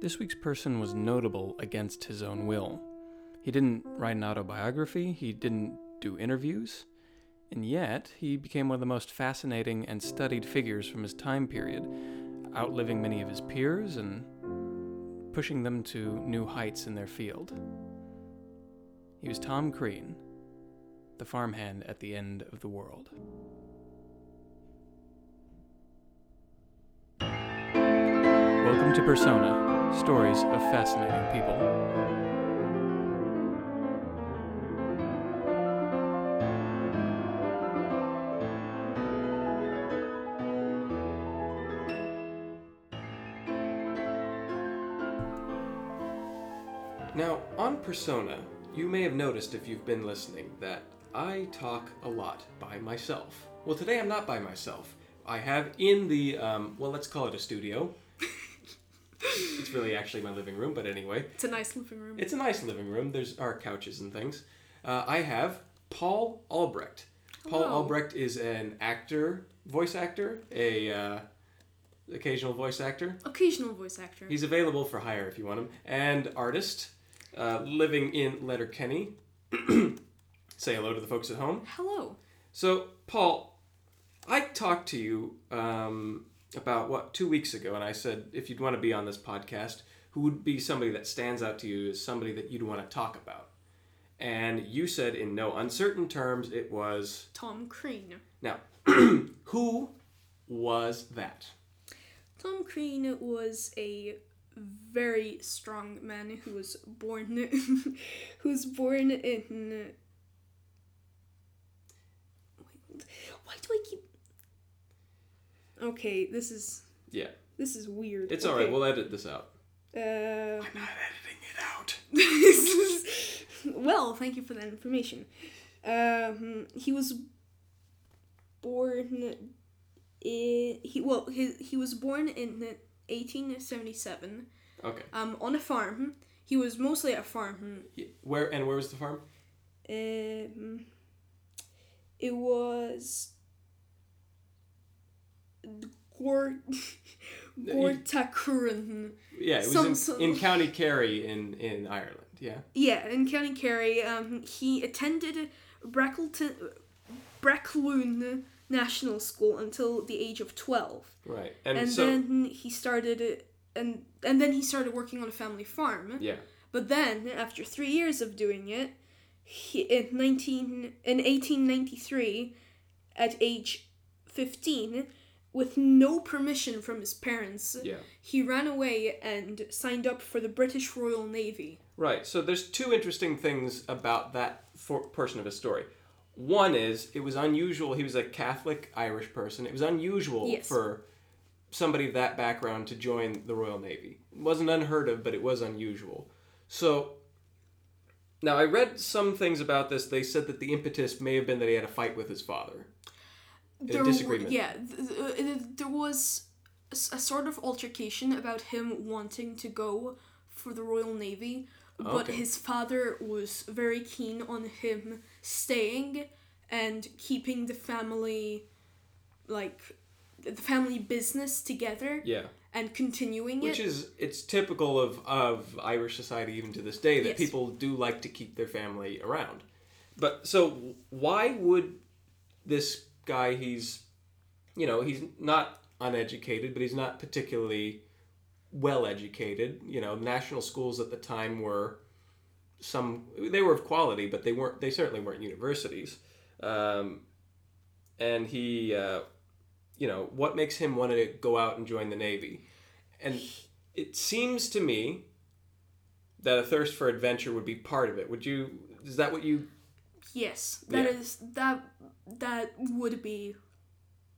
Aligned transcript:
This 0.00 0.20
week's 0.20 0.36
person 0.36 0.78
was 0.78 0.94
notable 0.94 1.56
against 1.58 2.04
his 2.04 2.22
own 2.22 2.46
will. 2.46 2.80
He 3.42 3.50
didn't 3.50 3.82
write 3.84 4.14
an 4.14 4.22
autobiography, 4.22 5.10
he 5.10 5.32
didn't 5.32 5.76
do 6.00 6.16
interviews, 6.16 6.86
and 7.50 7.66
yet 7.68 8.12
he 8.16 8.36
became 8.36 8.68
one 8.68 8.74
of 8.74 8.80
the 8.80 8.86
most 8.86 9.10
fascinating 9.10 9.86
and 9.86 10.00
studied 10.00 10.46
figures 10.46 10.88
from 10.88 11.02
his 11.02 11.14
time 11.14 11.48
period, 11.48 11.84
outliving 12.54 13.02
many 13.02 13.22
of 13.22 13.28
his 13.28 13.40
peers 13.40 13.96
and 13.96 14.24
pushing 15.34 15.64
them 15.64 15.82
to 15.82 16.20
new 16.20 16.46
heights 16.46 16.86
in 16.86 16.94
their 16.94 17.08
field. 17.08 17.52
He 19.20 19.28
was 19.28 19.40
Tom 19.40 19.72
Crean, 19.72 20.14
the 21.18 21.24
farmhand 21.24 21.82
at 21.88 21.98
the 21.98 22.14
end 22.14 22.44
of 22.52 22.60
the 22.60 22.68
world. 22.68 23.10
Welcome 28.68 28.94
to 28.94 29.02
Persona 29.02 29.67
Stories 29.96 30.42
of 30.44 30.60
Fascinating 30.70 31.24
People. 31.32 31.56
Now, 47.14 47.40
on 47.56 47.78
Persona, 47.78 48.38
you 48.74 48.86
may 48.88 49.02
have 49.02 49.14
noticed 49.14 49.54
if 49.54 49.66
you've 49.66 49.84
been 49.84 50.06
listening 50.06 50.50
that 50.60 50.82
I 51.14 51.48
talk 51.50 51.90
a 52.04 52.08
lot 52.08 52.44
by 52.60 52.78
myself. 52.78 53.48
Well, 53.64 53.76
today 53.76 53.98
I'm 53.98 54.08
not 54.08 54.26
by 54.26 54.38
myself. 54.38 54.94
I 55.26 55.38
have 55.38 55.72
in 55.78 56.08
the, 56.08 56.38
um, 56.38 56.76
well, 56.78 56.90
let's 56.90 57.06
call 57.06 57.26
it 57.26 57.34
a 57.34 57.38
studio. 57.38 57.94
It's 59.68 59.74
really 59.74 59.94
actually 59.94 60.22
my 60.22 60.30
living 60.30 60.56
room, 60.56 60.72
but 60.72 60.86
anyway. 60.86 61.26
It's 61.34 61.44
a 61.44 61.48
nice 61.48 61.76
living 61.76 62.00
room. 62.00 62.16
It's 62.18 62.32
a 62.32 62.36
nice 62.36 62.62
living 62.62 62.88
room. 62.88 63.12
There's 63.12 63.38
our 63.38 63.58
couches 63.58 64.00
and 64.00 64.12
things. 64.12 64.44
Uh, 64.84 65.04
I 65.06 65.18
have 65.18 65.60
Paul 65.90 66.42
Albrecht. 66.50 67.06
Paul 67.48 67.62
Hello. 67.62 67.74
Albrecht 67.74 68.14
is 68.14 68.38
an 68.38 68.76
actor, 68.80 69.46
voice 69.66 69.94
actor, 69.94 70.42
a 70.50 70.92
uh, 70.92 71.18
occasional 72.12 72.54
voice 72.54 72.80
actor. 72.80 73.18
Occasional 73.24 73.74
voice 73.74 73.98
actor. 73.98 74.26
He's 74.26 74.42
available 74.42 74.84
for 74.84 75.00
hire 75.00 75.28
if 75.28 75.38
you 75.38 75.44
want 75.44 75.60
him, 75.60 75.68
and 75.84 76.32
artist, 76.34 76.88
uh, 77.36 77.60
living 77.64 78.14
in 78.14 78.46
Letterkenny. 78.46 79.10
Say 80.56 80.74
hello 80.74 80.94
to 80.94 81.00
the 81.00 81.06
folks 81.06 81.30
at 81.30 81.36
home. 81.36 81.62
Hello. 81.76 82.16
So, 82.52 82.88
Paul, 83.06 83.58
I 84.26 84.40
talked 84.40 84.88
to 84.90 84.98
you 84.98 85.36
um, 85.50 86.24
about 86.56 86.88
what 86.88 87.14
two 87.14 87.28
weeks 87.28 87.54
ago, 87.54 87.74
and 87.74 87.84
I 87.84 87.92
said 87.92 88.24
if 88.32 88.48
you'd 88.48 88.60
want 88.60 88.74
to 88.76 88.80
be 88.80 88.92
on 88.92 89.04
this 89.04 89.18
podcast, 89.18 89.82
who 90.12 90.20
would 90.22 90.44
be 90.44 90.58
somebody 90.58 90.90
that 90.92 91.06
stands 91.06 91.42
out 91.42 91.58
to 91.60 91.68
you 91.68 91.90
as 91.90 92.04
somebody 92.04 92.32
that 92.32 92.50
you'd 92.50 92.62
want 92.62 92.80
to 92.80 92.94
talk 92.94 93.16
about? 93.16 93.48
And 94.20 94.66
you 94.66 94.86
said 94.86 95.14
in 95.14 95.34
no 95.34 95.56
uncertain 95.56 96.08
terms 96.08 96.50
it 96.50 96.72
was 96.72 97.28
Tom 97.34 97.66
Crean. 97.68 98.20
now. 98.42 98.56
who 99.44 99.90
was 100.48 101.08
that? 101.10 101.46
Tom 102.38 102.64
Crean 102.64 103.18
was 103.20 103.72
a 103.76 104.16
very 104.56 105.38
strong 105.40 105.98
man 106.02 106.40
who 106.44 106.54
was 106.54 106.76
born 106.86 107.36
who 108.38 108.48
was 108.48 108.66
born 108.66 109.10
in 109.10 109.92
Wait, 112.90 113.04
why 113.44 113.54
do 113.60 113.68
I 113.72 113.84
keep 113.88 114.07
Okay, 115.82 116.26
this 116.26 116.50
is 116.50 116.82
Yeah, 117.10 117.28
this 117.56 117.76
is 117.76 117.88
weird. 117.88 118.30
it's 118.32 118.44
all 118.44 118.56
right. 118.56 118.70
We'll 118.70 118.84
edit 118.84 119.10
this 119.10 119.26
out. 119.26 119.50
Uh, 119.96 120.00
I'm 120.00 120.74
not 120.74 120.90
editing 121.06 121.40
it 121.42 121.58
out. 121.62 121.98
well, 123.84 124.14
thank 124.14 124.36
you 124.36 124.42
for 124.42 124.54
that 124.54 124.64
information. 124.64 125.24
Um, 125.84 126.66
he 126.74 126.92
was 126.92 127.14
born 128.60 129.08
in 130.20 130.80
he 130.90 131.00
well 131.04 131.26
he, 131.26 131.52
he 131.60 131.76
was 131.76 131.94
born 131.94 132.26
in 132.28 132.58
1877 133.08 134.46
Okay. 134.84 135.02
um 135.12 135.36
on 135.40 135.54
a 135.54 135.58
farm. 135.60 136.14
He 136.44 136.56
was 136.56 136.78
mostly 136.78 137.12
at 137.12 137.20
a 137.20 137.22
farm. 137.22 137.82
Yeah, 137.94 138.06
Where 138.22 138.52
and 138.52 138.66
where 138.66 138.76
was 138.76 138.90
the 138.90 138.96
farm? 138.96 139.20
Um, 139.88 140.86
it 142.18 142.34
was 142.34 143.32
Gor 146.18 146.54
Gortacurin. 147.60 149.12
Yeah, 149.40 149.58
it 149.58 149.66
was 149.66 149.72
Some- 149.72 149.86
in, 149.86 149.94
some- 149.94 150.20
in 150.20 150.36
County 150.36 150.66
Kerry 150.68 151.24
in 151.26 151.54
in 151.54 151.86
Ireland. 151.86 152.26
Yeah. 152.40 152.58
Yeah, 152.74 153.06
in 153.08 153.28
County 153.30 153.54
Kerry, 153.54 154.02
um, 154.02 154.42
he 154.42 154.82
attended 154.82 155.50
Breckloon 157.42 158.42
National 158.68 159.20
School 159.20 159.58
until 159.58 160.04
the 160.04 160.18
age 160.18 160.40
of 160.40 160.54
twelve, 160.54 161.06
Right. 161.24 161.54
And, 161.64 161.78
and 161.78 161.90
so 161.90 162.06
then 162.06 162.44
he 162.46 162.68
started 162.70 163.44
and 163.76 164.04
and 164.24 164.40
then 164.40 164.52
he 164.52 164.62
started 164.62 164.92
working 164.92 165.22
on 165.22 165.28
a 165.28 165.32
family 165.32 165.64
farm. 165.64 166.16
yeah. 166.20 166.36
But 166.70 166.88
then, 166.88 167.28
after 167.28 167.64
three 167.64 167.90
years 167.90 168.20
of 168.20 168.36
doing 168.36 168.68
it, 168.68 168.90
he, 169.42 169.80
in 169.82 170.08
nineteen 170.16 170.94
in 171.04 171.20
eighteen 171.20 171.66
ninety 171.66 171.96
three, 171.96 172.56
at 173.16 173.36
age 173.40 173.88
fifteen, 174.26 175.06
with 175.52 175.76
no 175.76 176.20
permission 176.20 176.82
from 176.82 177.00
his 177.00 177.14
parents, 177.14 177.76
Yeah. 177.82 177.96
he 178.20 178.42
ran 178.42 178.66
away 178.66 179.18
and 179.22 179.66
signed 179.70 180.06
up 180.06 180.20
for 180.22 180.40
the 180.40 180.48
British 180.48 180.94
Royal 180.96 181.26
Navy. 181.26 181.80
Right. 181.96 182.26
So 182.26 182.42
there's 182.42 182.68
two 182.68 182.92
interesting 182.92 183.36
things 183.36 183.82
about 183.88 184.32
that 184.34 184.64
for, 184.76 185.08
portion 185.08 185.40
of 185.40 185.46
his 185.46 185.56
story. 185.56 185.84
One 186.34 186.74
is 186.76 187.10
it 187.14 187.20
was 187.20 187.34
unusual. 187.34 187.94
He 187.94 188.04
was 188.04 188.14
a 188.14 188.22
Catholic 188.22 188.92
Irish 188.94 189.32
person. 189.32 189.66
It 189.66 189.72
was 189.72 189.80
unusual 189.82 190.48
Yes. 190.48 190.68
for 190.68 191.04
somebody 191.70 192.06
of 192.08 192.14
that 192.14 192.36
background 192.36 192.86
to 192.88 192.94
join 192.94 193.42
the 193.46 193.54
Royal 193.54 193.78
Navy. 193.78 194.20
It 194.32 194.38
wasn't 194.38 194.70
unheard 194.70 195.08
of, 195.08 195.24
but 195.24 195.34
it 195.34 195.42
was 195.42 195.60
unusual. 195.62 196.30
So 196.68 197.14
now 198.40 198.56
I 198.56 198.64
read 198.64 199.00
some 199.00 199.36
things 199.36 199.60
about 199.60 199.90
this. 199.90 200.06
They 200.06 200.22
said 200.22 200.46
that 200.46 200.60
the 200.60 200.72
impetus 200.72 201.20
may 201.20 201.34
have 201.34 201.46
been 201.46 201.58
that 201.58 201.68
he 201.68 201.74
had 201.74 201.84
a 201.84 201.88
fight 201.88 202.16
with 202.16 202.28
his 202.28 202.40
father. 202.40 202.86
There 203.80 204.02
disagreement. 204.02 204.50
Yeah, 204.50 204.72
th- 204.72 205.08
th- 205.08 205.40
uh, 205.40 205.58
there 205.76 205.88
was 205.88 206.42
a 206.90 207.18
sort 207.18 207.46
of 207.46 207.58
altercation 207.62 208.32
about 208.32 208.60
him 208.62 209.06
wanting 209.06 209.56
to 209.56 209.68
go 209.68 210.16
for 210.50 210.72
the 210.72 210.82
Royal 210.82 211.14
Navy, 211.14 211.68
but 211.98 212.22
Okay. 212.28 212.32
his 212.34 212.56
father 212.56 213.16
was 213.20 213.62
very 213.62 214.00
keen 214.00 214.42
on 214.42 214.64
him 214.64 215.22
staying 215.42 216.24
and 216.70 217.08
keeping 217.18 217.66
the 217.66 217.74
family, 217.74 218.64
like, 219.46 219.80
the 220.42 220.52
family 220.62 220.98
business 220.98 221.62
together 221.62 222.22
Yeah. 222.24 222.46
and 222.74 222.92
continuing 222.94 223.60
Which 223.60 223.80
is 223.80 224.08
it's 224.18 224.42
typical 224.42 224.98
of, 225.00 225.24
of 225.26 225.78
Irish 225.82 226.16
society 226.16 226.54
even 226.54 226.72
to 226.74 226.82
this 226.82 226.98
day 226.98 227.20
that 227.20 227.30
Yes. 227.30 227.38
people 227.38 227.68
do 227.68 227.94
like 227.96 228.22
to 228.22 228.28
keep 228.28 228.56
their 228.56 228.66
family 228.68 229.20
around. 229.22 229.62
But 230.16 230.46
so 230.46 230.94
why 231.10 231.52
would 231.52 231.98
this 232.66 233.04
guy 233.28 233.54
he's 233.54 234.02
you 234.78 234.86
know, 234.86 235.00
he's 235.00 235.22
not 235.40 235.82
uneducated, 236.00 236.72
but 236.72 236.80
he's 236.80 236.94
not 236.94 237.18
particularly 237.18 238.02
well 238.72 239.06
educated. 239.06 239.80
You 239.84 240.00
know, 240.00 240.14
national 240.14 240.62
schools 240.62 241.00
at 241.00 241.10
the 241.10 241.16
time 241.16 241.60
were 241.60 241.98
some 242.80 243.24
they 243.36 243.60
were 243.60 243.74
of 243.74 243.84
quality, 243.84 244.26
but 244.28 244.44
they 244.44 244.52
weren't 244.52 244.80
they 244.80 244.90
certainly 244.90 245.20
weren't 245.20 245.42
universities. 245.42 246.18
Um, 246.62 247.20
and 248.20 248.46
he 248.46 248.94
uh, 248.94 249.20
you 249.98 250.06
know, 250.06 250.30
what 250.34 250.54
makes 250.54 250.76
him 250.76 250.94
want 250.94 251.12
to 251.12 251.26
go 251.40 251.58
out 251.58 251.76
and 251.76 251.86
join 251.86 252.08
the 252.08 252.16
Navy? 252.16 252.64
And 253.20 253.40
it 253.94 254.14
seems 254.16 254.68
to 254.70 254.80
me 254.80 255.24
that 256.40 256.56
a 256.56 256.62
thirst 256.62 256.94
for 256.94 257.08
adventure 257.08 257.52
would 257.52 257.64
be 257.64 257.74
part 257.74 258.10
of 258.10 258.18
it. 258.18 258.30
Would 258.30 258.46
you? 258.46 258.78
Is 259.04 259.16
that 259.16 259.32
what 259.32 259.42
you? 259.42 259.66
Yes, 260.34 260.84
that 260.88 261.04
Yeah. 261.04 261.18
is 261.20 261.36
that 261.54 261.82
that 262.26 262.72
would 262.78 263.22
be 263.22 263.56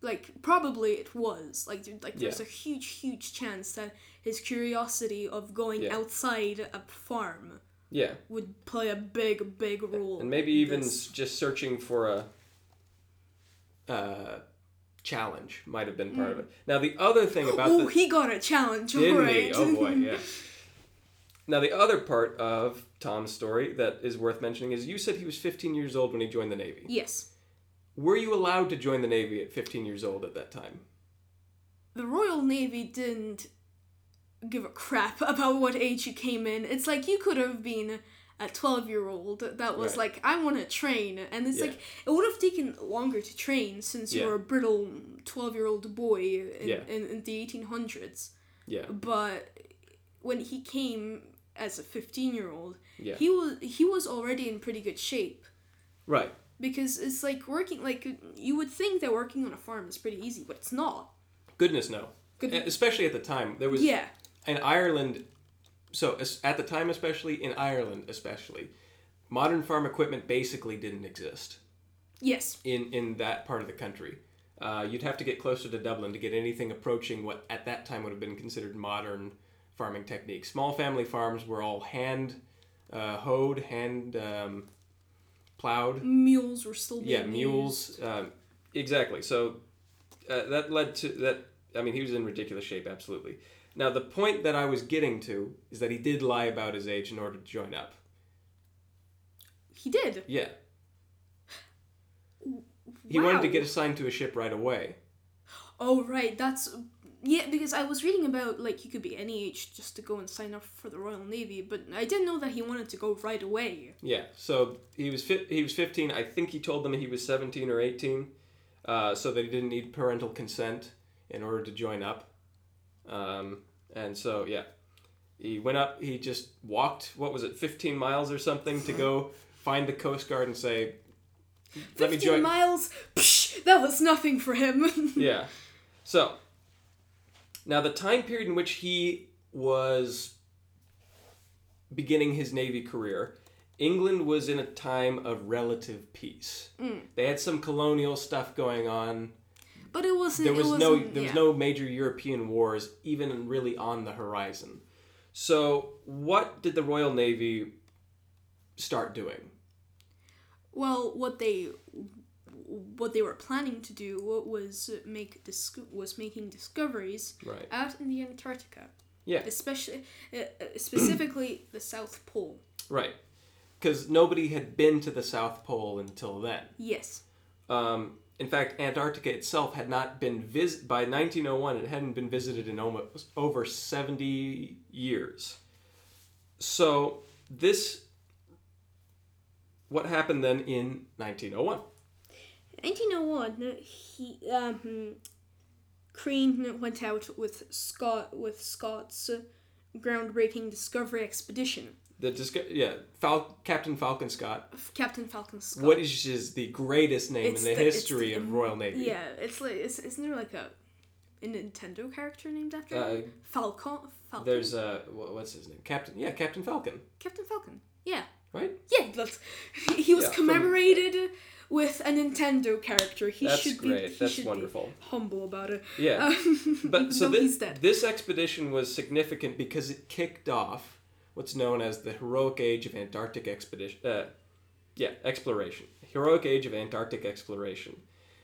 like 0.03 0.31
probably 0.43 0.93
it 0.93 1.15
was 1.15 1.67
like 1.69 1.85
like 2.03 2.17
there's 2.17 2.39
Yeah. 2.41 2.47
a 2.47 2.49
huge 2.49 2.87
huge 3.03 3.33
chance 3.35 3.73
that 3.73 3.95
his 4.23 4.41
curiosity 4.41 5.29
of 5.29 5.53
going 5.55 5.83
Yeah. 5.83 5.97
outside 5.97 6.61
a 6.73 6.81
farm 6.87 7.61
Yeah, 7.91 8.15
would 8.29 8.65
play 8.65 8.89
a 8.89 8.97
big 8.97 9.59
big 9.59 9.83
role. 9.83 10.21
and 10.21 10.31
maybe 10.31 10.53
even 10.53 10.81
this. 10.81 11.07
just 11.09 11.37
searching 11.37 11.79
for 11.79 12.09
a 12.09 12.29
uh, 13.89 14.39
challenge 15.03 15.63
might 15.67 15.87
have 15.87 15.97
been 15.97 16.15
part 16.15 16.31
of 16.31 16.39
it. 16.39 16.51
Now 16.67 16.79
the 16.79 16.95
other 16.99 17.27
thing 17.27 17.49
about 17.49 17.69
oh 17.71 17.85
the 17.87 17.91
he 17.91 18.09
got 18.09 18.33
a 18.33 18.39
challenge 18.39 18.93
Didn't 18.93 19.17
alright. 19.17 19.35
he? 19.47 19.53
Oh 19.53 19.75
boy, 19.75 19.91
yeah. 19.95 20.19
Now 21.47 21.59
the 21.59 21.73
other 21.77 21.99
part 21.99 22.37
of 22.39 22.87
Tom's 23.01 23.33
story 23.33 23.73
that 23.75 24.01
is 24.03 24.17
worth 24.19 24.41
mentioning 24.41 24.73
is 24.73 24.87
you 24.87 24.99
said 24.99 25.17
he 25.17 25.25
was 25.25 25.39
15 25.39 25.75
years 25.75 25.97
old 25.97 26.13
when 26.13 26.21
he 26.21 26.29
joined 26.29 26.53
the 26.53 26.57
Navy. 26.57 26.85
yes, 26.87 27.33
Were 27.97 28.17
you 28.17 28.33
allowed 28.35 28.69
to 28.71 28.77
join 28.77 29.01
the 29.03 29.09
Navy 29.09 29.43
at 29.43 29.53
15 29.53 29.85
years 29.87 30.05
old 30.05 30.25
at 30.25 30.35
that 30.35 30.51
time? 30.51 30.81
the 31.95 32.07
Royal 32.07 32.41
Navy 32.41 32.85
didn't 32.85 33.49
give 34.49 34.65
a 34.65 34.69
crap 34.69 35.21
about 35.35 35.61
what 35.61 35.75
age 35.75 36.07
you 36.07 36.13
came 36.13 36.47
in. 36.47 36.65
It's 36.65 36.87
like 36.87 37.09
you 37.09 37.19
could 37.19 37.37
have 37.37 37.63
been 37.65 37.99
a 38.39 38.49
12 38.49 38.89
year 38.89 39.09
old 39.09 39.41
that 39.41 39.77
was 39.77 39.97
Right. 39.97 40.13
like, 40.15 40.21
I 40.25 40.43
want 40.43 40.57
to 40.57 40.65
train. 40.65 41.19
And 41.19 41.47
it's 41.47 41.59
Yeah. 41.59 41.65
like, 41.67 41.81
it 42.07 42.11
would 42.11 42.25
have 42.31 42.39
taken 42.39 42.77
longer 42.81 43.21
to 43.21 43.37
train 43.37 43.83
since 43.83 44.15
you 44.15 44.21
Yeah. 44.21 44.29
were 44.29 44.35
a 44.35 44.39
brittle 44.39 44.89
12 45.25 45.55
year 45.55 45.67
old 45.67 45.95
boy 45.95 46.23
in, 46.61 46.69
Yeah. 46.69 46.85
in, 46.89 47.07
in 47.09 47.23
the 47.25 47.33
1800s. 47.35 48.31
Yeah. 48.67 48.87
But 48.87 49.51
when 50.23 50.41
he 50.41 50.63
came 50.63 51.23
as 51.57 51.79
a 51.79 51.83
15 51.83 52.35
year 52.35 52.51
old, 52.51 52.77
Yeah. 52.99 53.17
he 53.17 53.29
was 53.31 53.59
he 53.61 53.85
was 53.85 54.07
already 54.07 54.49
in 54.49 54.61
pretty 54.61 54.81
good 54.81 54.99
shape 54.99 55.45
Right. 56.07 56.33
because 56.59 56.99
it's 56.99 57.23
like 57.23 57.47
working 57.49 57.83
like 57.83 58.07
you 58.37 58.57
would 58.57 58.71
think 58.71 59.01
that 59.01 59.13
working 59.13 59.45
on 59.47 59.53
a 59.53 59.57
farm 59.57 59.89
is 59.89 59.99
pretty 59.99 60.25
easy, 60.25 60.45
but 60.47 60.57
it's 60.57 60.73
not. 60.73 61.13
Goodness 61.59 61.91
no. 61.91 62.09
Especially 62.43 63.05
at 63.07 63.13
the 63.13 63.19
time, 63.19 63.57
there 63.59 63.69
was 63.71 63.83
Yeah. 63.83 64.09
in 64.47 64.57
Ireland. 64.59 65.27
So 65.93 66.19
at 66.45 66.57
the 66.57 66.63
time, 66.63 66.89
especially 66.89 67.43
in 67.43 67.53
Ireland, 67.55 68.05
especially, 68.09 68.71
modern 69.29 69.63
farm 69.63 69.85
equipment 69.87 70.27
basically 70.27 70.77
didn't 70.77 71.05
exist 71.05 71.59
Yes. 72.21 72.59
in 72.65 72.93
in 72.93 73.17
that 73.17 73.45
part 73.47 73.61
of 73.61 73.67
the 73.67 73.73
country. 73.75 74.19
Uh, 74.61 74.87
you'd 74.91 75.03
have 75.03 75.17
to 75.17 75.25
get 75.25 75.39
closer 75.39 75.69
to 75.71 75.79
Dublin 75.79 76.13
to 76.13 76.19
get 76.19 76.33
anything 76.35 76.71
approaching 76.71 77.25
what 77.25 77.45
at 77.49 77.65
that 77.65 77.87
time 77.87 78.03
would 78.03 78.11
have 78.11 78.21
been 78.21 78.37
considered 78.37 78.77
modern 78.77 79.33
farming 79.77 80.05
techniques. 80.05 80.51
Small 80.51 80.73
family 80.73 81.05
farms 81.05 81.47
were 81.47 81.63
all 81.63 81.81
hand 81.81 82.41
uh, 82.93 83.17
hoed, 83.19 83.61
hand 83.61 84.17
um, 84.17 84.65
plowed. 85.59 86.03
Mules 86.03 86.65
were 86.67 86.75
still 86.75 87.01
being 87.01 87.11
yeah 87.11 87.23
mules 87.25 88.01
um, 88.03 88.33
exactly 88.75 89.21
so 89.23 89.57
uh, 90.29 90.45
that 90.45 90.71
led 90.73 90.95
to 90.95 91.09
that 91.09 91.47
i 91.77 91.83
mean 91.83 91.93
he 91.93 92.01
was 92.01 92.15
in 92.15 92.25
ridiculous 92.25 92.65
shape 92.65 92.87
absolutely 92.87 93.39
now 93.77 93.91
the 93.91 94.01
point 94.01 94.43
that 94.43 94.55
i 94.55 94.65
was 94.65 94.83
getting 94.83 95.21
to 95.21 95.55
is 95.71 95.79
that 95.81 95.91
he 95.91 95.99
did 95.99 96.23
lie 96.23 96.45
about 96.45 96.75
his 96.75 96.89
age 96.89 97.13
in 97.13 97.19
order 97.19 97.37
to 97.37 97.45
join 97.45 97.75
up. 97.75 97.95
He 99.75 99.91
did. 99.91 100.23
yeah 100.27 100.49
he 103.09 103.19
wanted 103.19 103.43
to 103.43 103.49
get 103.49 103.63
assigned 103.63 103.97
to 103.99 104.07
a 104.07 104.11
ship 104.11 104.35
right 104.37 104.53
away 104.53 104.97
Oh 105.83 106.05
right, 106.05 106.37
that's 106.37 106.77
yeah. 107.23 107.47
Because 107.51 107.73
I 107.73 107.83
was 107.85 108.03
reading 108.05 108.27
about 108.27 108.61
like 108.61 108.85
you 108.85 108.91
could 108.91 109.03
be 109.03 109.17
any 109.17 109.45
age 109.47 109.75
just 109.75 109.97
to 109.97 110.03
go 110.03 110.19
and 110.19 110.29
sign 110.29 110.55
up 110.55 110.65
for 110.65 110.89
the 110.91 110.99
Royal 110.99 111.25
Navy, 111.25 111.63
but 111.63 111.81
I 111.95 112.05
didn't 112.05 112.27
know 112.27 112.39
that 112.41 112.53
he 112.53 112.63
wanted 112.63 112.89
to 112.91 112.97
go 112.97 113.15
right 113.23 113.43
away. 113.43 113.95
yeah 114.03 114.25
so 114.37 114.79
he 114.97 115.11
was 115.11 115.23
fit 115.23 115.47
he 115.49 115.63
was 115.63 115.73
15 115.75 116.11
i 116.11 116.23
think 116.23 116.51
he 116.51 116.61
told 116.61 116.85
them 116.85 116.93
he 116.95 117.07
was 117.07 117.25
17 117.27 117.69
or 117.71 117.81
18 117.81 118.29
uh, 118.87 119.15
so 119.15 119.31
that 119.33 119.45
he 119.45 119.51
didn't 119.51 119.69
need 119.69 119.93
parental 119.93 120.29
consent 120.31 120.93
in 121.29 121.43
order 121.43 121.63
to 121.63 121.71
join 121.71 122.03
up 122.03 122.25
um, 123.09 123.59
and 123.95 124.17
so 124.17 124.45
yeah 124.47 124.63
he 125.39 125.59
went 125.59 125.77
up 125.79 126.03
he 126.03 126.19
just 126.19 126.49
walked 126.65 127.13
what 127.17 127.33
was 127.33 127.43
it 127.43 127.57
15 127.57 127.97
miles 127.97 128.31
or 128.33 128.39
something 128.39 128.81
to 128.83 128.93
go 128.93 129.31
find 129.63 129.87
the 129.87 129.93
coast 129.93 130.29
guard 130.29 130.49
and 130.49 130.57
say 130.57 130.95
let 131.99 132.11
me 132.11 132.17
Fifteen 132.17 132.21
join 132.21 132.43
miles. 132.43 132.91
Psh, 133.15 133.63
that 133.65 133.81
was 133.81 134.01
nothing 134.01 134.41
for 134.41 134.55
him. 134.55 134.77
yeah 135.17 135.45
so 136.05 136.33
now 137.71 137.81
the 137.81 137.91
time 137.91 138.23
period 138.23 138.49
in 138.49 138.55
which 138.55 138.73
he 138.73 139.29
was 139.53 140.35
beginning 141.95 142.35
his 142.35 142.53
navy 142.53 142.83
career 142.83 143.35
england 143.79 144.27
was 144.27 144.49
in 144.49 144.59
a 144.59 144.67
time 144.67 145.25
of 145.27 145.49
relative 145.49 146.13
peace 146.13 146.71
Mm. 146.79 147.01
they 147.17 147.27
had 147.27 147.41
some 147.41 147.61
colonial 147.61 148.17
stuff 148.17 148.55
going 148.55 148.87
on 148.89 149.33
but 149.93 150.05
it 150.05 150.17
wasn't. 150.17 150.47
there 150.47 150.55
was 150.55 150.79
no 150.79 150.93
wasn't, 150.93 151.15
there 151.15 151.23
was 151.25 151.35
no 151.35 151.53
major 151.53 151.85
European 151.85 152.49
wars 152.49 152.91
even 153.03 153.49
really 153.49 153.77
on 153.77 154.05
the 154.05 154.13
horizon. 154.13 154.81
So 155.33 155.95
what 156.05 156.63
did 156.63 156.75
the 156.75 156.83
Royal 156.83 157.13
Navy 157.13 157.73
start 158.77 159.15
doing? 159.15 159.51
Well, 160.73 161.13
what 161.17 161.39
they 161.39 161.69
what 162.71 163.13
they 163.13 163.23
were 163.23 163.35
planning 163.35 163.81
to 163.83 163.93
do 163.93 164.19
was 164.47 164.91
make 165.05 165.43
dis- 165.45 165.77
was 165.91 166.17
making 166.19 166.51
discoveries 166.51 167.35
Right. 167.45 167.67
out 167.73 168.01
in 168.01 168.09
the 168.09 168.23
Antarctica. 168.23 168.89
Yeah. 169.25 169.41
Especially, 169.41 170.05
uh, 170.33 170.39
uh, 170.39 170.65
specifically 170.77 171.67
the 171.73 171.81
South 171.81 172.25
Pole. 172.27 172.61
Right. 172.89 173.15
Because 173.79 174.09
nobody 174.09 174.49
had 174.49 174.77
been 174.77 175.01
to 175.01 175.11
the 175.11 175.23
South 175.23 175.65
Pole 175.65 175.99
until 175.99 176.41
then. 176.41 176.65
Yes. 176.79 177.23
Um, 177.69 178.19
in 178.39 178.49
fact, 178.49 178.81
Antarctica 178.81 179.33
itself 179.35 179.75
had 179.75 179.89
not 179.89 180.21
been 180.21 180.43
vis- 180.43 180.77
by 180.77 181.05
1901. 181.05 181.77
It 181.77 181.89
hadn't 181.89 182.13
been 182.15 182.29
visited 182.31 182.69
in 182.69 182.79
almost 182.81 183.27
over 183.37 183.65
70 183.65 184.77
years. 184.91 185.59
So 186.59 187.23
this, 187.51 188.03
what 189.89 190.07
happened 190.07 190.43
then 190.45 190.61
in 190.61 191.07
1901? 191.17 191.81
1901, 192.83 193.77
he 193.81 194.39
um, 194.53 195.17
Crean 196.13 196.81
went 196.81 197.03
out 197.03 197.39
with 197.39 197.65
Scott 197.71 198.37
with 198.37 198.61
Scott's 198.61 199.31
groundbreaking 199.99 200.71
discovery 200.71 201.23
expedition. 201.23 201.97
The 202.19 202.31
disco- 202.31 202.65
yeah, 202.69 202.95
Fal- 203.19 203.57
Captain 203.65 203.97
Falcon 203.97 204.29
Scott. 204.29 204.75
Captain 204.93 205.27
Falcon 205.27 205.61
Scott. 205.61 205.83
What 205.85 205.99
is 205.99 206.27
is 206.27 206.53
the 206.53 206.67
greatest 206.69 207.31
name 207.31 207.53
It's 207.53 207.63
in 207.63 207.71
the, 207.71 207.75
the- 207.77 207.83
history 207.85 208.31
the- 208.31 208.35
of 208.35 208.53
Royal 208.53 208.77
Navy? 208.77 209.01
Yeah, 209.05 209.23
it's 209.39 209.61
like 209.61 209.73
it's, 209.73 209.99
isn't 209.99 210.23
there 210.27 210.37
like 210.37 210.53
a 210.55 210.67
a 211.43 211.47
Nintendo 211.47 212.13
character 212.15 212.51
named 212.51 212.75
after 212.75 212.97
Uh, 212.97 213.09
him? 213.15 213.33
Falcon. 213.45 214.11
Falcon. 214.31 214.45
There's 214.45 214.75
uh, 214.75 215.01
wha- 215.11 215.33
what's 215.33 215.55
his 215.55 215.67
name? 215.69 215.81
Captain. 215.85 216.19
Yeah, 216.19 216.33
Captain 216.33 216.63
Falcon. 216.63 217.01
Captain 217.19 217.47
Falcon. 217.47 217.81
Yeah. 218.05 218.23
Right. 218.53 218.73
Yeah, 218.91 219.07
that's, 219.15 219.39
he 219.97 220.13
was 220.15 220.25
Yeah, 220.25 220.31
from- 220.33 220.47
commemorated 220.49 221.31
with 221.71 222.01
a 222.01 222.11
Nintendo 222.11 222.83
character. 222.83 223.31
He 223.31 223.47
That's 223.47 223.63
should 223.63 223.79
great. 223.79 224.03
be. 224.03 224.09
He 224.11 224.15
That's 224.17 224.33
should 224.33 224.45
wonderful. 224.45 224.87
Be 224.87 225.07
humble 225.07 225.45
about 225.45 225.71
it. 225.71 225.83
Yeah. 225.97 226.27
Um, 226.27 226.81
But 226.85 227.15
so 227.15 227.29
this 227.29 227.57
this 227.81 228.05
expedition 228.05 228.73
was 228.73 228.95
significant 228.95 229.57
because 229.57 229.89
it 229.89 230.09
kicked 230.09 230.49
off 230.49 230.99
what's 231.35 231.55
known 231.55 231.81
as 231.81 232.03
the 232.03 232.13
heroic 232.13 232.61
age 232.61 232.85
of 232.87 232.95
Antarctic 232.95 233.49
expedition. 233.49 234.01
Uh, 234.05 234.25
yeah, 234.97 235.11
exploration. 235.25 235.87
Heroic 236.13 236.45
age 236.45 236.67
of 236.67 236.75
Antarctic 236.75 237.25
exploration. 237.25 237.97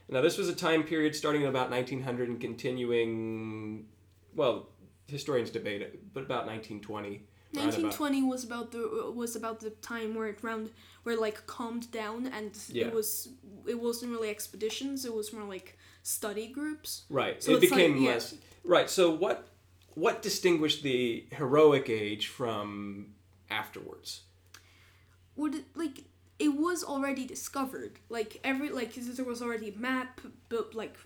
Now 0.09 0.21
this 0.21 0.39
was 0.39 0.49
a 0.49 0.55
time 0.55 0.85
period 0.85 1.17
starting 1.17 1.43
in 1.43 1.49
about 1.49 1.69
1900 1.71 2.29
and 2.29 2.41
continuing. 2.41 3.87
Well, 4.35 4.69
historians 5.09 5.51
debate 5.51 5.83
it, 5.83 6.15
but 6.15 6.23
about 6.23 6.47
1920. 6.47 7.23
Round 7.57 7.69
about- 7.69 7.83
1920 7.83 8.23
was 8.23 8.45
about 8.45 8.71
the 8.73 9.13
was 9.23 9.37
about 9.37 9.61
the 9.61 9.71
time 9.71 10.15
where 10.15 10.29
it 10.29 10.39
round 10.43 10.71
where 11.05 11.17
like 11.27 11.47
calmed 11.47 11.91
down 11.93 12.27
and 12.27 12.53
Yeah. 12.69 12.87
it 12.89 12.95
was 12.95 13.29
it 13.67 13.79
wasn't 13.81 14.11
really 14.13 14.31
expeditions 14.31 15.05
it 15.05 15.15
was 15.15 15.33
more 15.33 15.45
like 15.57 15.79
study 16.03 16.47
groups 16.49 17.03
Right. 17.09 17.43
So 17.43 17.53
it 17.53 17.63
it's 17.63 17.71
like- 17.73 17.79
became 17.81 17.97
yeah. 18.03 18.11
less. 18.15 18.35
Right. 18.65 18.89
So 18.91 19.11
what 19.25 19.49
what 19.95 20.23
distinguished 20.23 20.83
the 20.83 21.25
heroic 21.33 21.89
age 21.89 22.27
from 22.29 23.15
afterwards? 23.51 24.23
would 25.37 25.55
it 25.55 25.65
like 25.75 26.05
it 26.39 26.49
was 26.67 26.83
already 26.85 27.25
discovered 27.27 27.99
like 28.09 28.41
every 28.45 28.69
like 28.71 28.93
there 28.95 29.25
was 29.25 29.41
already 29.43 29.69
a 29.71 29.79
map 29.79 30.21
but 30.49 30.75
like 30.75 30.97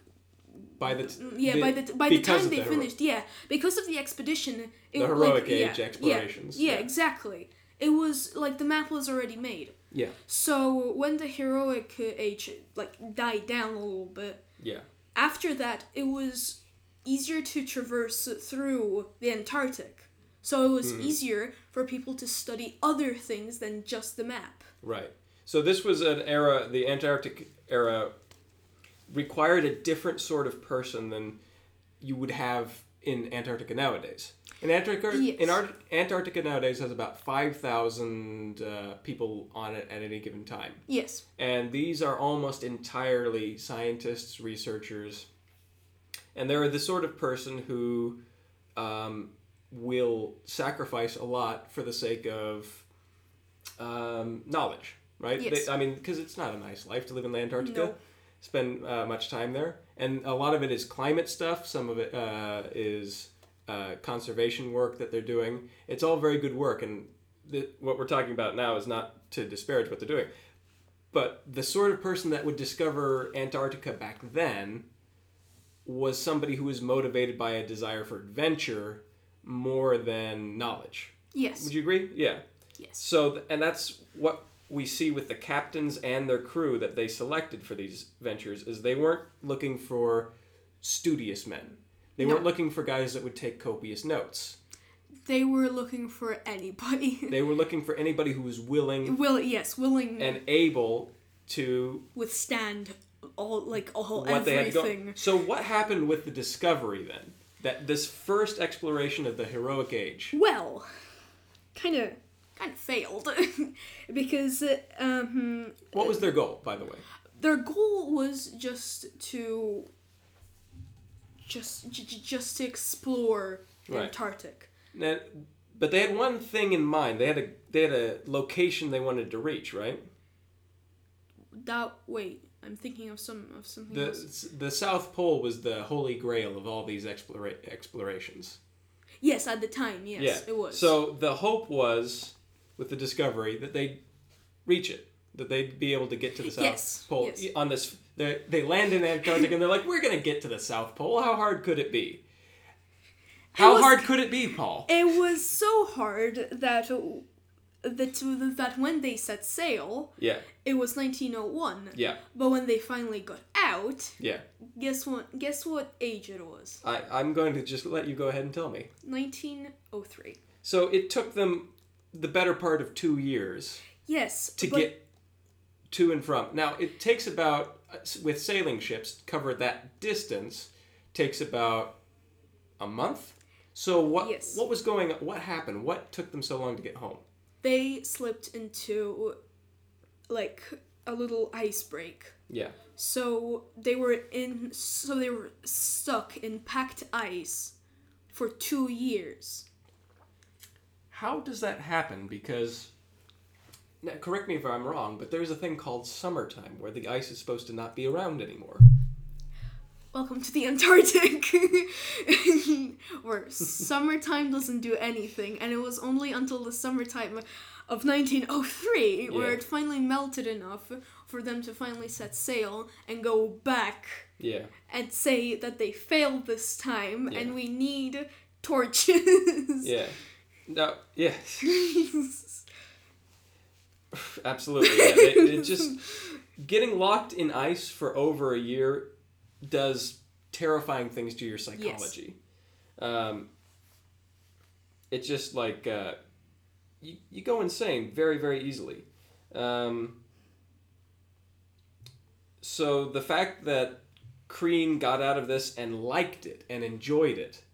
By 0.79 0.95
the 0.95 1.07
t- 1.07 1.23
yeah 1.37 1.55
the- 1.55 1.61
by 1.61 1.71
the 1.73 1.95
by 1.95 2.09
the 2.09 2.21
time 2.21 2.45
they 2.49 2.57
the 2.57 2.63
hero- 2.63 2.69
finished 2.77 3.01
yeah 3.01 3.23
because 3.49 3.77
of 3.79 3.87
the 3.87 3.99
expedition 3.99 4.55
it, 4.93 5.01
The 5.01 5.07
heroic 5.07 5.35
like, 5.45 5.49
age 5.51 5.79
yeah, 5.79 5.85
explorations, 5.85 6.59
yeah, 6.59 6.73
yeah 6.73 6.79
yeah. 6.79 6.85
exactly 6.85 7.51
it 7.79 7.91
was 7.91 8.35
like 8.35 8.59
the 8.59 8.65
map 8.65 8.91
was 8.91 9.09
already 9.09 9.37
made 9.37 9.73
Yeah. 9.93 10.09
so 10.27 10.93
when 10.93 11.17
the 11.19 11.27
heroic 11.27 11.95
uh, 11.99 12.05
age 12.29 12.51
like 12.77 12.93
died 13.15 13.47
down 13.47 13.71
a 13.75 13.79
little 13.79 14.07
bit 14.23 14.45
Yeah. 14.63 14.81
after 15.17 15.55
that 15.55 15.85
it 15.95 16.05
was 16.19 16.61
easier 17.05 17.41
to 17.53 17.67
traverse 17.67 18.29
through 18.49 19.07
the 19.21 19.31
antarctic 19.33 20.05
so 20.43 20.65
it 20.65 20.69
was 20.81 20.93
Hmm. 20.93 21.01
easier 21.03 21.53
for 21.71 21.85
people 21.85 22.15
to 22.15 22.27
study 22.27 22.79
other 22.83 23.15
things 23.15 23.59
than 23.59 23.85
just 23.85 24.17
the 24.17 24.25
map 24.25 24.65
Right. 24.83 25.13
So 25.45 25.61
this 25.63 25.85
was 25.85 26.01
an 26.01 26.23
era, 26.23 26.69
the 26.71 26.87
Antarctic 26.89 27.51
era, 27.69 28.13
required 29.13 29.65
a 29.65 29.75
different 29.75 30.21
sort 30.21 30.47
of 30.47 30.63
person 30.63 31.11
than 31.11 31.39
you 32.01 32.17
would 32.17 32.31
have 32.31 32.73
in 33.03 33.33
Antarctica 33.33 33.75
nowadays. 33.75 34.33
In 34.63 34.71
Antarctica, 34.71 35.17
Yes. 35.17 35.37
in 35.39 35.49
Ar- 35.49 35.71
Antarctica 35.91 36.43
nowadays 36.43 36.81
has 36.81 36.91
about 36.91 37.19
five 37.21 37.57
thousand 37.57 38.61
uh, 38.63 38.95
people 39.03 39.49
on 39.55 39.75
it 39.75 39.89
at 39.91 40.03
any 40.03 40.19
given 40.21 40.45
time, 40.45 40.73
yes 40.87 41.25
and 41.39 41.73
these 41.73 42.03
are 42.03 42.19
almost 42.19 42.63
entirely 42.63 43.57
scientists, 43.57 44.39
researchers, 44.39 45.27
and 46.37 46.49
they're 46.51 46.69
the 46.69 46.79
sort 46.79 47.05
of 47.05 47.17
person 47.17 47.59
who 47.67 48.19
um, 48.77 49.31
will 49.73 50.35
sacrifice 50.45 51.17
a 51.17 51.25
lot 51.25 51.73
for 51.73 51.83
the 51.83 51.93
sake 51.93 52.27
of 52.27 52.67
um, 53.79 54.43
knowledge, 54.47 54.97
right? 55.19 55.41
Yes. 55.41 55.67
They, 55.67 55.73
I 55.73 55.77
mean, 55.79 55.95
because 55.95 56.19
it's 56.19 56.37
not 56.37 56.55
a 56.55 56.59
nice 56.59 56.87
life 56.87 57.07
to 57.07 57.15
live 57.15 57.25
in 57.25 57.35
Antarctica. 57.35 57.95
Spend 58.41 58.85
uh, 58.87 59.07
much 59.07 59.31
time 59.31 59.53
there, 59.53 59.77
and 59.97 60.25
a 60.25 60.35
lot 60.35 60.55
of 60.55 60.63
it 60.63 60.71
is 60.71 60.85
climate 60.85 61.29
stuff. 61.29 61.67
Some 61.67 61.89
of 61.89 61.99
it 61.99 62.15
uh, 62.15 62.63
is 62.75 63.31
uh, 63.69 63.97
conservation 64.03 64.73
work 64.73 64.99
that 64.99 65.11
they're 65.11 65.21
doing. 65.21 65.69
It's 65.89 66.03
all 66.03 66.17
very 66.17 66.39
good 66.39 66.55
work, 66.55 66.83
and 66.83 67.07
the, 67.49 67.69
what 67.81 67.99
we're 67.99 68.07
talking 68.07 68.33
about 68.33 68.57
now 68.57 68.77
is 68.77 68.87
not 68.87 69.31
to 69.33 69.45
disparage 69.47 69.91
what 69.91 70.01
they're 70.01 70.09
doing. 70.09 70.27
But 71.13 71.43
the 71.51 71.63
sort 71.63 71.91
of 71.91 72.01
person 72.01 72.31
that 72.31 72.45
would 72.45 72.57
discover 72.57 73.33
Antarctica 73.35 73.93
back 73.93 74.19
then 74.33 74.85
was 75.85 76.21
somebody 76.21 76.55
who 76.55 76.65
was 76.65 76.81
motivated 76.81 77.37
by 77.37 77.53
a 77.53 77.67
desire 77.67 78.05
for 78.05 78.17
adventure 78.17 79.03
more 79.43 79.99
than 79.99 80.57
knowledge. 80.57 81.13
Yes. 81.33 81.65
Would 81.65 81.75
you 81.75 81.81
agree? 81.81 82.11
Yeah. 82.15 82.39
Yes. 82.79 82.91
So, 82.93 83.33
th- 83.33 83.45
and 83.51 83.61
that's 83.61 83.99
what 84.15 84.45
we 84.71 84.87
see 84.87 85.11
with 85.11 85.29
the 85.29 85.35
captains 85.35 85.99
and 85.99 86.29
their 86.29 86.41
crew 86.41 86.79
that 86.79 86.95
they 86.97 87.09
selected 87.09 87.63
for 87.63 87.75
these 87.75 88.07
ventures 88.21 88.63
is 88.63 88.81
they 88.83 88.95
weren't 88.95 89.23
looking 89.43 89.77
for 89.77 90.33
studious 90.81 91.47
men. 91.47 91.77
They 92.17 92.25
No. 92.25 92.35
weren't 92.35 92.45
looking 92.45 92.71
for 92.71 92.83
guys 92.83 93.13
that 93.15 93.23
would 93.25 93.37
take 93.37 93.59
copious 93.59 94.05
notes. 94.05 94.59
They 95.27 95.45
were 95.45 95.69
looking 95.69 96.09
for 96.09 96.41
anybody. 96.47 97.19
They 97.31 97.43
were 97.43 97.55
looking 97.55 97.85
for 97.85 97.95
anybody 97.97 98.33
who 98.33 98.43
was 98.43 98.61
willing 98.61 99.17
Will 99.19 99.39
yes, 99.41 99.77
willing 99.77 100.23
and 100.23 100.41
able 100.49 101.11
to 101.49 102.03
withstand 102.15 102.95
all 103.37 103.61
like 103.63 103.91
all 103.95 104.25
what 104.25 104.45
to 104.45 104.51
go. 104.51 104.57
everything. 104.57 105.13
So 105.17 105.37
what 105.37 105.65
happened 105.65 106.09
with 106.09 106.25
the 106.25 106.31
discovery 106.31 107.05
then? 107.05 107.33
That 107.63 107.87
this 107.87 108.07
first 108.07 108.59
exploration 108.61 109.27
of 109.27 109.37
the 109.37 109.45
heroic 109.45 109.93
age. 109.93 110.33
Well, 110.33 110.87
kind 111.75 111.97
of 111.97 112.11
kind 112.61 112.73
of 112.73 112.79
failed 112.79 113.29
because 114.13 114.63
um, 114.99 115.73
What 115.93 116.07
was 116.07 116.19
their 116.21 116.33
goal, 116.33 116.61
by 116.65 116.77
the 116.77 116.85
way? 116.85 116.99
their 117.41 117.57
goal 117.57 118.15
was 118.15 118.49
just 118.53 119.19
to 119.31 119.89
just 121.49 121.91
j- 121.91 122.05
j- 122.05 122.21
just 122.23 122.57
to 122.59 122.65
explore 122.65 123.63
Right. 123.89 124.05
Antarctic. 124.05 124.69
Now, 124.95 125.17
but 125.77 125.91
they 125.91 126.01
had 126.01 126.17
one 126.17 126.39
thing 126.39 126.73
in 126.73 126.83
mind. 126.85 127.19
They 127.21 127.27
had 127.27 127.39
a 127.39 127.49
they 127.73 127.83
had 127.83 127.93
a 127.93 128.19
location 128.27 128.91
they 128.93 129.01
wanted 129.01 129.31
to 129.33 129.39
reach, 129.39 129.75
right? 129.75 130.01
That 131.65 131.93
wait, 132.07 132.45
I'm 132.65 132.77
thinking 132.77 133.11
of 133.11 133.19
some 133.19 133.47
of 133.59 133.67
something 133.67 133.95
The 133.97 134.09
else. 134.09 134.47
the 134.57 134.71
South 134.71 135.13
Pole 135.13 135.43
was 135.43 135.63
the 135.63 135.83
holy 135.85 136.15
grail 136.15 136.57
of 136.57 136.67
all 136.69 136.85
these 136.85 137.05
explora- 137.05 137.57
explorations. 137.67 138.59
Yes, 139.21 139.47
at 139.49 139.61
the 139.61 139.67
time, 139.67 140.03
yes, 140.07 140.23
yeah, 140.23 140.39
it 140.47 140.57
was. 140.57 140.79
So 140.79 141.17
the 141.19 141.35
hope 141.35 141.69
was, 141.69 142.35
with 142.81 142.89
the 142.91 142.97
discovery, 142.97 143.57
that 143.59 143.73
they'd 143.75 143.99
reach 144.67 144.91
it, 144.91 145.07
that 145.37 145.49
they'd 145.49 145.79
be 145.79 145.93
able 145.93 146.09
to 146.09 146.17
get 146.17 146.35
to 146.37 146.43
the 146.43 146.51
South 146.51 146.65
Yes, 146.65 147.07
Pole 147.09 147.31
yes. 147.37 147.53
on 147.55 147.69
this. 147.69 147.95
They 148.17 148.63
land 148.65 148.93
in 148.93 149.05
Antarctica 149.05 149.53
and 149.55 149.63
they're 149.63 149.69
like, 149.69 149.87
we're 149.87 150.01
gonna 150.03 150.17
get 150.19 150.41
to 150.43 150.49
the 150.49 150.59
South 150.59 150.97
Pole. 150.97 151.23
How 151.23 151.37
hard 151.37 151.63
could 151.63 151.79
it 151.79 151.93
be? 151.93 152.25
How 153.53 153.75
was- 153.75 153.83
hard 153.83 154.01
could 154.01 154.19
it 154.19 154.31
be, 154.31 154.49
Paul? 154.49 154.87
It 154.89 155.07
was 155.19 155.49
so 155.49 155.85
hard 155.87 156.49
that 156.51 156.89
that 157.83 158.15
that 158.57 158.75
when 158.79 159.01
they 159.01 159.17
set 159.17 159.45
sail, 159.45 160.13
Yeah, 160.19 160.39
it 160.65 160.75
was 160.75 160.97
1901. 160.97 161.91
yeah, 161.95 162.17
But 162.37 162.51
when 162.51 162.67
they 162.67 162.79
finally 162.79 163.21
got 163.21 163.41
out, 163.55 164.11
yeah. 164.19 164.39
guess 164.79 165.07
what? 165.07 165.39
Guess 165.39 165.65
what 165.67 165.93
age 166.01 166.29
it 166.31 166.45
was? 166.47 166.81
I, 166.85 167.03
I'm 167.11 167.33
going 167.33 167.55
to 167.55 167.63
just 167.63 167.85
let 167.87 168.07
you 168.07 168.15
go 168.15 168.29
ahead 168.29 168.45
and 168.45 168.53
tell 168.55 168.69
me. 168.69 168.89
1903. 169.05 170.37
So 170.63 170.89
it 170.89 171.09
took 171.11 171.35
them 171.35 171.69
the 172.13 172.29
better 172.29 172.55
part 172.55 172.81
of 172.83 172.95
two 172.95 173.19
years 173.19 173.81
Yes. 174.07 174.51
to 174.55 174.69
but 174.69 174.77
get 174.79 175.07
to 175.93 176.13
and 176.13 176.25
from. 176.25 176.49
Now 176.53 176.75
it 176.79 177.01
takes 177.01 177.27
about 177.27 177.79
with 178.23 178.41
sailing 178.41 178.79
ships 178.81 179.23
cover 179.27 179.55
that 179.55 179.99
distance 180.01 180.71
takes 181.15 181.41
about 181.41 181.97
a 182.81 182.87
month. 182.87 183.35
So 183.75 184.01
what 184.01 184.29
Yes. 184.31 184.57
what 184.57 184.69
was 184.69 184.83
going 184.83 185.11
what 185.21 185.41
happened? 185.41 185.85
What 185.85 186.13
took 186.13 186.31
them 186.33 186.43
so 186.43 186.59
long 186.59 186.77
to 186.77 186.83
get 186.83 186.97
home? 186.97 187.19
they 187.63 188.03
slipped 188.03 188.49
into 188.55 189.35
like 190.31 190.63
a 191.07 191.13
little 191.13 191.51
ice 191.53 191.83
break. 191.83 192.33
Yeah. 192.49 192.71
So 192.97 193.65
they 193.77 193.97
were 193.97 194.13
in. 194.31 194.73
So 194.73 195.15
they 195.15 195.29
were 195.31 195.53
stuck 195.65 196.37
in 196.39 196.61
packed 196.61 197.03
ice 197.13 197.75
for 198.33 198.49
two 198.49 198.91
years. 198.91 199.67
How 201.21 201.41
does 201.41 201.61
that 201.61 201.81
happen? 201.81 202.29
Because 202.29 202.89
now, 204.03 204.13
correct 204.23 204.49
me 204.49 204.55
if 204.55 204.65
I'm 204.65 204.85
wrong, 204.85 205.19
but 205.19 205.31
there's 205.31 205.51
a 205.51 205.55
thing 205.55 205.77
called 205.77 206.07
summertime 206.07 206.77
where 206.79 206.91
the 206.91 207.09
ice 207.09 207.31
is 207.31 207.39
supposed 207.39 207.67
to 207.67 207.75
not 207.75 207.95
be 207.95 208.07
around 208.07 208.41
anymore. 208.41 208.81
Welcome 210.15 210.41
to 210.41 210.51
the 210.51 210.67
Antarctic, 210.67 211.45
where 213.23 213.51
summertime 213.51 214.51
doesn't 214.51 214.81
do 214.81 214.97
anything, 214.97 215.59
and 215.59 215.73
it 215.73 215.77
was 215.77 215.99
only 215.99 216.33
until 216.33 216.65
the 216.65 216.73
summertime 216.73 217.37
of 217.87 218.07
1903 218.07 219.29
where 219.29 219.53
it 219.53 219.63
finally 219.63 220.01
melted 220.01 220.47
enough 220.47 220.91
for 221.27 221.43
them 221.43 221.61
to 221.65 221.75
finally 221.75 222.09
set 222.09 222.35
sail 222.35 222.89
and 223.09 223.23
go 223.23 223.47
back 223.47 224.07
Yeah. 224.39 224.63
and 224.91 225.13
say 225.13 225.55
that 225.57 225.77
they 225.79 225.93
failed 225.93 226.47
this 226.47 226.79
time 226.79 227.29
Yeah. 227.31 227.41
and 227.41 227.55
we 227.55 227.69
need 227.69 228.27
torches. 228.63 229.87
Yeah. 229.87 230.07
No. 230.71 230.95
Yeah. 231.17 231.33
Absolutely. 234.45 234.97
Yeah. 234.97 235.05
It, 235.17 235.55
it 235.55 235.63
just 235.63 235.99
getting 236.67 236.99
locked 236.99 237.33
in 237.33 237.51
ice 237.51 237.89
for 237.89 238.17
over 238.17 238.55
a 238.55 238.59
year 238.59 239.09
does 239.69 240.19
terrifying 240.53 241.11
things 241.11 241.35
to 241.37 241.45
your 241.45 241.59
psychology. 241.59 242.37
Um, 243.01 243.49
it's 245.11 245.27
just 245.27 245.55
like 245.55 245.87
uh, 245.89 246.13
you 247.01 247.17
you 247.31 247.43
go 247.43 247.61
insane 247.61 248.13
very 248.15 248.39
very 248.39 248.63
easily. 248.63 249.03
Um, 249.55 250.21
so 252.61 253.07
the 253.07 253.23
fact 253.23 253.65
that 253.65 254.03
Crean 254.47 255.01
got 255.01 255.21
out 255.21 255.37
of 255.37 255.49
this 255.49 255.75
and 255.77 256.05
liked 256.05 256.47
it 256.47 256.65
and 256.71 256.85
enjoyed 256.85 257.39
it, 257.39 257.65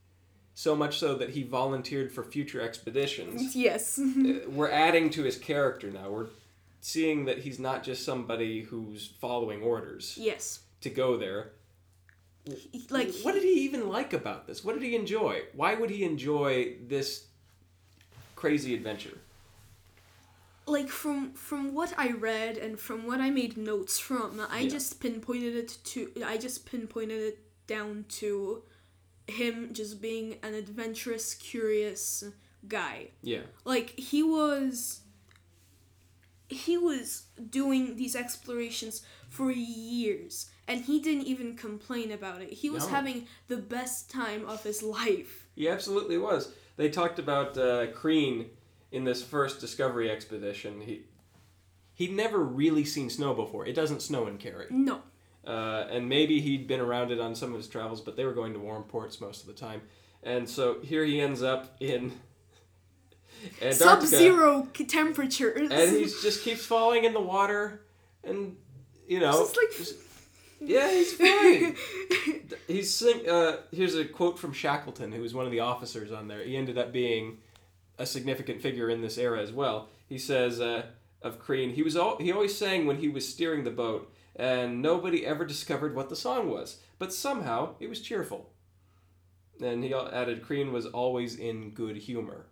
so 0.56 0.74
much 0.74 0.98
so 0.98 1.14
that 1.14 1.30
he 1.30 1.42
volunteered 1.42 2.10
for 2.10 2.24
future 2.24 2.62
expeditions 2.62 3.54
yes. 3.54 3.98
uh, 3.98 4.40
we're 4.48 4.70
adding 4.70 5.10
to 5.10 5.22
his 5.22 5.36
character 5.36 5.90
now. 5.90 6.08
We're 6.08 6.28
seeing 6.80 7.26
that 7.26 7.40
he's 7.40 7.58
not 7.58 7.84
just 7.84 8.06
somebody 8.06 8.62
who's 8.62 9.12
following 9.20 9.60
orders 9.62 10.16
yes. 10.18 10.60
to 10.80 10.88
go 10.88 11.18
there. 11.18 11.52
Like 12.88 13.12
what 13.22 13.34
did 13.34 13.42
he 13.42 13.60
even 13.64 13.88
like 13.90 14.14
about 14.14 14.46
this? 14.46 14.64
What 14.64 14.74
did 14.74 14.82
he 14.82 14.96
enjoy? 14.96 15.42
Why 15.54 15.74
would 15.74 15.90
he 15.90 16.04
enjoy 16.04 16.76
this 16.88 17.26
crazy 18.34 18.74
adventure? 18.74 19.18
like 20.68 20.88
from 20.88 21.32
from 21.34 21.72
what 21.74 21.94
I 21.96 22.08
read 22.10 22.56
and 22.56 22.76
from 22.76 23.06
what 23.06 23.20
I 23.20 23.30
made 23.30 23.56
notes 23.56 24.00
from, 24.00 24.44
I 24.50 24.60
Yeah. 24.60 24.70
just 24.70 24.98
pinpointed 25.00 25.54
it 25.54 25.78
to 25.92 26.10
I 26.24 26.38
just 26.38 26.66
pinpointed 26.66 27.20
it 27.20 27.38
down 27.68 28.06
to 28.20 28.62
him 29.28 29.72
just 29.72 30.00
being 30.00 30.36
an 30.42 30.54
adventurous, 30.54 31.34
curious 31.34 32.24
guy. 32.68 33.08
Yeah, 33.22 33.42
Like 33.64 33.90
he 33.98 34.22
was 34.22 35.00
he 36.48 36.78
was 36.78 37.24
doing 37.50 37.96
these 37.96 38.14
explorations 38.14 39.02
for 39.28 39.50
years 39.50 40.48
and 40.68 40.84
he 40.84 41.00
didn't 41.00 41.26
even 41.26 41.56
complain 41.56 42.12
about 42.12 42.40
it. 42.40 42.52
He 42.52 42.70
was 42.70 42.84
No. 42.84 42.90
having 42.94 43.26
the 43.48 43.56
best 43.56 44.08
time 44.10 44.46
of 44.46 44.62
his 44.62 44.82
life. 44.82 45.48
he 45.56 45.68
absolutely 45.68 46.18
was. 46.18 46.52
They 46.76 46.88
talked 46.88 47.18
about 47.18 47.56
uh, 47.58 47.88
Crean 47.92 48.46
in 48.92 49.04
this 49.04 49.22
first 49.24 49.60
discovery 49.60 50.10
expedition. 50.10 50.80
He 50.82 51.02
he'd 51.94 52.12
never 52.12 52.38
really 52.38 52.84
seen 52.84 53.10
snow 53.10 53.34
before. 53.34 53.66
It 53.66 53.74
doesn't 53.74 54.02
snow 54.02 54.26
in 54.26 54.38
Kerry. 54.38 54.66
No. 54.70 55.02
Uh, 55.46 55.86
and 55.90 56.08
maybe 56.08 56.40
he'd 56.40 56.66
been 56.66 56.80
around 56.80 57.10
it 57.12 57.20
on 57.20 57.34
some 57.34 57.52
of 57.52 57.56
his 57.56 57.68
travels, 57.68 58.00
but 58.00 58.16
they 58.16 58.24
were 58.24 58.32
going 58.32 58.52
to 58.52 58.58
warm 58.58 58.82
ports 58.84 59.20
most 59.20 59.42
of 59.42 59.46
the 59.46 59.54
time. 59.54 59.82
And 60.22 60.48
so 60.48 60.78
here 60.82 61.04
he 61.04 61.20
ends 61.20 61.42
up 61.42 61.76
in 61.80 62.12
Antarctica, 63.62 64.06
Sub-zero 64.06 64.68
temperatures. 64.88 65.70
and 65.70 65.96
he 65.96 66.04
just 66.04 66.42
keeps 66.42 66.64
falling 66.64 67.04
in 67.04 67.12
the 67.12 67.20
water, 67.20 67.82
and 68.24 68.56
you 69.06 69.20
know, 69.20 69.32
Just 69.32 69.56
like 69.56 69.96
yeah, 70.60 70.90
he's 70.90 71.12
fine. 71.12 71.76
he's 72.66 72.92
sing. 72.92 73.28
Uh, 73.28 73.58
here's 73.72 73.94
a 73.94 74.04
quote 74.04 74.38
from 74.38 74.52
Shackleton, 74.52 75.12
who 75.12 75.20
was 75.20 75.34
one 75.34 75.44
of 75.44 75.52
the 75.52 75.60
officers 75.60 76.10
on 76.10 76.28
there. 76.28 76.42
He 76.42 76.56
ended 76.56 76.78
up 76.78 76.92
being 76.92 77.38
a 77.98 78.06
significant 78.06 78.62
figure 78.62 78.88
in 78.88 79.02
this 79.02 79.18
era 79.18 79.40
as 79.40 79.52
well. 79.52 79.88
He 80.08 80.18
says 80.18 80.60
uh, 80.60 80.86
of 81.22 81.38
Crean, 81.38 81.70
he 81.70 81.82
was 81.82 81.96
all, 81.96 82.18
he 82.18 82.32
always 82.32 82.56
sang 82.56 82.86
when 82.86 82.98
he 82.98 83.08
was 83.08 83.28
steering 83.28 83.64
the 83.64 83.70
boat, 83.70 84.12
and 84.36 84.82
nobody 84.82 85.26
ever 85.26 85.44
discovered 85.44 85.94
what 85.94 86.08
the 86.08 86.16
song 86.16 86.50
was, 86.50 86.78
but 86.98 87.12
somehow 87.12 87.74
it 87.80 87.88
was 87.88 88.00
cheerful. 88.00 88.50
And 89.60 89.82
he 89.82 89.94
added, 89.94 90.42
Crean 90.42 90.72
was 90.72 90.86
always 90.86 91.36
in 91.36 91.70
good 91.70 91.96
humor. 91.96 92.46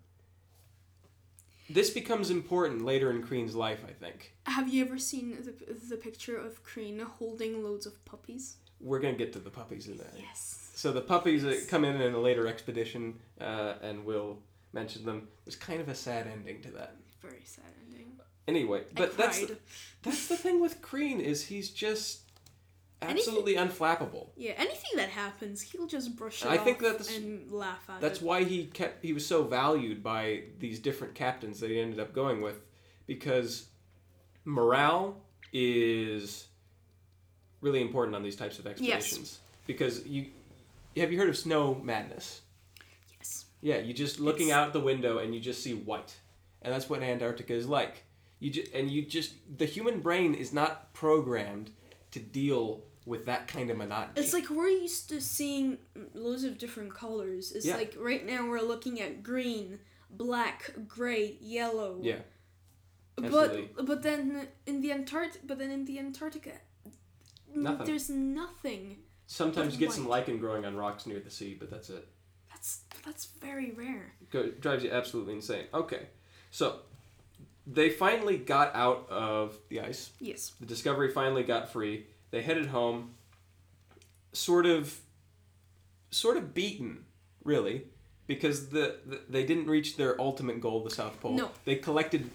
This 1.68 1.90
becomes 1.90 2.30
important 2.30 2.84
later 2.84 3.10
in 3.10 3.22
Crean's 3.22 3.54
life, 3.54 3.84
I 3.86 3.92
think. 3.92 4.34
Have 4.46 4.68
you 4.68 4.84
ever 4.84 4.98
seen 4.98 5.36
the, 5.42 5.74
the 5.88 5.96
picture 5.96 6.36
of 6.36 6.62
Crean 6.62 6.98
holding 7.00 7.62
loads 7.62 7.86
of 7.86 8.02
puppies? 8.04 8.56
We're 8.80 9.00
gonna 9.00 9.14
get 9.14 9.32
to 9.34 9.38
the 9.38 9.50
puppies 9.50 9.86
in 9.86 9.96
that. 9.98 10.12
Yes. 10.16 10.70
So 10.74 10.92
the 10.92 11.00
puppies 11.00 11.42
that 11.42 11.68
come 11.68 11.84
in 11.84 12.00
in 12.00 12.14
a 12.14 12.18
later 12.18 12.46
expedition, 12.46 13.14
uh, 13.40 13.74
and 13.80 14.04
we'll 14.04 14.38
mention 14.72 15.04
them. 15.04 15.28
There's 15.44 15.56
kind 15.56 15.80
of 15.80 15.88
a 15.88 15.94
sad 15.94 16.26
ending 16.26 16.60
to 16.62 16.70
that. 16.72 16.96
Very 17.22 17.42
sad 17.44 17.64
ending. 17.80 17.83
Anyway, 18.46 18.82
but 18.94 19.16
that's 19.16 19.40
the, 19.46 19.56
that's 20.02 20.28
the 20.28 20.36
thing 20.36 20.60
with 20.60 20.82
Crean 20.82 21.20
is 21.20 21.46
he's 21.46 21.70
just 21.70 22.20
absolutely 23.00 23.54
unflappable. 23.54 24.28
Yeah, 24.36 24.52
anything 24.56 24.90
that 24.96 25.08
happens, 25.08 25.62
he'll 25.62 25.86
just 25.86 26.14
brush 26.16 26.42
it 26.42 26.48
I 26.48 26.58
off 26.58 26.64
think 26.64 26.78
that's- 26.80 27.14
and 27.16 27.50
laugh 27.50 27.84
at 27.88 28.00
That's 28.00 28.18
it. 28.20 28.24
why 28.24 28.44
he 28.44 28.66
kept 28.66 29.02
he 29.04 29.12
was 29.12 29.26
so 29.26 29.44
valued 29.44 30.02
by 30.02 30.42
these 30.58 30.78
different 30.78 31.14
captains 31.14 31.60
that 31.60 31.70
he 31.70 31.80
ended 31.80 32.00
up 32.00 32.12
going 32.14 32.40
with 32.42 32.60
because 33.06 33.66
morale 34.44 35.16
is 35.52 36.48
really 37.60 37.80
important 37.80 38.14
on 38.14 38.22
these 38.22 38.36
types 38.36 38.58
of 38.58 38.66
expeditions 38.66 39.40
because 39.66 40.06
you 40.06 40.26
have 40.96 41.10
you 41.12 41.18
heard 41.18 41.28
of 41.30 41.36
snow 41.36 41.74
madness? 41.82 42.42
Yes. 43.18 43.46
Yeah, 43.62 43.78
you 43.78 43.94
just 43.94 44.20
looking 44.20 44.48
It's- 44.48 44.58
out 44.58 44.72
the 44.74 44.80
window 44.80 45.18
and 45.18 45.34
you 45.34 45.40
just 45.40 45.62
see 45.62 45.72
white. 45.74 46.14
And 46.62 46.72
that's 46.72 46.88
what 46.88 47.02
Antarctica 47.02 47.52
is 47.52 47.66
like. 47.66 48.04
You 48.44 48.50
just, 48.50 48.72
and 48.74 48.90
you 48.90 49.00
just 49.06 49.32
the 49.56 49.64
human 49.64 50.00
brain 50.00 50.34
is 50.34 50.52
not 50.52 50.92
programmed 50.92 51.70
to 52.10 52.20
deal 52.20 52.82
with 53.06 53.24
that 53.24 53.48
kind 53.48 53.70
of 53.70 53.78
monotony. 53.78 54.20
It's 54.22 54.34
like 54.34 54.50
we're 54.50 54.68
used 54.68 55.08
to 55.08 55.22
seeing 55.22 55.78
loads 56.12 56.44
of 56.44 56.58
different 56.58 56.92
colors. 56.94 57.52
It's 57.52 57.64
Yeah. 57.64 57.76
like 57.76 57.94
right 57.98 58.24
now 58.26 58.46
we're 58.46 58.60
looking 58.60 59.00
at 59.00 59.22
green, 59.22 59.78
black, 60.10 60.74
gray, 60.86 61.38
yellow. 61.40 62.00
yeah. 62.02 62.18
absolutely. 63.16 63.70
But 63.76 63.86
but 63.86 64.02
then 64.02 64.48
in 64.66 64.82
the 64.82 64.92
Antarctic 64.92 65.40
but 65.46 65.58
then 65.58 65.70
in 65.70 65.86
the 65.86 65.98
Antarctica 65.98 66.52
Nothing. 67.54 67.86
there's 67.86 68.10
nothing. 68.10 68.98
Sometimes 69.26 69.72
you 69.72 69.78
get 69.78 69.92
some 69.92 70.06
lichen 70.06 70.36
growing 70.36 70.66
on 70.66 70.76
rocks 70.76 71.06
near 71.06 71.18
the 71.20 71.30
sea, 71.30 71.56
but 71.58 71.70
that's 71.70 71.88
it. 71.88 72.06
That's 72.50 72.82
that's 73.06 73.24
very 73.40 73.70
rare. 73.70 74.12
Go, 74.30 74.50
drives 74.50 74.84
you 74.84 74.90
absolutely 74.90 75.32
insane. 75.32 75.64
Okay, 75.72 76.08
so 76.50 76.80
they 77.66 77.90
finally 77.90 78.36
got 78.36 78.74
out 78.74 79.06
of 79.10 79.58
the 79.68 79.80
ice. 79.80 80.10
Yes. 80.20 80.52
The 80.60 80.66
Discovery 80.66 81.10
finally 81.10 81.42
got 81.42 81.72
free. 81.72 82.06
They 82.30 82.42
headed 82.42 82.66
home, 82.66 83.14
sort 84.32 84.66
of, 84.66 85.00
sort 86.10 86.36
of 86.36 86.52
beaten, 86.54 87.04
really, 87.44 87.84
because 88.26 88.68
the, 88.68 88.96
the 89.06 89.20
they 89.28 89.44
didn't 89.44 89.66
reach 89.66 89.96
their 89.96 90.20
ultimate 90.20 90.60
goal, 90.60 90.82
the 90.82 90.90
South 90.90 91.20
Pole. 91.20 91.32
No. 91.32 91.50
They 91.64 91.76
collected 91.76 92.28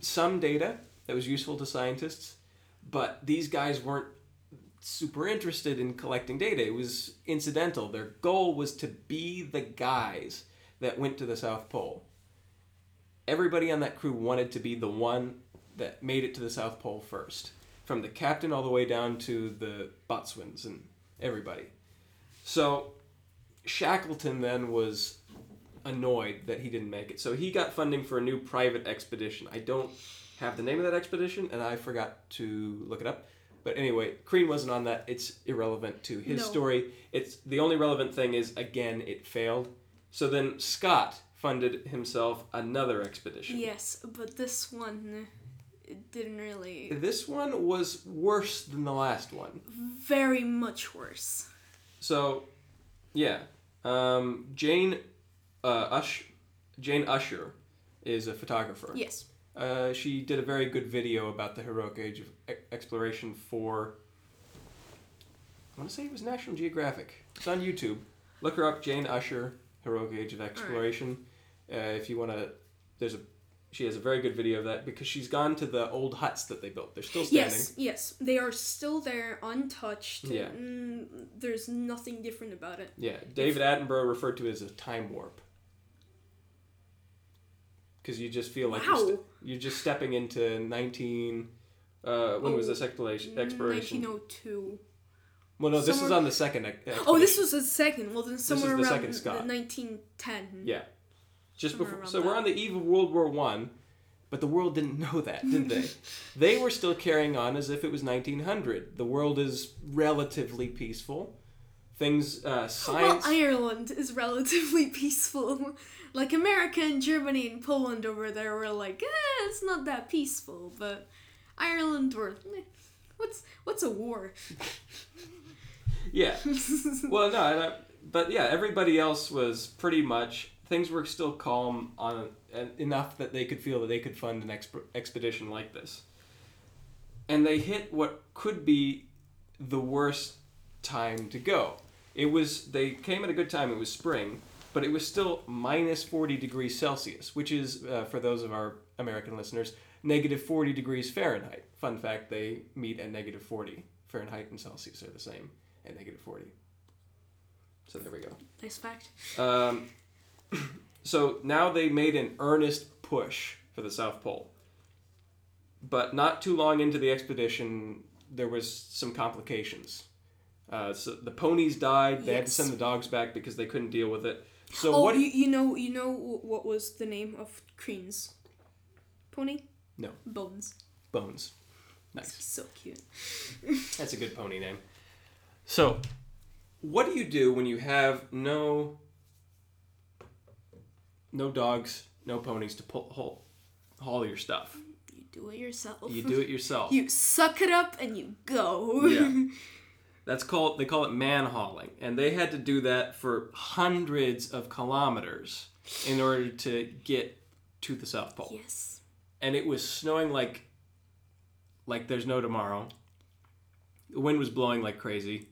some 0.00 0.40
data 0.40 0.76
that 1.06 1.14
was 1.14 1.26
useful 1.26 1.56
to 1.56 1.66
scientists, 1.66 2.36
but 2.90 3.20
these 3.24 3.48
guys 3.48 3.82
weren't 3.82 4.06
super 4.80 5.26
interested 5.26 5.78
in 5.78 5.94
collecting 5.94 6.38
data. 6.38 6.64
It 6.66 6.74
was 6.74 7.14
incidental. 7.26 7.88
Their 7.88 8.12
goal 8.22 8.54
was 8.54 8.74
to 8.76 8.86
be 8.86 9.42
the 9.42 9.60
guys 9.60 10.44
that 10.80 10.98
went 10.98 11.18
to 11.18 11.26
the 11.26 11.36
South 11.36 11.68
Pole. 11.68 12.04
Everybody 13.28 13.70
on 13.70 13.80
that 13.80 13.96
crew 13.96 14.12
wanted 14.12 14.50
to 14.52 14.58
be 14.58 14.74
the 14.74 14.88
one 14.88 15.34
that 15.76 16.02
made 16.02 16.24
it 16.24 16.32
to 16.34 16.40
the 16.40 16.48
South 16.48 16.80
Pole 16.80 17.00
first, 17.00 17.52
from 17.84 18.00
the 18.00 18.08
captain 18.08 18.52
all 18.54 18.62
the 18.62 18.70
way 18.70 18.86
down 18.86 19.18
to 19.18 19.50
the 19.50 19.90
boatswains 20.08 20.64
and 20.64 20.82
everybody. 21.20 21.64
So 22.44 22.92
Shackleton 23.66 24.40
then 24.40 24.72
was 24.72 25.18
annoyed 25.84 26.46
that 26.46 26.60
he 26.60 26.70
didn't 26.70 26.88
make 26.88 27.10
it. 27.10 27.20
So 27.20 27.34
he 27.34 27.50
got 27.50 27.74
funding 27.74 28.02
for 28.02 28.16
a 28.16 28.22
new 28.22 28.38
private 28.38 28.88
expedition. 28.88 29.46
I 29.52 29.58
don't 29.58 29.90
have 30.40 30.56
the 30.56 30.62
name 30.62 30.78
of 30.78 30.84
that 30.84 30.94
expedition, 30.94 31.50
and 31.52 31.62
I 31.62 31.76
forgot 31.76 32.28
to 32.30 32.82
look 32.88 33.02
it 33.02 33.06
up. 33.06 33.28
But 33.62 33.76
anyway, 33.76 34.14
Crean 34.24 34.48
wasn't 34.48 34.72
on 34.72 34.84
that. 34.84 35.04
It's 35.06 35.32
irrelevant 35.44 36.02
to 36.04 36.18
his 36.18 36.40
No. 36.40 36.46
story. 36.46 36.94
It's 37.12 37.36
the 37.44 37.60
only 37.60 37.76
relevant 37.76 38.14
thing 38.14 38.32
is 38.32 38.54
again 38.56 39.02
it 39.02 39.26
failed. 39.26 39.68
So 40.10 40.28
then 40.28 40.58
Scott 40.58 41.20
funded 41.38 41.86
himself 41.86 42.44
another 42.52 43.02
expedition. 43.02 43.58
Yes, 43.58 44.04
but 44.16 44.36
this 44.36 44.70
one 44.72 45.28
it 45.84 46.12
didn't 46.12 46.36
really 46.36 46.90
This 46.92 47.26
one 47.26 47.66
was 47.66 48.04
worse 48.04 48.64
than 48.64 48.84
the 48.84 48.92
last 48.92 49.32
one. 49.32 49.60
very 49.66 50.44
much 50.44 50.94
worse. 50.94 51.48
So, 52.00 52.44
yeah, 53.14 53.38
um, 53.84 54.46
Jane 54.54 54.98
uh, 55.64 55.88
Ush, 55.90 56.24
Jane 56.78 57.08
Usher, 57.08 57.52
is 58.04 58.26
a 58.26 58.34
photographer. 58.34 58.92
Yes. 58.94 59.24
Uh, 59.56 59.92
she 59.92 60.20
did 60.22 60.38
a 60.38 60.42
very 60.42 60.66
good 60.66 60.86
video 60.86 61.30
about 61.30 61.56
the 61.56 61.62
heroic 61.62 61.98
age 61.98 62.20
of 62.20 62.26
e- 62.48 62.54
exploration 62.70 63.34
for. 63.34 63.94
I 65.74 65.80
want 65.80 65.90
to 65.90 65.96
say 65.96 66.04
it 66.04 66.12
was 66.12 66.22
National 66.22 66.54
Geographic. 66.54 67.24
It's 67.36 67.48
on 67.48 67.60
YouTube. 67.60 67.98
Look 68.40 68.54
her 68.56 68.68
up, 68.68 68.82
Jane 68.82 69.06
Usher, 69.06 69.54
heroic 69.84 70.12
age 70.12 70.32
of 70.32 70.40
exploration. 70.40 71.16
Uh, 71.72 71.76
if 71.76 72.08
you 72.10 72.18
want 72.18 72.30
to, 72.32 72.50
there's 72.98 73.14
a. 73.14 73.20
She 73.70 73.84
has 73.84 73.96
a 73.96 74.00
very 74.00 74.22
good 74.22 74.34
video 74.34 74.60
of 74.60 74.64
that 74.64 74.86
because 74.86 75.06
she's 75.06 75.28
gone 75.28 75.54
to 75.56 75.66
the 75.66 75.90
old 75.90 76.14
huts 76.14 76.44
that 76.44 76.62
they 76.62 76.70
built. 76.70 76.94
They're 76.94 77.02
still 77.02 77.24
standing. 77.26 77.52
Yes, 77.58 77.72
yes. 77.76 78.14
They 78.18 78.38
are 78.38 78.50
still 78.50 79.02
there, 79.02 79.38
untouched. 79.42 80.24
Yeah. 80.24 80.46
Mm, 80.46 81.26
there's 81.38 81.68
nothing 81.68 82.22
different 82.22 82.54
about 82.54 82.80
it. 82.80 82.90
Yeah, 82.96 83.16
David 83.34 83.60
Attenborough 83.60 84.08
referred 84.08 84.38
to 84.38 84.46
it 84.46 84.52
as 84.52 84.62
a 84.62 84.70
time 84.70 85.12
warp. 85.12 85.42
Because 88.02 88.18
you 88.18 88.30
just 88.30 88.50
feel 88.52 88.70
like 88.70 88.84
you're, 88.86 88.94
Wow. 88.94 89.06
st- 89.06 89.20
you're 89.42 89.58
just 89.58 89.78
stepping 89.78 90.14
into 90.14 90.60
19. 90.60 91.48
Uh, 92.04 92.38
when 92.38 92.54
was 92.54 92.66
Oh, 92.66 92.72
this 92.72 92.80
exploration? 92.80 93.38
exploration? 93.38 94.00
1902. 94.00 94.78
Well, 95.58 95.72
no, 95.72 95.80
this 95.82 96.00
is 96.00 96.10
on 96.10 96.24
the 96.24 96.30
second. 96.32 96.64
ex- 96.66 96.98
Oh, 97.06 97.18
this 97.18 97.36
was 97.36 97.50
the 97.50 97.60
second. 97.60 98.14
Well, 98.14 98.22
then 98.22 98.38
somewhere 98.38 98.74
around 98.76 98.84
second 98.84 99.12
Scott. 99.12 99.46
1910. 99.46 100.62
Yeah. 100.64 100.84
Just 101.58 101.76
before. 101.76 102.06
So 102.06 102.22
we're 102.22 102.34
on 102.36 102.44
the 102.44 102.54
eve 102.54 102.74
of 102.74 102.82
World 102.82 103.12
War 103.12 103.28
One, 103.28 103.68
but 104.30 104.40
the 104.40 104.46
world 104.46 104.74
didn't 104.76 104.98
know 105.12 105.20
that, 105.20 105.42
did 105.50 105.68
they? 105.68 105.84
they 106.36 106.56
were 106.56 106.70
still 106.70 106.94
carrying 106.94 107.36
on 107.36 107.56
as 107.56 107.68
if 107.68 107.84
it 107.84 107.92
was 107.92 108.02
1900. 108.02 108.96
The 108.96 109.04
world 109.04 109.38
is 109.38 109.74
relatively 109.92 110.68
peaceful. 110.68 111.34
Things, 111.98 112.44
uh, 112.44 112.48
Well, 112.50 112.68
science. 112.68 113.26
Ireland 113.26 113.90
is 113.90 114.12
relatively 114.12 114.86
peaceful. 115.02 115.76
Like 116.14 116.32
America 116.32 116.80
and 116.80 117.02
Germany 117.02 117.50
and 117.50 117.62
Poland 117.62 118.06
over 118.06 118.30
there 118.30 118.54
were 118.54 118.70
like, 118.70 119.02
eh, 119.02 119.46
it's 119.48 119.62
not 119.64 119.84
that 119.86 120.08
peaceful. 120.08 120.72
But 120.78 121.08
Ireland 121.58 122.14
were, 122.14 122.36
eh, 122.56 122.60
what's 123.16 123.42
what's 123.64 123.82
a 123.82 123.90
war? 123.90 124.32
yeah. 126.12 126.36
well, 127.10 127.30
no, 127.32 127.40
I- 127.40 127.72
but 128.10 128.30
yeah, 128.30 128.44
everybody 128.48 128.98
else 128.98 129.30
was 129.30 129.66
pretty 129.66 130.00
much 130.00 130.52
things 130.68 130.90
were 130.90 131.04
still 131.04 131.32
calm 131.32 131.92
on 131.98 132.28
en- 132.52 132.70
enough 132.78 133.16
that 133.18 133.32
they 133.32 133.44
could 133.44 133.60
feel 133.60 133.80
that 133.80 133.86
they 133.88 133.98
could 133.98 134.16
fund 134.16 134.42
an 134.42 134.48
exp- 134.48 134.82
expedition 134.94 135.50
like 135.50 135.72
this, 135.72 136.02
and 137.28 137.46
they 137.46 137.58
hit 137.58 137.92
what 137.92 138.22
could 138.34 138.64
be 138.64 139.06
the 139.60 139.80
worst 139.80 140.34
time 140.82 141.28
to 141.30 141.38
go. 141.38 141.74
It 142.14 142.26
was 142.26 142.66
they 142.66 142.90
came 142.90 143.24
at 143.24 143.30
a 143.30 143.34
good 143.34 143.50
time. 143.50 143.70
It 143.70 143.78
was 143.78 143.90
spring, 143.90 144.42
but 144.72 144.84
it 144.84 144.92
was 144.92 145.06
still 145.06 145.42
minus 145.46 146.02
forty 146.04 146.36
degrees 146.36 146.78
Celsius, 146.78 147.34
which 147.34 147.52
is 147.52 147.84
uh, 147.84 148.04
for 148.04 148.20
those 148.20 148.42
of 148.42 148.52
our 148.52 148.76
American 148.98 149.36
listeners 149.36 149.72
negative 150.02 150.42
forty 150.42 150.72
degrees 150.72 151.10
Fahrenheit. 151.10 151.64
Fun 151.80 151.98
fact: 151.98 152.30
they 152.30 152.62
meet 152.74 153.00
at 153.00 153.10
negative 153.10 153.42
forty. 153.42 153.84
Fahrenheit 154.08 154.50
and 154.50 154.58
Celsius 154.58 155.02
are 155.02 155.10
the 155.10 155.18
same 155.18 155.50
at 155.86 155.96
negative 155.96 156.20
40. 156.20 156.44
So 157.86 157.98
there 157.98 158.12
we 158.12 158.18
go. 158.20 158.30
Nice 158.62 158.78
fact. 158.78 159.08
Um, 159.38 159.88
so 161.02 161.38
now 161.42 161.70
they 161.70 161.88
made 161.88 162.16
an 162.16 162.34
earnest 162.38 163.02
push 163.02 163.56
for 163.72 163.82
the 163.82 163.90
South 163.90 164.22
Pole. 164.22 164.50
But 165.82 166.14
not 166.14 166.42
too 166.42 166.56
long 166.56 166.80
into 166.80 166.98
the 166.98 167.10
expedition, 167.10 168.02
there 168.30 168.48
was 168.48 168.72
some 168.72 169.14
complications. 169.14 170.04
Uh, 170.70 170.92
so 170.92 171.14
the 171.14 171.30
ponies 171.30 171.76
died. 171.76 172.26
They 172.26 172.34
had 172.34 172.46
to 172.46 172.52
send 172.52 172.72
the 172.72 172.76
dogs 172.76 173.06
back 173.06 173.32
because 173.32 173.56
they 173.56 173.66
couldn't 173.66 173.90
deal 173.90 174.08
with 174.08 174.26
it. 174.26 174.44
So 174.72 174.94
oh, 174.94 175.02
what? 175.02 175.14
you, 175.14 175.26
you 175.26 175.48
know 175.48 175.76
you 175.76 175.90
know 175.90 176.10
what 176.10 176.66
was 176.66 176.96
the 176.96 177.06
name 177.06 177.36
of 177.38 177.62
Crean's 177.76 178.34
pony? 179.30 179.60
No. 179.96 180.10
Bones. 180.26 180.74
Bones. 181.10 181.52
Nice. 182.14 182.44
So 182.44 182.64
cute. 182.74 183.00
That's 183.96 184.12
a 184.12 184.16
good 184.16 184.34
pony 184.34 184.58
name. 184.58 184.78
So, 185.64 186.00
what 186.80 187.06
do 187.06 187.18
you 187.18 187.24
do 187.24 187.52
when 187.52 187.66
you 187.66 187.78
have 187.78 188.32
no 188.32 188.98
no 191.32 191.50
dogs, 191.50 192.04
no 192.26 192.38
ponies 192.38 192.74
to 192.76 192.82
pull 192.82 193.10
haul, 193.14 193.44
haul 194.00 194.26
your 194.26 194.36
stuff? 194.36 194.76
You 195.12 195.22
do 195.32 195.48
it 195.50 195.58
yourself. 195.58 195.98
You 196.10 196.22
do 196.22 196.40
it 196.40 196.48
yourself. 196.48 196.92
You 196.92 197.08
suck 197.08 197.60
it 197.60 197.70
up 197.70 197.96
and 198.00 198.16
you 198.16 198.34
go. 198.46 199.06
Yeah. 199.06 199.46
That's 200.24 200.44
called 200.44 200.78
they 200.78 200.84
call 200.84 201.06
it 201.06 201.12
man 201.12 201.46
hauling, 201.46 201.90
and 202.02 202.18
they 202.18 202.32
had 202.32 202.50
to 202.50 202.58
do 202.58 202.82
that 202.82 203.16
for 203.16 203.50
hundreds 203.54 204.50
of 204.50 204.68
kilometers 204.68 205.68
in 206.06 206.20
order 206.20 206.50
to 206.50 206.92
get 207.02 207.38
to 207.82 207.94
the 207.94 208.04
South 208.04 208.36
Pole. 208.36 208.50
yes. 208.52 209.00
And 209.40 209.56
it 209.56 209.66
was 209.66 209.88
snowing 209.88 210.30
like 210.30 210.66
like 211.86 212.08
there's 212.08 212.26
no 212.26 212.40
tomorrow. 212.42 212.88
The 214.10 214.20
wind 214.20 214.38
was 214.38 214.50
blowing 214.50 214.82
like 214.82 214.98
crazy. 214.98 215.48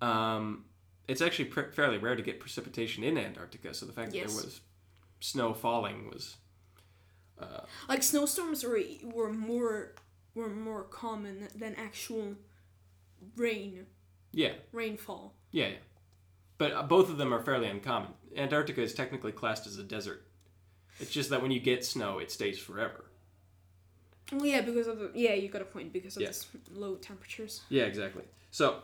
Um, 0.00 0.64
it's 1.08 1.20
actually 1.20 1.46
pr- 1.46 1.72
fairly 1.72 1.98
rare 1.98 2.16
to 2.16 2.22
get 2.22 2.38
precipitation 2.40 3.02
in 3.02 3.18
Antarctica. 3.18 3.74
So 3.74 3.86
the 3.86 3.92
fact 3.92 4.12
that 4.12 4.18
there 4.18 4.26
was 4.26 4.60
snow 5.22 5.54
falling 5.54 6.08
was 6.10 6.36
Like 7.88 8.02
snowstorms 8.02 8.64
were 8.64 8.80
were 9.02 9.32
more 9.32 9.94
were 10.34 10.48
more 10.48 10.84
common 10.84 11.48
than 11.54 11.74
actual 11.76 12.34
rain 13.36 13.86
yeah, 14.32 14.52
rainfall. 14.72 15.34
yeah, 15.50 15.68
yeah. 15.68 15.74
But 16.58 16.72
uh, 16.72 16.82
both 16.84 17.10
of 17.10 17.18
them 17.18 17.34
are 17.34 17.42
fairly 17.42 17.68
uncommon. 17.68 18.12
Antarctica 18.36 18.80
is 18.82 18.94
technically 18.94 19.32
classed 19.32 19.66
as 19.66 19.76
a 19.78 19.82
desert. 19.82 20.26
It's 21.00 21.10
just 21.10 21.30
that 21.30 21.42
when 21.42 21.50
you 21.50 21.60
get 21.60 21.84
snow, 21.84 22.18
it 22.18 22.30
stays 22.30 22.58
forever. 22.58 23.04
Well, 24.32 24.46
yeah, 24.46 24.62
because 24.62 24.86
of 24.86 24.98
the 24.98 25.10
yeah, 25.14 25.34
you 25.34 25.48
got 25.48 25.60
a 25.62 25.66
point 25.66 25.92
because 25.92 26.16
of 26.16 26.22
Yeah. 26.22 26.30
the 26.72 26.78
low 26.80 26.94
temperatures. 26.96 27.60
Yeah, 27.68 27.84
exactly. 27.84 28.22
So, 28.50 28.82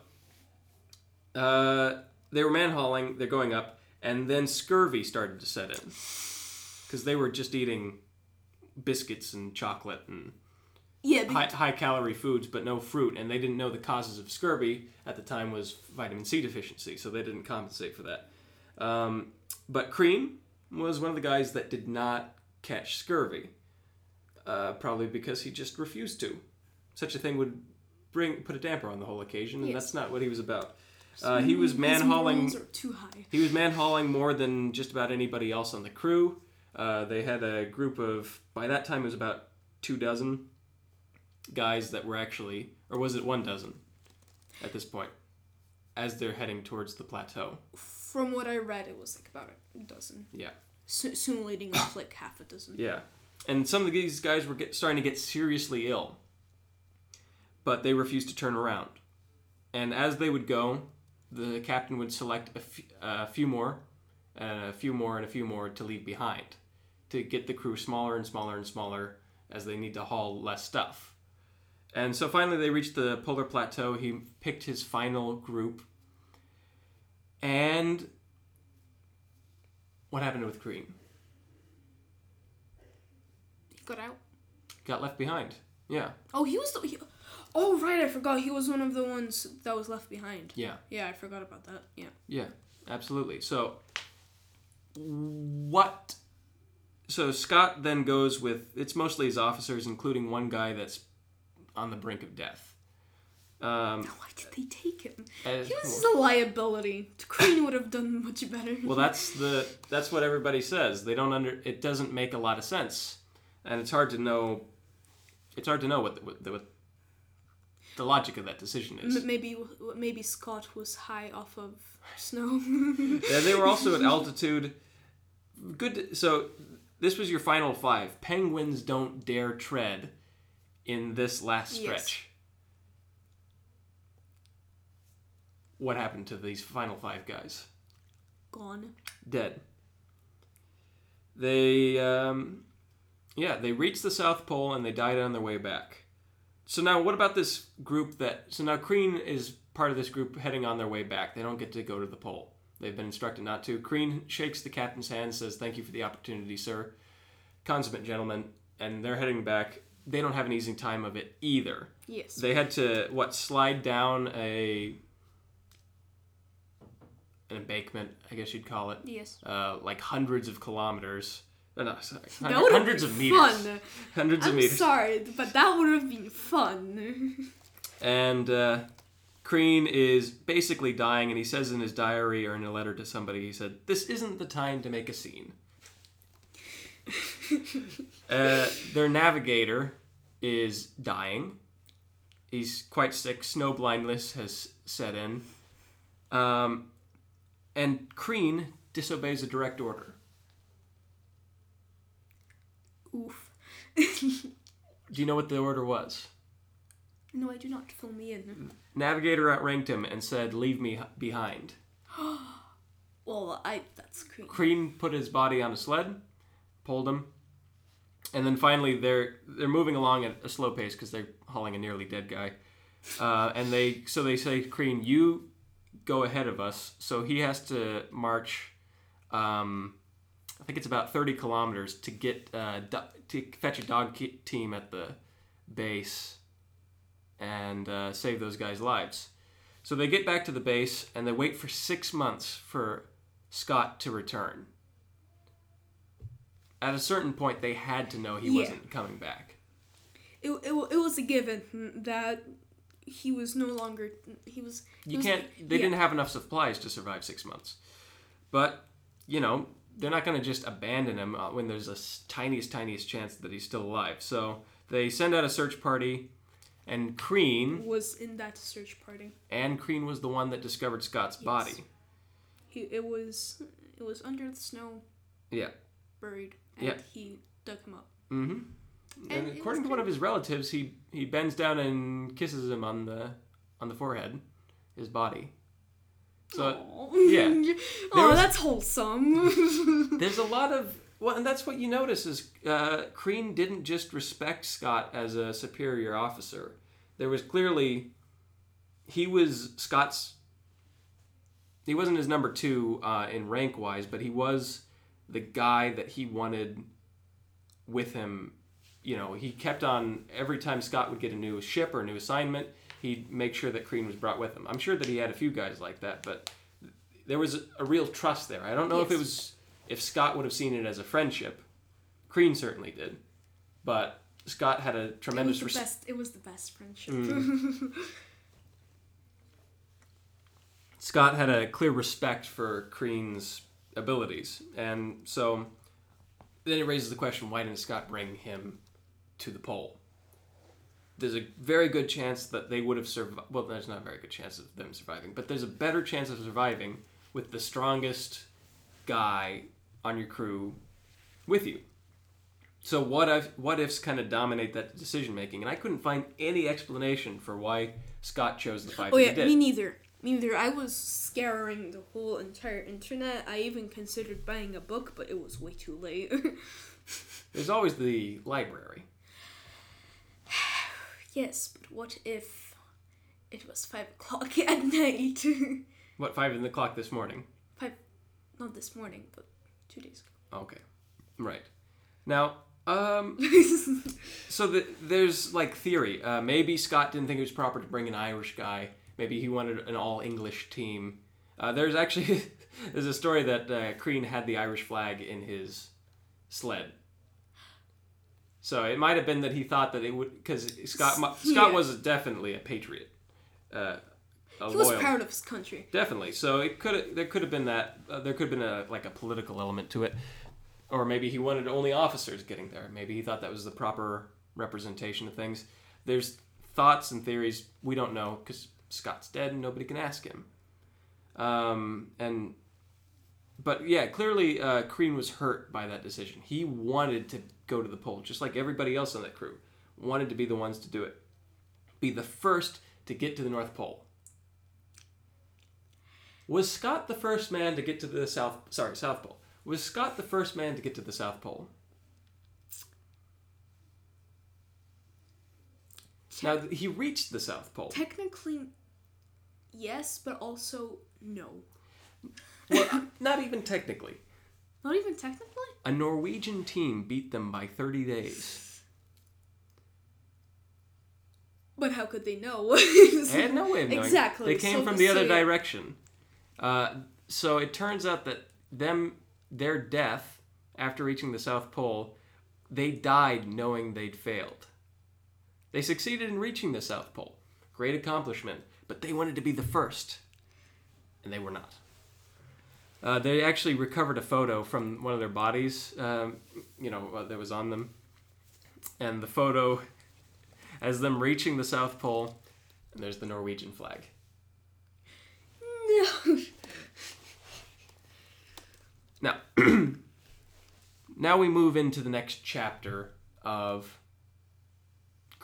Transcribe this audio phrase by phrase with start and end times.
[1.34, 5.78] uh, they were man hauling, they're going up, and then scurvy started to set in.
[6.86, 7.98] Because they were just eating
[8.82, 10.32] biscuits and chocolate and
[11.02, 14.30] Yeah, high, high calorie foods, but no fruit, and they didn't know the causes of
[14.30, 18.28] scurvy at the time was vitamin C deficiency, so they didn't compensate for that.
[18.78, 19.32] Um,
[19.68, 20.38] but Crean
[20.70, 23.50] was one of the guys that did not catch scurvy,
[24.46, 26.38] uh, probably because he just refused to.
[26.94, 27.60] Such a thing would
[28.12, 29.82] bring put a damper on the whole occasion, and Yes.
[29.84, 30.76] that's not what he was about.
[31.22, 32.52] Uh, he was His man hauling.
[32.72, 33.26] too high.
[33.30, 36.40] He was man hauling more than just about anybody else on the crew.
[36.76, 39.48] Uh, they had a group of, by that time, it was about
[39.82, 40.46] two dozen
[41.52, 43.74] guys that were actually, or was it one dozen
[44.62, 45.10] at this point,
[45.96, 47.58] as they're heading towards the plateau.
[47.74, 50.26] From what I read, it was like about a dozen.
[50.32, 50.50] Yeah.
[50.86, 52.74] So- soon leading up to like half a dozen.
[52.78, 53.00] Yeah.
[53.48, 56.16] And some of these guys were get, starting to get seriously ill,
[57.64, 58.88] but they refused to turn around.
[59.72, 60.82] And as they would go,
[61.30, 63.80] the captain would select a f- a few more,
[64.36, 66.56] and a few more, and a few more to leave behind
[67.10, 69.16] to get the crew smaller and smaller and smaller
[69.50, 71.14] as they need to haul less stuff.
[71.94, 73.94] And so finally they reached the polar plateau.
[73.94, 75.82] He picked his final group.
[77.40, 78.10] And
[80.10, 80.92] what happened with Crean?
[83.68, 84.16] He got out.
[84.84, 85.54] Got left behind.
[85.88, 86.10] Yeah.
[86.34, 86.86] Oh, he was the.
[86.86, 86.98] He,
[87.54, 88.40] oh right, I forgot.
[88.40, 90.52] He was one of the ones that was left behind.
[90.56, 90.74] Yeah.
[90.90, 91.82] Yeah, I forgot about that.
[91.96, 92.06] Yeah.
[92.26, 92.46] Yeah,
[92.88, 93.40] absolutely.
[93.40, 93.76] So,
[94.96, 96.14] what?
[97.08, 101.00] So Scott then goes with it's mostly his officers, including one guy that's
[101.76, 102.74] on the brink of death.
[103.60, 105.24] Um, Why did they take him?
[105.44, 107.10] as- He was a liability.
[107.26, 108.76] Crean would have done much better.
[108.84, 111.04] well, that's the that's what everybody says.
[111.04, 113.18] They don't under it doesn't make a lot of sense,
[113.64, 114.64] and it's hard to know.
[115.56, 116.66] It's hard to know what the, what the, what
[117.98, 119.14] the logic of that decision is.
[119.16, 119.54] M- maybe
[119.94, 121.74] maybe Scott was high off of
[122.16, 122.60] snow.
[123.30, 124.72] Yeah, they were also at altitude.
[125.76, 125.94] Good.
[125.94, 126.46] to- so
[127.00, 128.20] this was your final five.
[128.22, 130.10] Penguins don't dare tread
[130.86, 131.84] in this last stretch.
[131.86, 132.04] Yes.
[132.06, 132.24] stretch.
[135.78, 137.66] What happened to these final five guys?
[138.50, 138.94] Gone.
[139.28, 139.60] Dead.
[141.36, 142.64] They, um,
[143.36, 146.02] yeah, they reached the South Pole and they died on their way back.
[146.68, 148.44] So now, what about this group that?
[148.50, 151.34] So now, Crean is part of this group heading on their way back.
[151.34, 152.52] They don't get to go to the pole.
[152.78, 153.80] They've been instructed not to.
[153.80, 156.92] Crean shakes the captain's hand, says, "Thank you for the opportunity, sir."
[157.64, 158.44] Consummate gentleman,
[158.78, 159.80] and they're heading back.
[160.06, 161.88] They don't have an easy time of it either.
[162.06, 162.34] Yes.
[162.34, 164.94] They had to what slide down a
[167.48, 169.38] an embankment, I guess you'd call it yes.
[169.46, 171.44] uh, like hundreds of kilometers.
[171.78, 173.38] Uh, no, sorry, That hundred- would have hundreds of meters.
[173.66, 173.80] fun.
[174.16, 174.76] Hundreds of I'm meters.
[174.78, 177.52] sorry, but that would have been fun.
[178.00, 178.80] And uh,
[179.44, 183.06] Crean is basically dying, and he says in his diary or in a letter to
[183.06, 185.52] somebody, he said, "This isn't the time to make a scene."
[188.30, 189.94] uh, their navigator
[190.42, 191.52] is dying.
[192.50, 193.44] He's quite sick.
[193.44, 195.42] Snow blindness has set in.
[196.30, 196.90] Um,
[197.74, 200.14] and Crean disobeys a direct order.
[203.14, 203.50] Oof.
[203.96, 204.52] Do
[205.12, 206.28] you know what the order was?
[207.34, 207.92] no, I do not.
[207.92, 208.72] Fill me in.
[208.94, 211.74] Navigator outranked him and said, "Leave me behind."
[213.24, 213.82] Well, I.
[213.94, 214.48] That's creepy.
[214.48, 216.22] Crean put his body on a sled,
[216.84, 217.26] pulled him,
[218.32, 221.78] and then finally they're they're moving along at a slow pace because they're hauling a
[221.78, 222.52] nearly dead guy.
[223.20, 225.50] Uh, and they so they say, "Crean, you
[226.06, 228.72] go ahead of us." So he has to march.
[229.30, 229.96] Um,
[230.60, 234.40] I think it's about thirty kilometers to get uh, do- to fetch a dog ki-
[234.44, 235.08] team at the
[235.72, 236.36] base
[237.40, 239.28] and uh, save those guys' lives.
[239.82, 243.06] So they get back to the base and they wait for six months for
[243.50, 244.66] Scott to return.
[246.80, 248.60] At a certain point, they had to know he Yeah.
[248.62, 249.56] wasn't coming back.
[250.42, 251.62] It, it, it was a given
[252.04, 252.44] that
[253.04, 254.10] he was no longer.
[254.44, 254.82] He was.
[255.04, 255.44] he You was- can't.
[255.68, 255.82] They yeah.
[255.82, 257.76] didn't have enough supplies to survive six months.
[258.50, 258.84] But
[259.26, 259.66] you know,
[259.98, 261.96] they're not going to just abandon him uh, when there's a
[262.28, 264.16] tiniest, tiniest chance that he's still alive.
[264.20, 266.30] So they send out a search party,
[266.86, 269.32] and Crean Was in that search party.
[269.50, 271.84] and Crean was the one that discovered Scott's body.
[272.68, 273.62] he it was
[273.96, 275.02] it was under the snow.
[275.50, 275.68] Yeah.
[276.20, 276.54] Buried.
[276.78, 276.94] And Yeah.
[277.12, 278.06] he dug him up.
[278.30, 278.58] Mm-hmm.
[279.30, 282.84] And, And according to one of his relatives, he he bends down and kisses him
[282.84, 283.30] on the
[283.80, 284.40] on the forehead,
[284.96, 285.52] his body.
[286.48, 287.14] So Aw.
[287.14, 287.48] yeah.
[288.12, 290.18] oh, was- that's wholesome.
[290.18, 294.12] there's a lot of well, and that's what you notice is uh, Crean didn't just
[294.12, 296.76] respect Scott as a superior officer.
[297.16, 298.12] There was clearly
[299.06, 300.34] he was Scott's.
[301.84, 304.82] He wasn't his number two uh, in rank wise, but he was
[305.28, 306.84] the guy that he wanted
[307.86, 308.52] with him.
[309.02, 312.04] You know, he kept on every time Scott would get a new ship or a
[312.04, 312.68] new assignment,
[313.00, 314.66] he'd make sure that Crean was brought with him.
[314.68, 316.50] I'm sure that he had a few guys like that, but
[317.26, 318.62] there was a real trust there.
[318.62, 319.52] I don't know if it was
[319.88, 321.62] if Scott would have seen it as a friendship.
[322.28, 323.16] Crean certainly did,
[323.84, 325.86] but Scott had a it was tremendous the respect.
[325.86, 326.04] best.
[326.06, 327.14] It was the best friendship.
[327.14, 327.92] Mm.
[330.98, 333.62] Scott had a clear respect for Crean's
[333.96, 335.66] abilities, and so
[336.64, 338.78] then it raises the question: Why didn't Scott bring him
[339.38, 339.97] to the pole?
[341.18, 343.48] There's a very good chance that they would have survived.
[343.50, 346.30] Well, there's not a very good chance of them surviving, but there's a better chance
[346.30, 346.98] of surviving
[347.32, 348.44] with the strongest
[349.06, 349.62] guy
[350.04, 350.74] on your crew
[351.46, 351.80] with you.
[352.80, 356.24] So what if what ifs kind of dominate that decision making, and I couldn't find
[356.38, 359.46] any explanation for why Scott chose the five oh yeah, he did.
[359.46, 359.98] me neither.
[360.22, 360.56] Me neither.
[360.56, 363.44] I was scouring the whole entire internet.
[363.48, 366.32] I even considered buying a book, but it was way too late.
[367.52, 369.04] There's always the library.
[371.38, 372.74] Yes, but what if
[373.50, 375.44] it was five o'clock at night?
[376.18, 377.44] What five in the clock this morning?
[377.76, 377.92] five,
[378.58, 379.46] not this morning, but
[379.88, 380.62] two days ago.
[380.62, 380.78] Okay,
[381.38, 381.62] right.
[382.26, 382.56] Now,
[382.88, 383.38] um,
[384.48, 386.20] so the, there's like theory.
[386.20, 388.88] Uh, maybe Scott didn't think it was proper to bring an Irish guy.
[389.16, 391.20] Maybe he wanted an all English team.
[391.56, 392.42] Uh, there's actually
[392.92, 395.90] there's a story that uh, Crean had the Irish flag in his
[396.48, 396.90] sled.
[398.68, 401.96] So it might have been that he thought that it would because Scott Scott was
[401.96, 403.08] definitely a patriot.
[403.72, 403.96] Uh,
[404.60, 405.86] a he was loyal- proud of his country.
[405.90, 406.32] Definitely.
[406.32, 409.06] So it could there could have been that uh, there could have been a like
[409.06, 410.14] a political element to it,
[410.90, 412.90] or maybe he wanted only officers getting there.
[412.92, 415.64] Maybe he thought that was the proper representation of things.
[416.04, 416.36] There's
[416.74, 420.44] thoughts and theories we don't know because Scott's dead and nobody can ask him.
[421.36, 422.52] Um, and
[423.64, 426.42] but yeah, clearly uh, Crean was hurt by that decision.
[426.44, 429.58] He wanted to go to the pole, just like everybody else on that crew
[429.96, 431.16] wanted to be the ones to do it,
[432.00, 434.04] be the first to get to the North Pole.
[436.46, 438.56] Was Scott the first man to get to the South?
[438.70, 439.38] Sorry, South Pole.
[439.64, 441.68] Was Scott the first man to get to the South Pole?
[446.42, 447.88] Now he reached the South Pole.
[447.88, 448.60] Technically,
[449.72, 451.48] yes, but also no.
[452.70, 454.18] Well, not even technically.
[454.84, 455.64] Not even technically.
[455.84, 458.80] A Norwegian team beat them by 30 days.
[461.76, 462.76] But how could they know?
[462.78, 464.04] They had no way of knowing.
[464.04, 465.40] Exactly, They came so- from the other yeah.
[465.40, 465.96] direction.
[466.58, 466.94] Uh,
[467.28, 469.12] so it turns out that them,
[469.50, 470.40] their death
[470.76, 472.16] after reaching the South Pole,
[472.70, 474.66] they died knowing they'd failed.
[475.72, 477.36] They succeeded in reaching the South Pole.
[477.74, 478.62] Great accomplishment.
[478.88, 480.18] But they wanted to be the first.
[481.22, 481.74] And they were not.
[483.02, 486.38] Uh, they actually recovered a photo from one of their bodies, um,
[486.80, 487.90] you know, uh, that was on them.
[488.98, 489.80] And the photo
[490.80, 492.40] as them reaching the South Pole,
[492.94, 494.06] and there's the Norwegian flag.
[496.26, 496.38] no.
[499.20, 499.38] Now,
[501.16, 503.10] now we move into the next chapter
[503.42, 503.98] of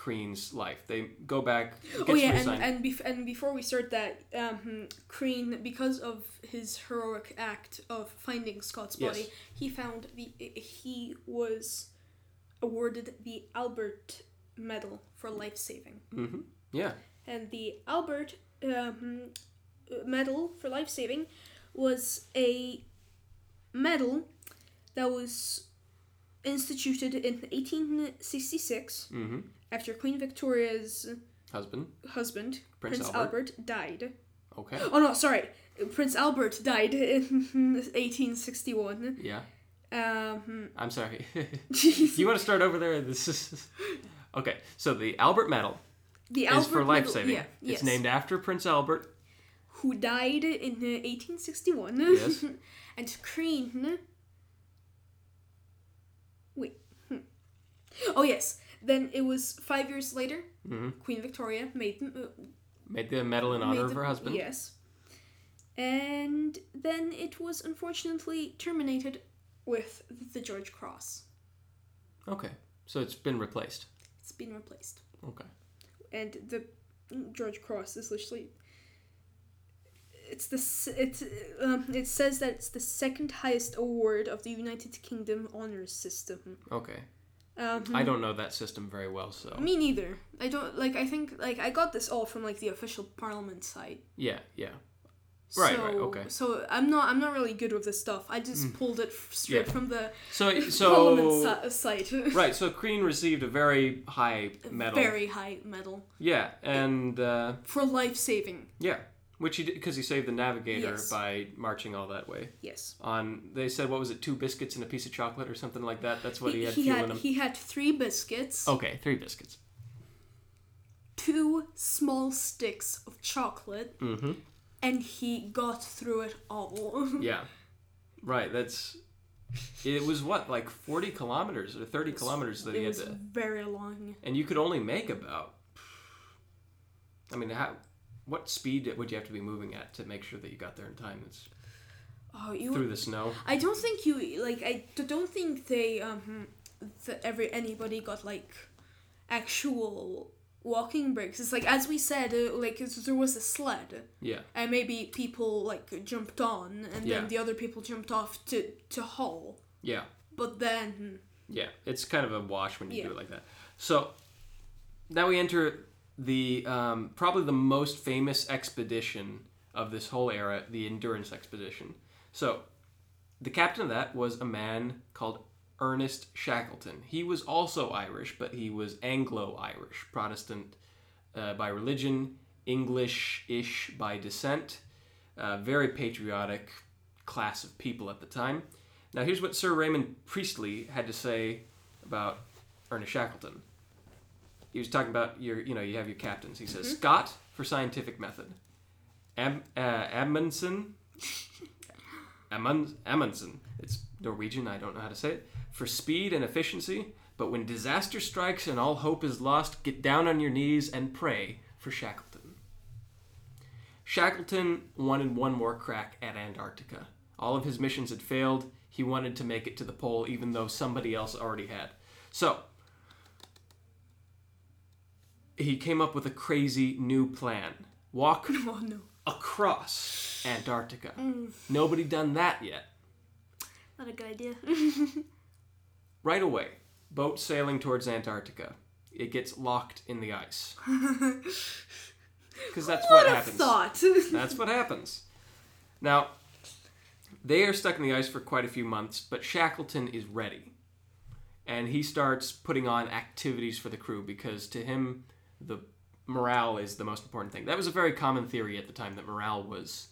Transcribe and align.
Crean's 0.05 0.53
life. 0.53 0.81
They 0.87 1.01
go 1.27 1.41
back. 1.41 1.75
Oh 2.09 2.15
yeah, 2.15 2.33
and 2.33 2.49
and, 2.67 2.85
bef- 2.85 3.01
and 3.09 3.25
before 3.25 3.53
we 3.55 3.63
start 3.63 3.91
that, 3.91 4.21
um, 4.37 4.89
Crean, 5.09 5.63
because 5.63 5.99
of 6.01 6.25
his 6.43 6.77
heroic 6.89 7.35
act 7.39 7.81
of 7.89 8.11
finding 8.19 8.61
Scott's 8.61 8.97
body, 8.97 9.21
Yes. 9.21 9.31
he 9.61 9.69
found 9.71 10.07
the 10.15 10.31
he 10.57 11.17
was 11.27 11.89
awarded 12.61 13.15
the 13.25 13.45
Albert 13.55 14.23
Medal 14.59 15.01
for 15.17 15.31
life 15.31 15.57
saving, 15.57 16.01
Mhm. 16.13 16.43
Yeah. 16.73 16.93
and 17.27 17.51
the 17.51 17.67
Albert 17.87 18.35
um, 18.63 19.31
Medal 20.05 20.53
for 20.61 20.69
life 20.69 20.89
saving 20.91 21.27
was 21.73 22.27
a 22.37 22.81
medal 23.73 24.29
that 24.97 25.11
was 25.11 25.65
instituted 26.45 27.15
in 27.15 27.35
1866 27.51 29.09
hmm 29.11 29.41
after 29.73 29.93
Queen 29.95 30.19
Victoria's 30.19 31.07
Husband. 31.53 31.87
husband, 32.11 32.61
Prince 32.81 32.99
Prince, 32.99 33.15
Albert. 33.15 33.51
Albert. 33.59 33.67
died. 33.67 34.13
Okay. 34.59 34.79
Oh 34.93 34.99
no, 35.01 35.15
sorry. 35.15 35.49
Prince 35.93 36.15
Albert 36.17 36.61
died 36.63 36.95
in 36.95 37.23
1861. 37.93 39.19
Yeah. 39.21 39.41
Um, 39.93 40.71
I'm 40.77 40.91
sorry. 40.91 41.25
the 41.35 42.13
you 42.17 42.27
want 42.27 42.39
to 42.39 42.43
start 42.43 42.63
over 42.63 42.79
there? 42.79 43.01
This 43.01 43.27
is 43.29 43.67
okay. 44.37 44.57
So 44.77 44.95
the 44.95 45.19
Albert 45.19 45.49
Medal 45.51 45.79
Albert 46.37 46.59
is 46.61 46.67
for 46.67 46.85
life 46.85 47.09
saving. 47.09 47.35
Yeah, 47.35 47.43
It's 47.63 47.71
yes. 47.71 47.83
named 47.83 48.07
after 48.07 48.39
Prince 48.39 48.67
Albert. 48.67 49.15
Who 49.79 49.95
died 49.95 50.45
in 50.45 50.75
uh, 50.77 51.03
1861. 51.05 52.01
Yes. 52.01 52.45
and 52.97 53.17
Crean. 53.23 53.99
Wait. 56.57 56.77
hmm. 57.09 57.19
Oh 58.17 58.23
yes. 58.23 58.59
Then 58.87 59.11
it 59.13 59.23
was 59.23 59.53
five 59.63 59.89
years 59.89 60.15
later. 60.15 60.45
hmm 60.69 60.91
Queen 61.05 61.23
Victoria 61.23 61.69
made 61.75 62.01
them. 62.01 62.13
Uh, 62.17 62.43
Made 62.91 63.09
the 63.11 63.25
medal 63.25 63.55
in 63.55 63.63
honor 63.63 63.87
of 63.87 63.95
her 63.95 64.05
husband. 64.05 64.37
Yes. 64.37 64.73
and 65.79 66.59
then 66.75 67.13
it 67.13 67.41
was 67.41 67.65
unfortunately 67.65 68.55
terminated 68.59 69.23
with 69.67 70.03
the 70.35 70.41
George 70.41 70.71
Cross. 70.73 71.23
Okay. 72.29 72.51
So 72.87 73.01
it's 73.01 73.15
been 73.15 73.39
replaced. 73.39 73.87
It's 74.21 74.33
been 74.33 74.53
replaced. 74.55 75.01
Okay. 75.31 75.47
and 76.13 76.37
the 76.49 76.61
George 77.33 77.61
Cross 77.63 77.97
is 77.97 78.11
literally 78.11 78.47
it's 80.31 80.47
the 80.47 80.59
it's 81.03 81.23
um, 81.63 81.85
it 81.95 82.07
says 82.07 82.39
that 82.41 82.51
it's 82.51 82.69
the 82.69 82.81
second 82.81 83.31
highest 83.33 83.77
award 83.77 84.29
of 84.29 84.43
the 84.43 84.51
United 84.51 84.93
Kingdom 85.03 85.49
honors 85.55 85.93
system. 85.93 86.59
Okay. 86.71 87.01
Um, 87.57 87.85
I 87.95 88.03
don't 88.03 88.21
know 88.21 88.33
that 88.33 88.53
system 88.53 88.91
very 88.91 89.09
well, 89.09 89.31
so 89.31 89.57
Me 89.61 89.77
neither. 89.77 90.19
I 90.41 90.49
don't 90.49 90.77
like. 90.77 90.97
I 90.97 91.07
think 91.07 91.35
like 91.39 91.59
I 91.61 91.71
got 91.71 91.93
this 91.93 92.09
all 92.09 92.27
from 92.27 92.43
like 92.43 92.59
the 92.59 92.69
official 92.69 93.05
Parliament 93.17 93.63
site. 93.65 94.03
yeah, 94.17 94.41
yeah. 94.57 94.71
Right, 95.57 95.77
so, 95.77 95.85
right, 95.85 95.95
okay. 95.95 96.23
So 96.27 96.67
I'm 96.69 96.91
not. 96.91 97.09
I'm 97.09 97.21
not 97.21 97.33
really 97.33 97.53
good 97.53 97.73
with 97.73 97.85
this 97.85 98.01
stuff. 98.01 98.25
I 98.29 98.41
just 98.41 98.75
pulled 98.75 98.99
it 98.99 99.11
f- 99.11 99.29
straight 99.33 99.67
Yeah. 99.67 99.73
from 99.73 99.89
the 99.89 100.11
So 100.33 100.59
so 100.69 101.61
si- 101.63 101.71
site. 101.71 102.13
right, 102.35 102.53
so 102.57 102.71
Crean 102.71 103.05
received 103.05 103.45
a 103.45 103.47
very 103.47 104.03
high 104.09 104.51
medal. 104.73 104.97
Very 104.97 105.27
high 105.29 105.59
medal 105.65 106.05
Yeah, 106.19 106.51
and 106.65 107.21
uh, 107.21 107.53
for 107.63 107.85
life 107.85 108.17
saving. 108.17 108.67
yeah, 108.81 108.97
which 109.39 109.57
he 109.57 109.65
did 109.65 109.75
because 109.75 109.97
he 109.97 110.03
saved 110.03 110.27
the 110.29 110.33
navigator 110.33 110.91
Yes. 110.93 111.11
by 111.11 111.49
marching 111.57 111.95
all 111.95 112.09
that 112.09 112.29
way. 112.29 112.51
Yes. 112.63 112.95
On 113.01 113.51
they 113.53 113.69
said 113.69 113.91
what 113.91 113.99
was 114.01 114.11
it, 114.11 114.23
two 114.23 114.37
biscuits 114.37 114.75
and 114.77 114.85
a 114.85 114.87
piece 114.87 115.07
of 115.07 115.13
chocolate 115.13 115.49
or 115.51 115.55
something 115.55 115.83
like 115.83 116.03
that. 116.03 116.23
That's 116.23 116.41
what 116.41 116.53
he, 116.55 116.61
he, 116.61 116.65
had 116.67 116.75
he 116.75 116.87
had 116.89 117.13
he 117.13 117.33
had 117.35 117.57
three 117.57 117.93
biscuits. 117.93 118.69
Okay, 118.69 118.99
three 119.03 119.17
biscuits. 119.17 119.59
two 121.17 121.69
small 121.75 122.31
sticks 122.33 123.01
of 123.07 123.21
chocolate 123.23 123.99
Mm-hmm. 124.01 124.33
and 124.83 125.01
he 125.03 125.49
got 125.53 125.83
through 125.83 126.23
it 126.23 126.35
all. 126.51 127.09
Yeah, 127.21 127.41
right. 128.23 128.53
That's. 128.53 128.97
It 129.85 130.03
was 130.05 130.21
what 130.23 130.51
like 130.51 130.69
forty 130.69 131.11
kilometers 131.11 131.77
or 131.77 131.85
thirty 131.85 132.11
kilometers 132.13 132.65
that 132.65 132.75
he 132.75 132.81
had 132.83 132.89
was 132.89 133.03
to, 133.05 133.17
very 133.33 133.63
long. 133.65 134.17
and 134.25 134.37
you 134.37 134.45
could 134.45 134.59
only 134.59 134.81
make 134.81 135.11
about. 135.11 135.55
I 137.33 137.37
mean, 137.37 137.51
how, 137.51 137.71
what 138.27 138.49
speed 138.49 138.93
would 138.97 139.11
you 139.11 139.17
have 139.19 139.27
to 139.27 139.33
be 139.33 139.41
moving 139.41 139.75
at 139.75 139.93
to 139.95 140.05
make 140.05 140.23
sure 140.25 140.39
that 140.41 140.51
you 140.51 140.57
got 140.57 140.77
there 140.77 140.87
in 140.87 140.95
time? 140.95 141.23
It's 141.27 141.49
Oh, 142.37 142.53
you. 142.53 142.73
through 142.73 142.89
the 142.89 142.97
snow. 142.97 143.33
I 143.47 143.57
don't 143.57 143.77
think 143.77 144.05
you 144.07 144.43
like. 144.45 144.63
I 144.63 144.85
don't 145.07 145.29
think 145.29 145.67
they 145.69 146.01
um 146.01 146.49
that 147.07 147.21
every 147.25 147.53
anybody 147.53 148.01
got 148.01 148.25
like 148.25 148.53
actual 149.31 150.31
walking 150.63 151.15
breaks. 151.15 151.41
It's 151.41 151.53
like 151.53 151.67
as 151.67 151.87
we 151.89 151.99
said, 151.99 152.33
uh, 152.35 152.55
like 152.55 152.79
there 152.79 153.15
was 153.15 153.37
a 153.37 153.41
sled, 153.41 154.03
Yeah, 154.21 154.41
and 154.55 154.71
maybe 154.71 155.11
people 155.13 155.63
like 155.65 156.05
jumped 156.05 156.41
on, 156.41 156.89
and 156.93 157.05
Yeah. 157.07 157.21
then 157.21 157.29
the 157.29 157.39
other 157.39 157.55
people 157.55 157.83
jumped 157.83 158.11
off 158.11 158.45
to 158.47 158.73
to 158.91 159.03
haul. 159.03 159.59
yeah. 159.83 160.05
But 160.37 160.59
then 160.59 161.21
Yeah, 161.49 161.69
it's 161.87 162.05
kind 162.05 162.25
of 162.27 162.33
a 162.33 162.41
wash 162.41 162.81
when 162.81 162.91
you 162.91 162.97
Yeah. 162.99 163.05
do 163.05 163.11
it 163.13 163.17
like 163.17 163.31
that. 163.31 163.45
So 163.77 164.11
now 165.11 165.29
we 165.29 165.39
enter 165.39 165.87
the 166.19 166.65
um, 166.67 167.11
probably 167.17 167.45
the 167.45 167.53
most 167.53 167.99
famous 167.99 168.49
expedition 168.49 169.41
of 169.75 169.91
this 169.91 170.09
whole 170.09 170.31
era, 170.31 170.63
the 170.71 170.87
Endurance 170.87 171.33
Expedition. 171.33 171.95
So 172.33 172.61
the 173.41 173.51
captain 173.51 173.83
of 173.83 173.89
that 173.89 174.15
was 174.15 174.41
a 174.41 174.45
man 174.45 175.03
called 175.13 175.41
Ernest 175.81 176.27
Shackleton. 176.35 177.03
He 177.07 177.25
was 177.25 177.43
also 177.43 177.91
Irish, 177.91 178.37
but 178.39 178.55
he 178.55 178.71
was 178.71 178.97
Anglo-Irish, 179.03 180.07
Protestant 180.13 180.77
uh, 181.35 181.55
by 181.55 181.69
religion, 181.69 182.37
English-ish 182.67 183.93
by 183.99 184.17
descent. 184.17 184.81
Uh, 185.37 185.57
very 185.59 185.89
patriotic 185.89 186.71
class 187.27 187.65
of 187.65 187.77
people 187.77 188.09
at 188.09 188.21
the 188.21 188.27
time. 188.27 188.63
Now, 189.13 189.25
here's 189.25 189.43
what 189.43 189.57
Sir 189.57 189.73
Raymond 189.73 190.15
Priestley 190.27 190.85
had 190.85 191.09
to 191.09 191.13
say 191.13 191.63
about 192.05 192.39
Ernest 192.91 193.11
Shackleton. 193.11 193.63
He 194.75 194.81
was 194.81 194.89
talking 194.89 195.11
about 195.11 195.41
your, 195.41 195.61
you 195.61 195.73
know, 195.73 195.81
you 195.81 195.97
have 195.99 196.09
your 196.09 196.17
captains. 196.17 196.59
He 196.59 196.67
says 196.67 196.91
Scott 196.91 197.33
for 197.53 197.63
scientific 197.63 198.19
method, 198.19 198.53
Am, 199.39 199.63
uh, 199.77 200.09
Amundsen, 200.11 200.97
Amund, 202.51 202.95
Amundsen. 203.07 203.61
It's 203.79 204.01
Norwegian. 204.21 204.67
I 204.67 204.79
don't 204.79 204.97
know 204.97 205.01
how 205.01 205.09
to 205.09 205.15
say 205.15 205.31
it. 205.35 205.51
For 205.71 205.87
speed 205.87 206.33
and 206.33 206.43
efficiency, 206.43 207.15
but 207.37 207.53
when 207.53 207.65
disaster 207.65 208.19
strikes 208.19 208.67
and 208.67 208.81
all 208.81 208.97
hope 208.97 209.23
is 209.23 209.41
lost, 209.41 209.85
get 209.85 210.03
down 210.03 210.27
on 210.27 210.41
your 210.41 210.51
knees 210.51 210.89
and 210.89 211.15
pray 211.15 211.61
for 211.79 211.93
Shackleton. 211.93 212.57
Shackleton 214.03 214.83
wanted 214.97 215.37
one 215.37 215.53
more 215.53 215.77
crack 215.77 216.17
at 216.21 216.35
Antarctica. 216.35 217.07
All 217.39 217.55
of 217.55 217.65
his 217.65 217.79
missions 217.79 218.11
had 218.11 218.21
failed. 218.21 218.69
He 218.91 219.05
wanted 219.05 219.37
to 219.37 219.45
make 219.45 219.69
it 219.69 219.77
to 219.77 219.85
the 219.85 219.93
pole, 219.93 220.27
even 220.29 220.51
though 220.51 220.67
somebody 220.67 221.15
else 221.15 221.37
already 221.37 221.69
had. 221.69 221.91
So, 222.33 222.59
he 225.57 225.77
came 225.77 226.01
up 226.01 226.15
with 226.15 226.27
a 226.27 226.31
crazy 226.31 226.97
new 226.99 227.31
plan 227.31 227.87
walk 228.13 228.47
oh 228.51 228.81
no, 228.83 229.01
across 229.27 230.45
Antarctica. 230.47 231.13
Mm. 231.19 231.51
Nobody 231.69 232.05
done 232.05 232.35
that 232.35 232.63
yet. 232.63 232.87
not 233.99 234.09
a 234.09 234.13
good 234.13 234.27
idea. 234.27 234.55
Right 236.23 236.43
away, 236.43 236.69
boat 237.11 237.39
sailing 237.39 237.79
towards 237.79 238.09
Antarctica. 238.09 238.77
It 239.13 239.31
gets 239.31 239.59
locked 239.59 240.01
in 240.09 240.21
the 240.21 240.33
ice. 240.33 240.75
Because 242.69 242.87
that's 242.87 243.05
what, 243.11 243.27
what 243.27 243.33
a 243.33 243.37
happens. 243.37 243.57
thought. 243.57 244.01
That's 244.33 244.55
what 244.57 244.69
happens. 244.69 245.23
Now, 246.01 246.29
they 247.45 247.65
are 247.65 247.73
stuck 247.73 247.97
in 247.97 248.03
the 248.03 248.15
ice 248.15 248.29
for 248.29 248.41
quite 248.41 248.65
a 248.65 248.69
few 248.69 248.85
months, 248.85 249.21
but 249.21 249.45
Shackleton 249.45 250.09
is 250.09 250.25
ready. 250.25 250.73
And 251.67 251.89
he 251.89 252.03
starts 252.03 252.53
putting 252.53 252.87
on 252.87 253.09
activities 253.09 253.79
for 253.79 253.89
the 253.89 253.97
crew 253.97 254.23
because 254.23 254.67
to 254.69 254.85
him, 254.85 255.25
the 255.67 255.79
morale 256.27 256.79
is 256.79 256.97
the 256.97 257.05
most 257.05 257.23
important 257.25 257.53
thing. 257.53 257.65
That 257.67 257.77
was 257.77 257.87
a 257.87 257.91
very 257.91 258.13
common 258.13 258.47
theory 258.49 258.79
at 258.79 258.87
the 258.87 258.93
time 258.93 259.17
that 259.17 259.27
morale 259.27 259.63
was. 259.63 260.09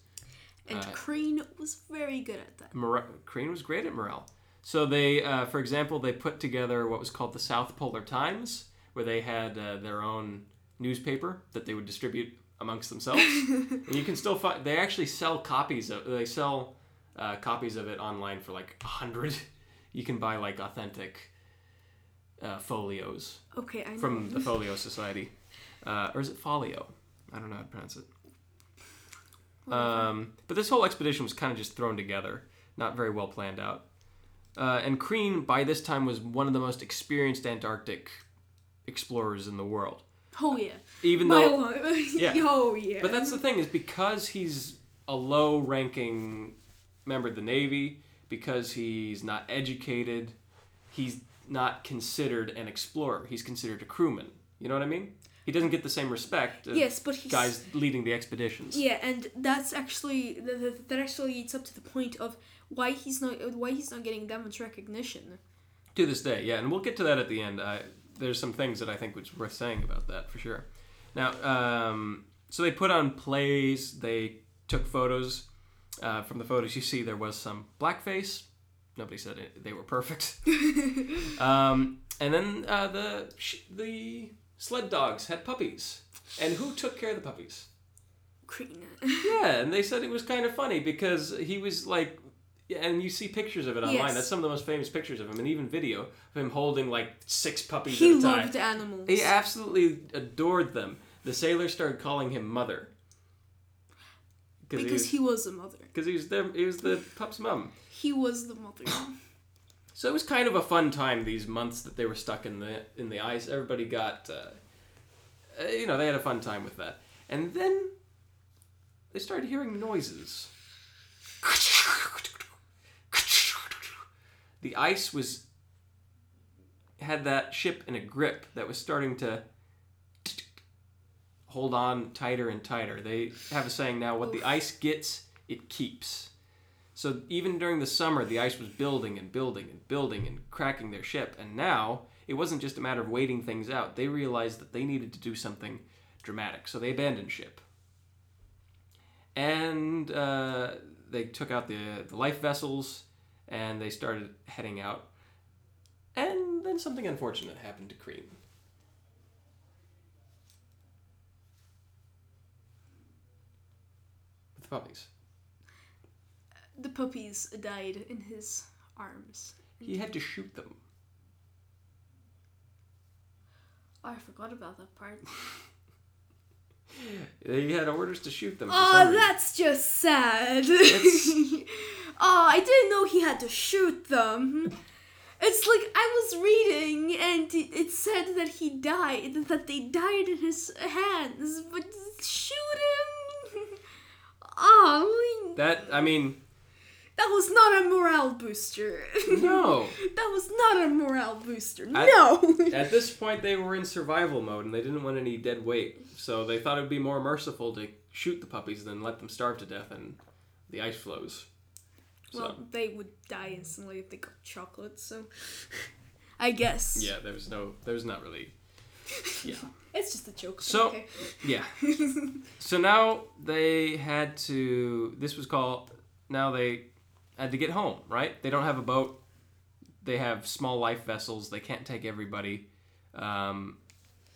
and 0.68 0.78
Uh, 0.78 0.90
Crean 0.92 1.42
was 1.58 1.78
very 1.90 2.20
good 2.20 2.36
at 2.38 2.58
that. 2.58 2.74
Mora- 2.74 3.06
Crean 3.24 3.50
was 3.50 3.62
great 3.62 3.84
at 3.86 3.94
morale. 3.94 4.26
So 4.62 4.86
they, 4.86 5.22
uh, 5.24 5.46
for 5.46 5.58
example, 5.58 5.98
they 5.98 6.12
put 6.12 6.38
together 6.38 6.86
what 6.86 7.00
was 7.00 7.10
called 7.10 7.32
the 7.32 7.38
South 7.40 7.76
Polar 7.76 8.00
Times, 8.02 8.66
where 8.92 9.04
they 9.04 9.20
had 9.22 9.58
uh, 9.58 9.78
their 9.78 10.02
own 10.02 10.44
newspaper 10.78 11.42
that 11.52 11.66
they 11.66 11.74
would 11.74 11.86
distribute 11.86 12.32
amongst 12.60 12.90
themselves. 12.90 13.22
and 13.48 13.94
you 13.94 14.04
can 14.04 14.14
still 14.14 14.36
find 14.36 14.64
they 14.64 14.76
actually 14.78 15.06
sell 15.06 15.38
copies 15.38 15.90
of 15.90 16.04
they 16.04 16.24
sell 16.24 16.76
uh, 17.16 17.36
copies 17.36 17.74
of 17.76 17.88
it 17.88 17.98
online 17.98 18.40
for 18.40 18.52
like 18.52 18.76
a 18.84 18.86
hundred. 18.86 19.34
You 19.94 20.04
can 20.04 20.16
buy 20.18 20.36
like 20.36 20.58
authentic 20.58 21.18
uh, 22.40 22.58
folios 22.58 23.40
Okay, 23.58 23.84
I 23.84 23.90
know. 23.92 23.98
from 23.98 24.30
the 24.30 24.40
Folio 24.40 24.74
Society, 24.74 25.30
uh, 25.86 26.10
or 26.14 26.20
is 26.20 26.28
it 26.28 26.38
Folio? 26.38 26.86
I 27.32 27.38
don't 27.38 27.50
know 27.50 27.56
how 27.56 27.62
to 27.62 27.68
pronounce 27.68 27.96
it. 27.96 28.04
Um, 29.70 30.32
but 30.48 30.54
this 30.56 30.68
whole 30.68 30.84
expedition 30.84 31.24
was 31.24 31.32
kind 31.32 31.52
of 31.52 31.58
just 31.58 31.76
thrown 31.76 31.96
together, 31.96 32.42
not 32.76 32.96
very 32.96 33.10
well 33.10 33.28
planned 33.28 33.60
out. 33.60 33.86
Uh, 34.56 34.80
and 34.84 34.98
Crean, 35.00 35.42
by 35.42 35.64
this 35.64 35.80
time, 35.80 36.04
was 36.04 36.20
one 36.20 36.46
of 36.46 36.52
the 36.52 36.58
most 36.58 36.82
experienced 36.82 37.46
Antarctic 37.46 38.10
explorers 38.86 39.46
in 39.48 39.56
the 39.56 39.64
world. 39.64 40.02
oh 40.42 40.56
yeah. 40.56 40.72
Even 41.02 41.28
My 41.28 41.36
though, 41.42 41.56
lo- 41.56 41.72
Yeah. 42.14 42.32
oh 42.38 42.74
yeah. 42.74 42.98
but 43.00 43.12
that's 43.12 43.30
the 43.30 43.38
thing 43.38 43.58
is 43.58 43.66
because 43.66 44.28
he's 44.28 44.76
a 45.08 45.14
low-ranking 45.14 46.54
member 47.06 47.28
of 47.28 47.36
the 47.36 47.42
Navy, 47.42 48.00
because 48.28 48.72
he's 48.72 49.22
not 49.24 49.44
educated, 49.48 50.32
he's 50.90 51.20
not 51.48 51.84
considered 51.84 52.50
an 52.50 52.66
explorer. 52.68 53.26
He's 53.28 53.42
considered 53.42 53.82
a 53.82 53.84
crewman. 53.84 54.26
You 54.58 54.68
know 54.68 54.74
what 54.74 54.82
I 54.82 54.86
mean? 54.86 55.12
He 55.44 55.52
doesn't 55.52 55.70
get 55.70 55.82
the 55.82 55.90
same 55.90 56.08
respect 56.08 56.66
as 56.68 56.76
yes, 56.76 56.98
but 57.00 57.16
he's 57.16 57.32
guys 57.32 57.64
leading 57.74 58.04
the 58.04 58.12
expeditions. 58.12 58.76
Yeah, 58.76 58.98
and 59.02 59.26
that's 59.36 59.72
actually 59.72 60.40
that, 60.40 60.98
actually 60.98 61.34
leads 61.34 61.54
up 61.54 61.64
to 61.64 61.74
the 61.74 61.80
point 61.80 62.16
of 62.16 62.36
why 62.68 62.92
he's 62.92 63.20
not 63.20 63.54
why 63.54 63.72
he's 63.72 63.90
not 63.90 64.04
getting 64.04 64.26
that 64.28 64.44
much 64.44 64.60
recognition. 64.60 65.38
To 65.96 66.06
this 66.06 66.22
day, 66.22 66.44
yeah, 66.44 66.58
and 66.58 66.70
we'll 66.70 66.80
get 66.80 66.96
to 66.98 67.04
that 67.04 67.18
at 67.18 67.28
the 67.28 67.42
end. 67.42 67.60
I, 67.60 67.82
there's 68.18 68.38
some 68.38 68.52
things 68.52 68.78
that 68.80 68.88
I 68.88 68.96
think 68.96 69.16
was 69.16 69.36
worth 69.36 69.52
saying 69.52 69.82
about 69.82 70.06
that 70.08 70.30
for 70.30 70.38
sure. 70.38 70.64
Now, 71.14 71.32
um, 71.42 72.24
so 72.48 72.62
they 72.62 72.70
put 72.70 72.90
on 72.90 73.10
plays, 73.10 73.98
they 73.98 74.36
took 74.68 74.86
photos. 74.86 75.48
Uh, 76.02 76.22
from 76.22 76.38
the 76.38 76.44
photos 76.44 76.74
you 76.74 76.80
see, 76.80 77.02
there 77.02 77.16
was 77.16 77.36
some 77.36 77.66
blackface. 77.78 78.44
Nobody 78.96 79.18
said 79.18 79.38
it, 79.38 79.62
they 79.62 79.72
were 79.72 79.82
perfect. 79.82 80.36
um, 81.40 81.98
and 82.20 82.32
then 82.32 82.64
uh, 82.68 82.86
the 82.88 83.32
sh- 83.36 83.64
the 83.70 84.30
sled 84.62 84.88
dogs 84.90 85.26
had 85.26 85.44
puppies, 85.44 86.02
and 86.40 86.54
who 86.54 86.72
took 86.72 86.96
care 86.96 87.10
of 87.10 87.16
the 87.16 87.22
puppies? 87.22 87.66
Crean. 88.46 88.78
Yeah, 89.02 89.56
and 89.56 89.72
they 89.74 89.82
said 89.82 90.04
it 90.04 90.10
was 90.10 90.22
kind 90.22 90.46
of 90.46 90.54
funny 90.54 90.78
because 90.78 91.36
he 91.36 91.58
was 91.58 91.84
like, 91.84 92.20
and 92.74 93.02
you 93.02 93.10
see 93.10 93.26
pictures 93.26 93.66
of 93.66 93.76
it 93.76 93.80
online. 93.82 93.96
Yes. 93.96 94.14
That's 94.14 94.28
some 94.28 94.38
of 94.38 94.44
the 94.44 94.48
most 94.48 94.64
famous 94.64 94.88
pictures 94.88 95.18
of 95.18 95.28
him, 95.28 95.38
and 95.40 95.48
even 95.48 95.68
video 95.68 96.02
of 96.02 96.36
him 96.36 96.50
holding 96.50 96.88
like 96.90 97.08
six 97.26 97.60
puppies 97.60 97.98
he 97.98 98.12
at 98.12 98.18
a 98.18 98.22
time. 98.22 98.38
loved 98.38 98.56
animals. 98.56 99.08
He 99.08 99.22
absolutely 99.22 99.98
adored 100.14 100.74
them. 100.74 100.98
The 101.24 101.32
sailors 101.32 101.72
started 101.72 102.00
calling 102.00 102.30
him 102.30 102.48
mother 102.48 102.88
Because 104.68 105.06
he 105.06 105.18
was 105.18 105.46
a 105.46 105.52
mother. 105.52 105.78
because 105.80 106.06
he 106.06 106.12
was 106.12 106.28
their 106.28 106.50
he 106.52 106.64
was 106.64 106.78
the 106.78 107.02
pup's 107.16 107.38
mom. 107.40 107.72
He 107.90 108.12
was 108.12 108.46
the 108.46 108.54
mother. 108.54 108.84
So 110.02 110.08
it 110.08 110.12
was 110.12 110.24
kind 110.24 110.48
of 110.48 110.56
a 110.56 110.60
fun 110.60 110.90
time 110.90 111.24
these 111.24 111.46
months 111.46 111.82
that 111.82 111.96
they 111.96 112.06
were 112.06 112.16
stuck 112.16 112.44
in 112.44 112.58
the 112.58 112.80
in 112.96 113.08
the 113.08 113.20
ice. 113.20 113.46
Everybody 113.46 113.84
got, 113.84 114.28
uh, 114.28 115.62
uh, 115.62 115.68
you 115.68 115.86
know, 115.86 115.96
they 115.96 116.06
had 116.06 116.16
a 116.16 116.18
fun 116.18 116.40
time 116.40 116.64
with 116.64 116.76
that. 116.78 116.98
And 117.28 117.54
then 117.54 117.88
they 119.12 119.20
started 119.20 119.48
hearing 119.48 119.78
noises. 119.78 120.48
The 124.62 124.74
ice 124.74 125.14
was 125.14 125.46
had 127.00 127.22
that 127.22 127.54
ship 127.54 127.84
in 127.86 127.94
a 127.94 128.00
grip 128.00 128.46
that 128.56 128.66
was 128.66 128.78
starting 128.78 129.16
to 129.18 129.44
hold 131.46 131.74
on 131.74 132.10
tighter 132.10 132.48
and 132.48 132.64
tighter. 132.64 133.00
They 133.00 133.30
have 133.52 133.68
a 133.68 133.70
saying 133.70 134.00
now: 134.00 134.18
"What 134.18 134.32
the 134.32 134.42
ice 134.42 134.72
gets, 134.72 135.26
it 135.46 135.68
keeps." 135.68 136.31
So 137.02 137.20
even 137.28 137.58
during 137.58 137.80
the 137.80 137.86
summer, 137.88 138.24
the 138.24 138.38
ice 138.38 138.60
was 138.60 138.68
building 138.68 139.18
and 139.18 139.32
building 139.32 139.66
and 139.68 139.88
building 139.88 140.24
and 140.24 140.48
cracking 140.52 140.92
their 140.92 141.02
ship. 141.02 141.34
And 141.36 141.56
now 141.56 142.02
it 142.28 142.34
wasn't 142.34 142.60
just 142.60 142.78
a 142.78 142.80
matter 142.80 143.00
of 143.00 143.08
waiting 143.08 143.42
things 143.42 143.68
out. 143.68 143.96
They 143.96 144.06
realized 144.06 144.60
that 144.60 144.72
they 144.72 144.84
needed 144.84 145.12
to 145.14 145.18
do 145.18 145.34
something 145.34 145.80
dramatic. 146.22 146.68
So 146.68 146.78
they 146.78 146.92
abandoned 146.92 147.32
ship. 147.32 147.60
And 149.34 150.12
uh, 150.12 150.74
they 151.10 151.24
took 151.24 151.50
out 151.50 151.66
the, 151.66 152.04
the 152.08 152.14
life 152.14 152.40
vessels 152.40 153.02
and 153.48 153.82
they 153.82 153.90
started 153.90 154.36
heading 154.44 154.78
out. 154.78 155.08
And 156.14 156.64
then 156.64 156.78
something 156.78 157.08
unfortunate 157.08 157.56
happened 157.56 157.88
to 157.88 157.96
Crean. 157.96 158.26
With 164.54 164.62
the 164.62 164.68
puppies. 164.68 165.08
The 166.82 166.88
puppies 166.88 167.48
died 167.60 168.04
in 168.08 168.20
his 168.20 168.64
arms. 168.96 169.54
He 169.78 169.98
had 169.98 170.12
to 170.12 170.20
shoot 170.20 170.54
them. 170.54 170.74
Oh, 174.04 174.10
I 174.10 174.14
forgot 174.16 174.52
about 174.52 174.78
that 174.78 174.94
part. 174.96 175.20
He 177.44 177.72
had 177.72 177.88
orders 177.88 178.20
to 178.20 178.30
shoot 178.30 178.58
them. 178.58 178.68
Oh, 178.70 179.10
that's 179.12 179.56
just 179.56 179.90
sad. 179.96 180.66
Oh, 182.24 182.46
I 182.48 182.60
didn't 182.60 182.90
know 182.90 183.04
he 183.04 183.20
had 183.20 183.40
to 183.40 183.48
shoot 183.48 184.08
them. 184.08 184.70
It's 185.44 185.66
like 185.66 185.90
I 185.96 186.06
was 186.18 186.40
reading 186.40 187.16
and 187.20 187.52
it 187.52 187.68
it 187.74 187.90
said 187.90 188.36
that 188.36 188.48
he 188.60 188.70
died, 188.70 189.34
that 189.48 189.66
they 189.66 189.80
died 189.80 190.28
in 190.28 190.38
his 190.38 190.70
hands, 190.78 191.62
but 191.72 191.84
shoot 192.20 192.78
him. 192.86 193.66
Oh, 194.56 195.54
That 195.56 195.88
I 195.90 196.00
mean, 196.00 196.42
that 197.22 197.30
was 197.32 197.50
not 197.50 197.82
a 197.82 197.88
morale 197.88 198.30
booster. 198.34 199.04
no. 199.30 199.86
that 200.16 200.30
was 200.32 200.50
not 200.56 200.84
a 200.84 200.88
morale 200.88 201.36
booster. 201.36 201.88
I- 201.94 202.06
no. 202.06 202.54
At 202.72 202.90
this 202.90 203.12
point, 203.12 203.42
they 203.42 203.56
were 203.56 203.74
in 203.74 203.84
survival 203.84 204.42
mode 204.42 204.64
and 204.64 204.74
they 204.74 204.80
didn't 204.82 205.02
want 205.02 205.18
any 205.18 205.36
dead 205.36 205.64
weight, 205.64 206.06
so 206.16 206.44
they 206.44 206.58
thought 206.58 206.78
it 206.78 206.80
would 206.80 206.90
be 206.90 206.98
more 206.98 207.20
merciful 207.20 207.74
to 207.76 207.88
shoot 208.10 208.40
the 208.40 208.46
puppies 208.46 208.84
than 208.84 209.02
let 209.02 209.18
them 209.18 209.28
starve 209.28 209.58
to 209.58 209.66
death 209.66 209.90
in 209.92 210.16
the 210.70 210.80
ice 210.80 210.96
floes. 210.96 211.46
So 212.32 212.40
Well, 212.40 212.56
they 212.70 212.88
would 212.88 213.08
die 213.28 213.54
instantly 213.56 213.98
if 213.98 214.10
they 214.10 214.16
got 214.16 214.32
chocolate, 214.42 214.98
so 214.98 215.24
I 216.40 216.50
guess. 216.50 216.98
yeah, 217.00 217.16
there 217.22 217.32
was 217.34 217.48
no, 217.48 217.74
there 217.84 217.94
was 217.94 218.04
not 218.04 218.22
really, 218.22 218.52
yeah, 219.44 219.54
It's 219.94 220.12
just 220.12 220.26
a 220.28 220.32
joke. 220.32 220.60
So- 220.62 220.88
okay. 220.88 221.06
yeah. 221.44 221.62
So 222.58 222.78
now 222.78 223.24
they 223.44 223.96
had 223.96 224.36
to. 224.48 225.14
This 225.18 225.36
was 225.36 225.46
called. 225.46 225.90
Now 226.30 226.50
they 226.50 226.86
had 227.38 227.50
to 227.52 227.58
get 227.58 227.70
home. 227.70 227.98
Right? 228.08 228.40
They 228.42 228.50
don't 228.50 228.64
have 228.64 228.78
a 228.78 228.82
boat. 228.82 229.20
They 230.04 230.18
have 230.18 230.46
small 230.46 230.78
life 230.78 231.04
vessels. 231.04 231.50
They 231.50 231.60
can't 231.60 231.86
take 231.86 232.04
everybody 232.04 232.66
um, 233.14 233.78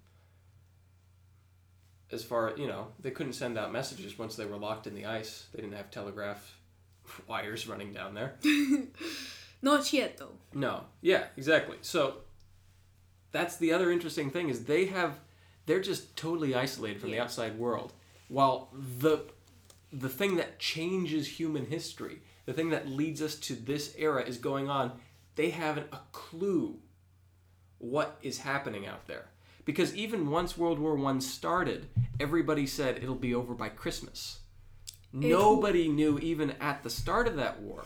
As 2.12 2.24
far 2.24 2.50
as 2.50 2.58
you 2.58 2.68
know, 2.68 2.88
they 3.00 3.12
couldn't 3.12 3.34
send 3.34 3.58
out 3.58 3.72
messages 3.72 4.18
once 4.18 4.36
they 4.36 4.46
were 4.46 4.58
locked 4.58 4.88
in 4.88 4.96
the 4.96 5.06
ice. 5.06 5.48
They 5.54 5.62
didn't 5.62 5.76
have 5.76 5.92
telegraph 5.92 6.58
wires 7.28 7.68
running 7.68 7.94
down 7.94 8.14
there. 8.14 8.36
Not 9.62 9.92
yet, 9.92 10.18
though. 10.18 10.34
No. 10.54 10.86
Yeah, 11.02 11.26
exactly. 11.36 11.78
So 11.82 12.18
that's 13.32 13.58
the 13.58 13.74
other 13.74 13.92
interesting 13.92 14.30
thing 14.30 14.50
is 14.50 14.66
they 14.66 14.86
have 14.86 15.20
they're 15.66 15.82
just 15.82 16.16
totally 16.16 16.56
isolated 16.56 17.02
from 17.02 17.12
the 17.12 17.20
outside 17.20 17.58
world. 17.58 17.94
While 18.30 18.70
the 18.74 19.26
the 19.92 20.10
thing 20.10 20.36
that 20.38 20.60
changes 20.60 21.40
human 21.40 21.66
history, 21.66 22.22
the 22.46 22.54
thing 22.54 22.70
that 22.70 22.88
leads 22.88 23.22
us 23.22 23.36
to 23.36 23.54
this 23.54 23.94
era 23.98 24.24
is 24.24 24.38
going 24.38 24.70
on, 24.70 24.94
they 25.36 25.50
haven't 25.50 25.88
a 25.92 26.00
clue 26.12 26.78
what 27.80 28.18
is 28.22 28.40
happening 28.40 28.86
out 28.86 29.08
there. 29.08 29.28
Because 29.68 29.94
even 29.94 30.32
once 30.32 30.58
World 30.58 30.80
War 30.80 30.96
One 30.96 31.20
started, 31.20 31.90
everybody 32.22 32.66
said 32.66 33.04
it'll 33.04 33.16
be 33.16 33.36
over 33.36 33.54
by 33.54 33.68
Christmas. 33.68 34.40
Nobody 35.12 35.90
knew 35.90 36.18
even 36.20 36.52
at 36.62 36.84
the 36.84 36.90
start 36.90 37.28
of 37.28 37.36
that 37.36 37.62
war 37.62 37.84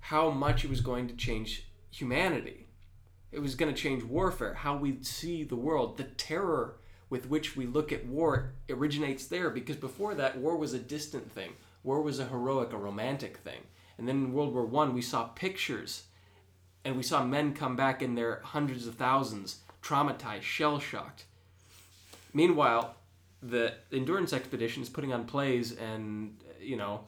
how 0.00 0.30
much 0.30 0.64
it 0.64 0.70
was 0.70 0.80
going 0.80 1.06
to 1.06 1.14
change 1.14 1.68
humanity. 1.92 2.66
It 3.30 3.38
was 3.38 3.54
going 3.54 3.72
to 3.72 3.80
change 3.80 4.02
warfare, 4.02 4.54
how 4.54 4.76
we 4.76 5.00
see 5.02 5.44
the 5.44 5.54
world, 5.54 5.96
the 5.96 6.04
terror 6.04 6.78
with 7.08 7.28
which 7.28 7.56
we 7.56 7.66
look 7.66 7.92
at 7.92 8.04
war 8.04 8.54
originates 8.68 9.26
there 9.26 9.50
because 9.50 9.76
before 9.76 10.16
that 10.16 10.38
war 10.38 10.56
was 10.56 10.72
a 10.74 10.78
distant 10.80 11.30
thing. 11.30 11.52
War 11.84 12.02
was 12.02 12.18
a 12.18 12.26
heroic, 12.26 12.72
a 12.72 12.76
romantic 12.76 13.36
thing. 13.36 13.60
And 13.96 14.08
then 14.08 14.16
in 14.16 14.32
World 14.32 14.52
War 14.52 14.66
1 14.66 14.92
we 14.92 15.02
saw 15.02 15.26
pictures 15.28 16.02
and 16.84 16.96
we 16.96 17.04
saw 17.04 17.24
men 17.24 17.54
come 17.54 17.76
back 17.76 18.02
in 18.02 18.16
their 18.16 18.40
hundreds 18.42 18.88
of 18.88 18.96
thousands, 18.96 19.61
traumatized, 19.82 20.42
shell-shocked. 20.42 21.24
Meanwhile, 22.32 22.94
the 23.42 23.74
endurance 23.92 24.32
expedition 24.32 24.82
is 24.82 24.88
putting 24.88 25.12
on 25.12 25.24
plays 25.24 25.72
and 25.72 26.38
you 26.60 26.76
know 26.76 27.00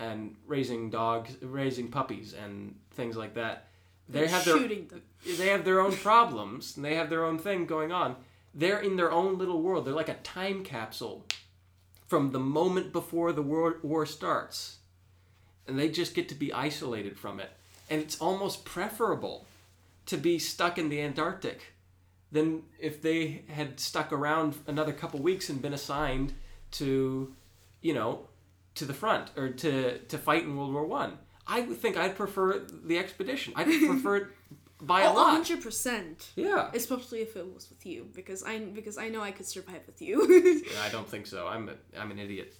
and 0.00 0.34
raising 0.46 0.90
dogs 0.90 1.36
raising 1.42 1.88
puppies 1.88 2.34
and 2.34 2.74
things 2.92 3.16
like 3.16 3.34
that. 3.34 3.68
They 4.08 4.26
have 4.26 4.44
their 4.44 4.58
they 4.58 5.48
have 5.48 5.64
their 5.64 5.80
own 5.80 5.94
problems 5.96 6.76
and 6.76 6.84
they 6.84 6.96
have 6.96 7.08
their 7.10 7.24
own 7.24 7.38
thing 7.38 7.66
going 7.66 7.92
on. 7.92 8.16
They're 8.52 8.80
in 8.80 8.96
their 8.96 9.12
own 9.12 9.38
little 9.38 9.62
world. 9.62 9.84
They're 9.84 9.94
like 9.94 10.08
a 10.08 10.14
time 10.14 10.64
capsule 10.64 11.24
from 12.08 12.32
the 12.32 12.40
moment 12.40 12.92
before 12.92 13.32
the 13.32 13.42
war, 13.42 13.78
war 13.82 14.04
starts. 14.04 14.78
And 15.68 15.78
they 15.78 15.88
just 15.88 16.14
get 16.14 16.28
to 16.30 16.34
be 16.34 16.52
isolated 16.52 17.16
from 17.16 17.38
it. 17.38 17.50
And 17.88 18.02
it's 18.02 18.20
almost 18.20 18.64
preferable 18.64 19.46
to 20.06 20.16
be 20.16 20.40
stuck 20.40 20.76
in 20.76 20.88
the 20.88 21.00
antarctic 21.00 21.72
than 22.32 22.62
if 22.78 23.02
they 23.02 23.44
had 23.48 23.80
stuck 23.80 24.12
around 24.12 24.56
another 24.66 24.92
couple 24.92 25.20
weeks 25.20 25.48
and 25.48 25.60
been 25.60 25.72
assigned 25.72 26.32
to 26.72 27.34
you 27.82 27.94
know 27.94 28.28
to 28.74 28.84
the 28.84 28.94
front 28.94 29.30
or 29.36 29.48
to 29.50 29.98
to 29.98 30.16
fight 30.18 30.44
in 30.44 30.56
world 30.56 30.72
war 30.72 30.86
one 30.86 31.18
i 31.46 31.60
would 31.60 31.76
think 31.78 31.96
i'd 31.96 32.14
prefer 32.16 32.58
the 32.84 32.98
expedition 32.98 33.52
i'd 33.56 33.66
prefer 33.86 34.16
it 34.16 34.26
by 34.82 35.02
a 35.02 35.10
Oh, 35.10 35.14
lot 35.14 35.42
100%. 35.44 36.28
yeah 36.36 36.70
Especially 36.72 37.20
if 37.20 37.36
it 37.36 37.46
was 37.54 37.68
with 37.68 37.84
you, 37.84 38.08
because 38.14 38.42
I 38.42 38.60
because 38.60 38.96
I 38.96 39.08
know 39.10 39.20
I 39.20 39.30
could 39.30 39.44
survive 39.46 39.82
with 39.86 40.00
you. 40.00 40.16
i 40.86 40.88
don't 40.88 41.06
think 41.08 41.26
so 41.26 41.46
i'm 41.48 41.68
a, 41.68 41.74
i'm 42.00 42.10
an 42.10 42.18
idiot 42.18 42.54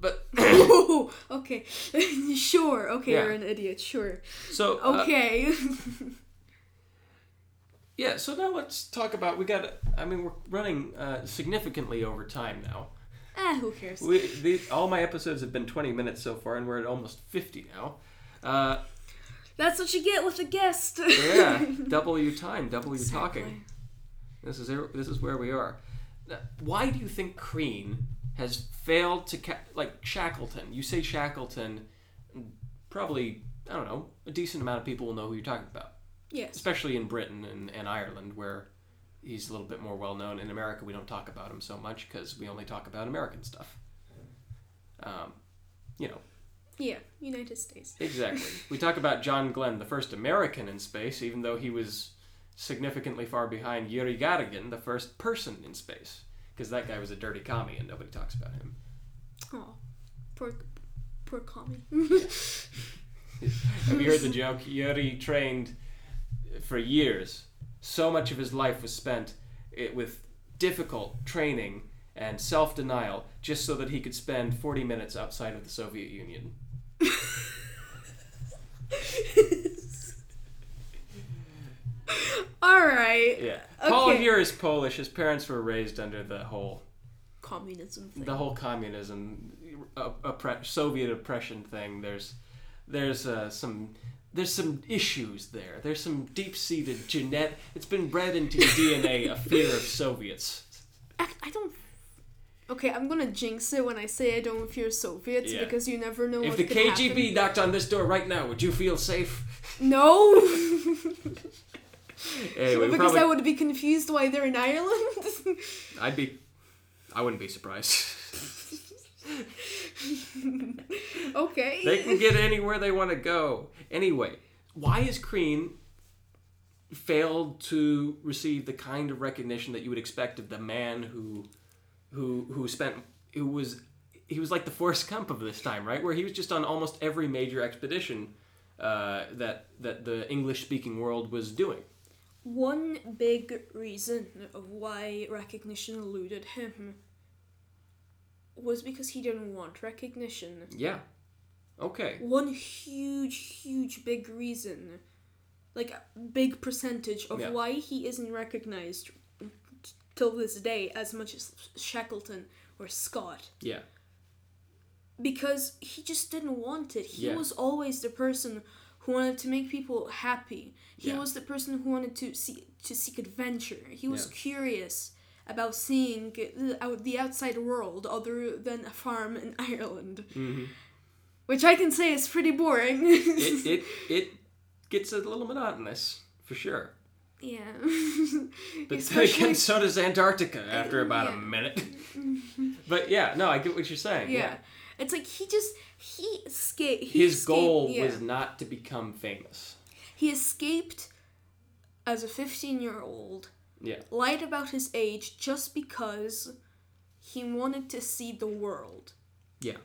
but 0.00 0.26
oh, 0.38 1.12
okay, 1.30 1.64
sure. 2.34 2.90
Okay, 2.96 3.12
Yeah. 3.12 3.24
you're 3.24 3.32
an 3.32 3.42
idiot. 3.42 3.78
Sure. 3.78 4.22
so 4.50 4.78
uh, 4.82 5.02
Okay. 5.02 5.52
Yeah 8.00 8.16
so 8.16 8.34
now 8.34 8.50
let's 8.50 8.84
talk 8.84 9.12
about 9.12 9.36
we 9.36 9.44
got 9.44 9.74
i 9.98 10.06
mean 10.06 10.24
we're 10.24 10.32
running 10.48 10.94
uh, 10.96 11.22
significantly 11.26 12.02
over 12.02 12.24
time 12.24 12.62
now 12.62 12.86
ah, 13.36 13.58
who 13.60 13.70
cares? 13.72 14.00
we, 14.00 14.26
the, 14.40 14.58
all 14.70 14.88
my 14.88 15.02
episodes 15.02 15.42
have 15.42 15.52
been 15.52 15.66
20 15.66 15.92
minutes 15.92 16.22
so 16.22 16.34
far 16.34 16.56
and 16.56 16.66
we're 16.66 16.78
at 16.80 16.86
almost 16.86 17.20
50 17.28 17.66
now 17.76 17.96
uh, 18.42 18.78
That's 19.58 19.78
what 19.78 19.92
you 19.92 20.02
get 20.02 20.24
with 20.24 20.38
a 20.38 20.44
guest. 20.44 20.98
yeah 21.08 21.62
double 21.88 22.18
your 22.18 22.32
time 22.32 22.70
double 22.70 22.88
your 22.88 22.96
Exactly. 22.96 23.42
talking 23.42 23.64
this 24.42 24.58
is 24.58 24.68
this 24.94 25.08
is 25.08 25.20
where 25.20 25.36
we 25.36 25.50
are 25.50 25.76
Now, 26.26 26.38
why 26.60 26.88
do 26.88 26.98
you 26.98 27.08
think 27.08 27.36
Crean 27.36 28.06
has 28.38 28.64
failed 28.82 29.26
to 29.26 29.36
ca- 29.36 29.66
like 29.74 29.92
Shackleton 30.02 30.72
you 30.72 30.82
say 30.82 31.02
Shackleton 31.02 31.86
probably 32.88 33.42
I 33.68 33.74
don't 33.74 33.84
know 33.86 34.06
a 34.26 34.30
decent 34.30 34.62
amount 34.62 34.78
of 34.78 34.84
people 34.86 35.06
will 35.06 35.14
know 35.14 35.28
who 35.28 35.34
you're 35.34 35.44
talking 35.44 35.68
about 35.70 35.92
Yes. 36.32 36.54
especially 36.56 36.96
in 36.96 37.04
Britain 37.06 37.44
and, 37.44 37.70
and 37.70 37.88
Ireland 37.88 38.34
where 38.36 38.68
he's 39.22 39.48
a 39.48 39.52
little 39.52 39.66
bit 39.66 39.80
more 39.80 39.96
well 39.96 40.14
known 40.14 40.38
in 40.38 40.50
America 40.50 40.84
we 40.84 40.92
don't 40.92 41.06
talk 41.06 41.28
about 41.28 41.50
him 41.50 41.60
so 41.60 41.76
much 41.76 42.08
because 42.08 42.38
we 42.38 42.48
only 42.48 42.64
talk 42.64 42.86
about 42.86 43.08
American 43.08 43.42
stuff 43.44 43.76
um, 45.02 45.32
you 45.98 46.08
know 46.08 46.18
Yeah, 46.78 46.98
United 47.20 47.58
States. 47.58 47.94
Exactly. 48.00 48.42
we 48.70 48.78
talk 48.78 48.96
about 48.96 49.22
John 49.22 49.52
Glenn, 49.52 49.78
the 49.78 49.84
first 49.84 50.12
American 50.12 50.68
in 50.68 50.78
space, 50.78 51.22
even 51.22 51.42
though 51.42 51.56
he 51.56 51.70
was 51.70 52.10
significantly 52.56 53.24
far 53.26 53.46
behind 53.46 53.90
Yuri 53.90 54.16
Gagarin, 54.16 54.70
the 54.70 54.78
first 54.78 55.16
person 55.18 55.56
in 55.64 55.74
space, 55.74 56.22
because 56.54 56.70
that 56.70 56.86
guy 56.88 56.98
was 56.98 57.10
a 57.10 57.16
dirty 57.16 57.40
commie 57.40 57.76
and 57.78 57.88
nobody 57.88 58.10
talks 58.10 58.34
about 58.34 58.52
him. 58.52 58.76
Oh, 59.52 59.74
poor, 60.36 60.54
poor 61.26 61.40
commie. 61.40 61.80
Have 63.86 64.00
you 64.00 64.10
heard 64.10 64.20
the 64.20 64.28
joke? 64.28 64.60
Yuri 64.66 65.16
trained 65.18 65.74
for 66.64 66.78
years. 66.78 67.44
So 67.80 68.10
much 68.10 68.30
of 68.30 68.38
his 68.38 68.52
life 68.52 68.82
was 68.82 68.94
spent 68.94 69.34
it, 69.72 69.94
with 69.94 70.20
difficult 70.58 71.24
training 71.24 71.82
and 72.16 72.40
self 72.40 72.74
denial 72.74 73.24
just 73.40 73.64
so 73.64 73.74
that 73.76 73.90
he 73.90 74.00
could 74.00 74.14
spend 74.14 74.58
40 74.58 74.84
minutes 74.84 75.16
outside 75.16 75.54
of 75.54 75.64
the 75.64 75.70
Soviet 75.70 76.10
Union. 76.10 76.54
All 82.62 82.86
right. 82.86 83.36
Yeah. 83.40 83.58
Paul 83.88 84.10
Okay. 84.10 84.18
here 84.18 84.38
is 84.38 84.52
Polish. 84.52 84.96
His 84.96 85.08
parents 85.08 85.48
were 85.48 85.62
raised 85.62 85.98
under 86.00 86.22
the 86.22 86.38
whole 86.44 86.82
Communism 87.40 88.10
thing. 88.10 88.24
the 88.24 88.36
whole 88.36 88.54
communism, 88.54 89.52
oppre- 89.96 90.64
Soviet 90.64 91.10
oppression 91.10 91.62
thing. 91.64 92.00
There's 92.00 92.34
there's 92.86 93.26
uh, 93.26 93.48
some 93.50 93.94
there's 94.34 94.52
some 94.52 94.82
issues 94.88 95.48
there. 95.48 95.80
There's 95.82 96.02
some 96.02 96.26
deep 96.34 96.56
seated 96.56 97.08
genetic. 97.08 97.56
It's 97.74 97.86
been 97.86 98.08
bred 98.08 98.36
into 98.36 98.58
your 98.58 98.68
DNA 98.68 99.30
a 99.30 99.36
fear 99.36 99.66
of 99.66 99.82
Soviets. 99.82 100.64
I, 101.18 101.26
I 101.42 101.50
don't. 101.50 101.72
Okay, 102.70 102.90
I'm 102.92 103.08
gonna 103.08 103.26
jinx 103.30 103.72
it 103.72 103.84
when 103.84 103.96
I 103.98 104.06
say 104.06 104.36
I 104.36 104.40
don't 104.40 104.70
fear 104.70 104.90
Soviets 104.92 105.52
Yeah. 105.52 105.64
because 105.64 105.88
you 105.88 105.98
never 105.98 106.28
know 106.28 106.42
If 106.42 106.50
what 106.50 106.56
the 106.58 106.64
KGB 106.68 107.08
happen. 107.30 107.34
knocked 107.34 107.58
on 107.58 107.72
this 107.72 107.88
door 107.88 108.04
right 108.04 108.28
now, 108.28 108.46
would 108.46 108.62
you 108.62 108.70
feel 108.70 108.96
safe? 108.96 109.42
No. 109.80 110.40
Anyway, 112.56 112.86
because 112.90 112.98
probably, 113.12 113.20
I 113.20 113.24
would 113.24 113.42
be 113.42 113.54
confused 113.54 114.10
why 114.10 114.28
they're 114.28 114.44
in 114.44 114.54
Ireland. 114.54 115.16
I'd 116.02 116.16
be, 116.16 116.38
I 117.14 117.22
wouldn't 117.22 117.40
be 117.40 117.48
surprised. 117.48 118.04
okay. 121.34 121.82
they 121.84 122.02
can 122.02 122.18
get 122.18 122.36
anywhere 122.36 122.78
they 122.78 122.90
want 122.90 123.10
to 123.10 123.16
go. 123.16 123.68
Anyway, 123.90 124.36
why 124.74 125.00
is 125.00 125.18
Crean 125.18 125.74
failed 126.92 127.60
to 127.60 128.16
receive 128.22 128.66
the 128.66 128.72
kind 128.72 129.10
of 129.10 129.20
recognition 129.20 129.72
that 129.72 129.82
you 129.82 129.90
would 129.90 129.98
expect 129.98 130.38
of 130.38 130.48
the 130.48 130.58
man 130.58 131.02
who, 131.02 131.46
who, 132.12 132.46
who 132.52 132.66
spent, 132.66 132.96
who 133.34 133.46
was, 133.46 133.80
he 134.26 134.40
was 134.40 134.50
like 134.50 134.64
the 134.64 134.70
Forrest 134.70 135.08
Gump 135.08 135.30
of 135.30 135.40
this 135.40 135.60
time, 135.60 135.84
right? 135.84 136.02
Where 136.02 136.14
he 136.14 136.24
was 136.24 136.32
just 136.32 136.52
on 136.52 136.64
almost 136.64 136.98
every 137.02 137.28
major 137.28 137.62
expedition 137.62 138.34
uh, 138.80 139.24
that 139.32 139.66
that 139.80 140.04
the 140.04 140.30
English 140.30 140.62
speaking 140.62 141.00
world 141.00 141.30
was 141.30 141.52
doing. 141.52 141.82
One 142.42 142.98
big 143.18 143.60
reason 143.74 144.26
of 144.54 144.70
why 144.70 145.26
recognition 145.30 145.96
eluded 145.96 146.46
him 146.46 146.94
was 148.62 148.82
because 148.82 149.10
he 149.10 149.22
didn't 149.22 149.54
want 149.54 149.82
recognition. 149.82 150.66
Yeah. 150.70 151.00
Okay. 151.80 152.18
One 152.20 152.48
huge, 152.52 153.36
huge 153.62 154.04
big 154.04 154.28
reason, 154.28 155.00
like 155.74 155.90
a 155.92 156.02
big 156.18 156.60
percentage 156.60 157.26
of 157.30 157.40
Yeah. 157.40 157.50
why 157.50 157.72
he 157.72 158.06
isn't 158.06 158.30
recognized 158.32 159.10
till 160.16 160.36
this 160.36 160.56
day 160.60 160.90
as 160.90 161.14
much 161.14 161.34
as 161.34 161.54
Shackleton 161.76 162.46
or 162.78 162.88
Scott. 162.88 163.50
Yeah. 163.60 163.82
because 165.22 165.74
he 165.82 166.02
just 166.02 166.30
didn't 166.30 166.56
want 166.56 166.96
it. 166.96 167.04
He 167.04 167.26
Yeah. 167.26 167.36
was 167.36 167.52
always 167.52 168.00
the 168.00 168.08
person 168.08 168.62
who 169.00 169.12
wanted 169.12 169.36
to 169.38 169.48
make 169.48 169.68
people 169.68 170.06
happy. 170.08 170.74
He 170.96 171.08
Yeah. 171.10 171.18
was 171.18 171.34
the 171.34 171.42
person 171.42 171.78
who 171.82 171.90
wanted 171.90 172.16
to 172.16 172.32
see 172.34 172.64
to 172.84 172.94
seek 172.94 173.18
adventure. 173.18 173.84
He 173.90 174.08
was 174.08 174.24
curious 174.28 175.12
about 175.50 175.74
seeing 175.74 176.32
the, 176.32 176.76
out 176.80 177.04
the 177.04 177.18
outside 177.18 177.58
world 177.58 178.06
other 178.06 178.56
than 178.56 178.80
a 178.84 178.90
farm 178.90 179.36
in 179.36 179.54
Ireland, 179.70 180.24
hmm 180.32 180.64
which 181.46 181.64
I 181.64 181.74
can 181.74 181.90
say 181.90 182.12
is 182.12 182.28
pretty 182.28 182.52
boring. 182.52 183.00
It, 183.04 183.66
it 183.74 183.84
it 184.08 184.28
gets 184.88 185.12
a 185.12 185.18
little 185.18 185.46
monotonous 185.46 186.20
for 186.44 186.54
sure. 186.54 186.90
yeah. 187.40 187.72
But 188.88 188.98
Especially- 188.98 189.44
again, 189.44 189.54
so 189.56 189.80
does 189.80 189.98
Antarctica 189.98 190.60
after 190.80 191.00
about 191.00 191.26
a 191.32 191.36
minute. 191.36 191.82
but 192.88 193.10
yeah, 193.10 193.34
no, 193.36 193.48
I 193.50 193.58
get 193.58 193.74
what 193.74 193.88
you're 193.90 193.96
saying. 193.96 194.30
yeah. 194.30 194.38
Yeah. 194.38 194.54
It's 194.98 195.12
like 195.12 195.26
he 195.26 195.46
just 195.46 195.74
he 195.96 196.26
escaped. 196.46 197.04
He 197.04 197.18
His 197.24 197.32
escaped, 197.38 197.46
goal 197.48 197.88
yeah. 197.90 198.04
was 198.04 198.20
not 198.20 198.58
to 198.60 198.64
become 198.64 199.12
famous. 199.12 199.76
he 200.14 200.30
escaped 200.30 201.08
as 202.06 202.22
a 202.22 202.28
15 202.28 202.80
year 202.80 203.00
old 203.00 203.48
Yeah. 203.80 204.00
lied 204.10 204.42
about 204.42 204.70
his 204.70 204.90
age 204.94 205.38
just 205.38 205.74
because 205.74 206.52
he 207.18 207.44
wanted 207.44 207.88
to 207.90 208.00
see 208.00 208.32
the 208.32 208.46
world. 208.46 209.12
Yeah. 209.60 209.76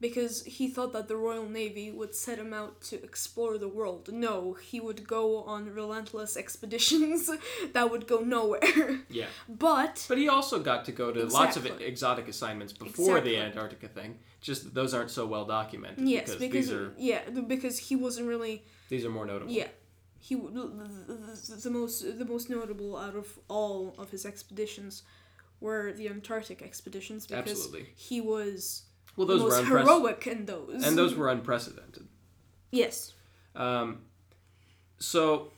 Because 0.00 0.42
he 0.44 0.68
thought 0.68 0.92
that 0.92 1.08
the 1.08 1.16
Royal 1.16 1.48
Navy 1.48 1.90
would 1.90 2.14
set 2.14 2.38
him 2.38 2.52
out 2.52 2.82
to 2.82 3.02
explore 3.02 3.56
the 3.56 3.68
world. 3.68 4.10
No, 4.12 4.52
he 4.54 4.78
would 4.80 5.06
go 5.06 5.42
on 5.44 5.72
relentless 5.72 6.36
expeditions 6.36 7.30
that 7.72 7.90
would 7.90 8.06
go 8.06 8.18
nowhere. 8.18 9.00
Yeah. 9.08 9.26
but 9.48 10.04
But 10.08 10.18
he 10.18 10.28
also 10.28 10.58
got 10.60 10.84
to 10.86 10.92
go 10.92 11.10
to 11.12 11.24
lots 11.26 11.56
of 11.56 11.64
exotic 11.80 12.28
assignments 12.28 12.72
before 12.72 13.20
the 13.20 13.36
Antarctica 13.38 13.88
thing. 13.88 14.18
Just 14.42 14.74
those 14.74 14.92
aren't 14.92 15.10
so 15.10 15.24
well 15.26 15.46
documented. 15.46 16.06
yes, 16.06 16.24
because, 16.34 16.38
because 16.40 16.66
these 16.68 16.72
are 16.72 16.92
yeah, 16.98 17.20
because 17.46 17.78
he 17.78 17.96
wasn't 17.96 18.26
really 18.28 18.62
these 18.90 19.04
are 19.06 19.10
more 19.10 19.24
notable. 19.24 19.50
yeah. 19.50 19.68
He 20.24 20.36
the, 20.36 21.70
most 21.70 22.18
the 22.18 22.24
most 22.24 22.48
notable 22.48 22.96
out 22.96 23.14
of 23.14 23.38
all 23.46 23.94
of 23.98 24.08
his 24.08 24.24
expeditions 24.24 25.02
were 25.60 25.92
the 25.92 26.08
Antarctic 26.08 26.62
expeditions 26.62 27.26
because 27.26 27.50
Absolutely. 27.50 27.88
he 27.94 28.22
was 28.22 28.84
Well, 29.16 29.26
the 29.26 29.34
those 29.34 29.42
were 29.42 29.50
most 29.50 29.68
heroic 29.68 30.26
in 30.26 30.46
those. 30.46 30.82
And 30.82 30.96
those 30.96 31.14
were 31.14 31.28
unprecedented. 31.28 32.08
yes. 32.70 33.12
Um, 33.54 33.98
so, 34.98 35.52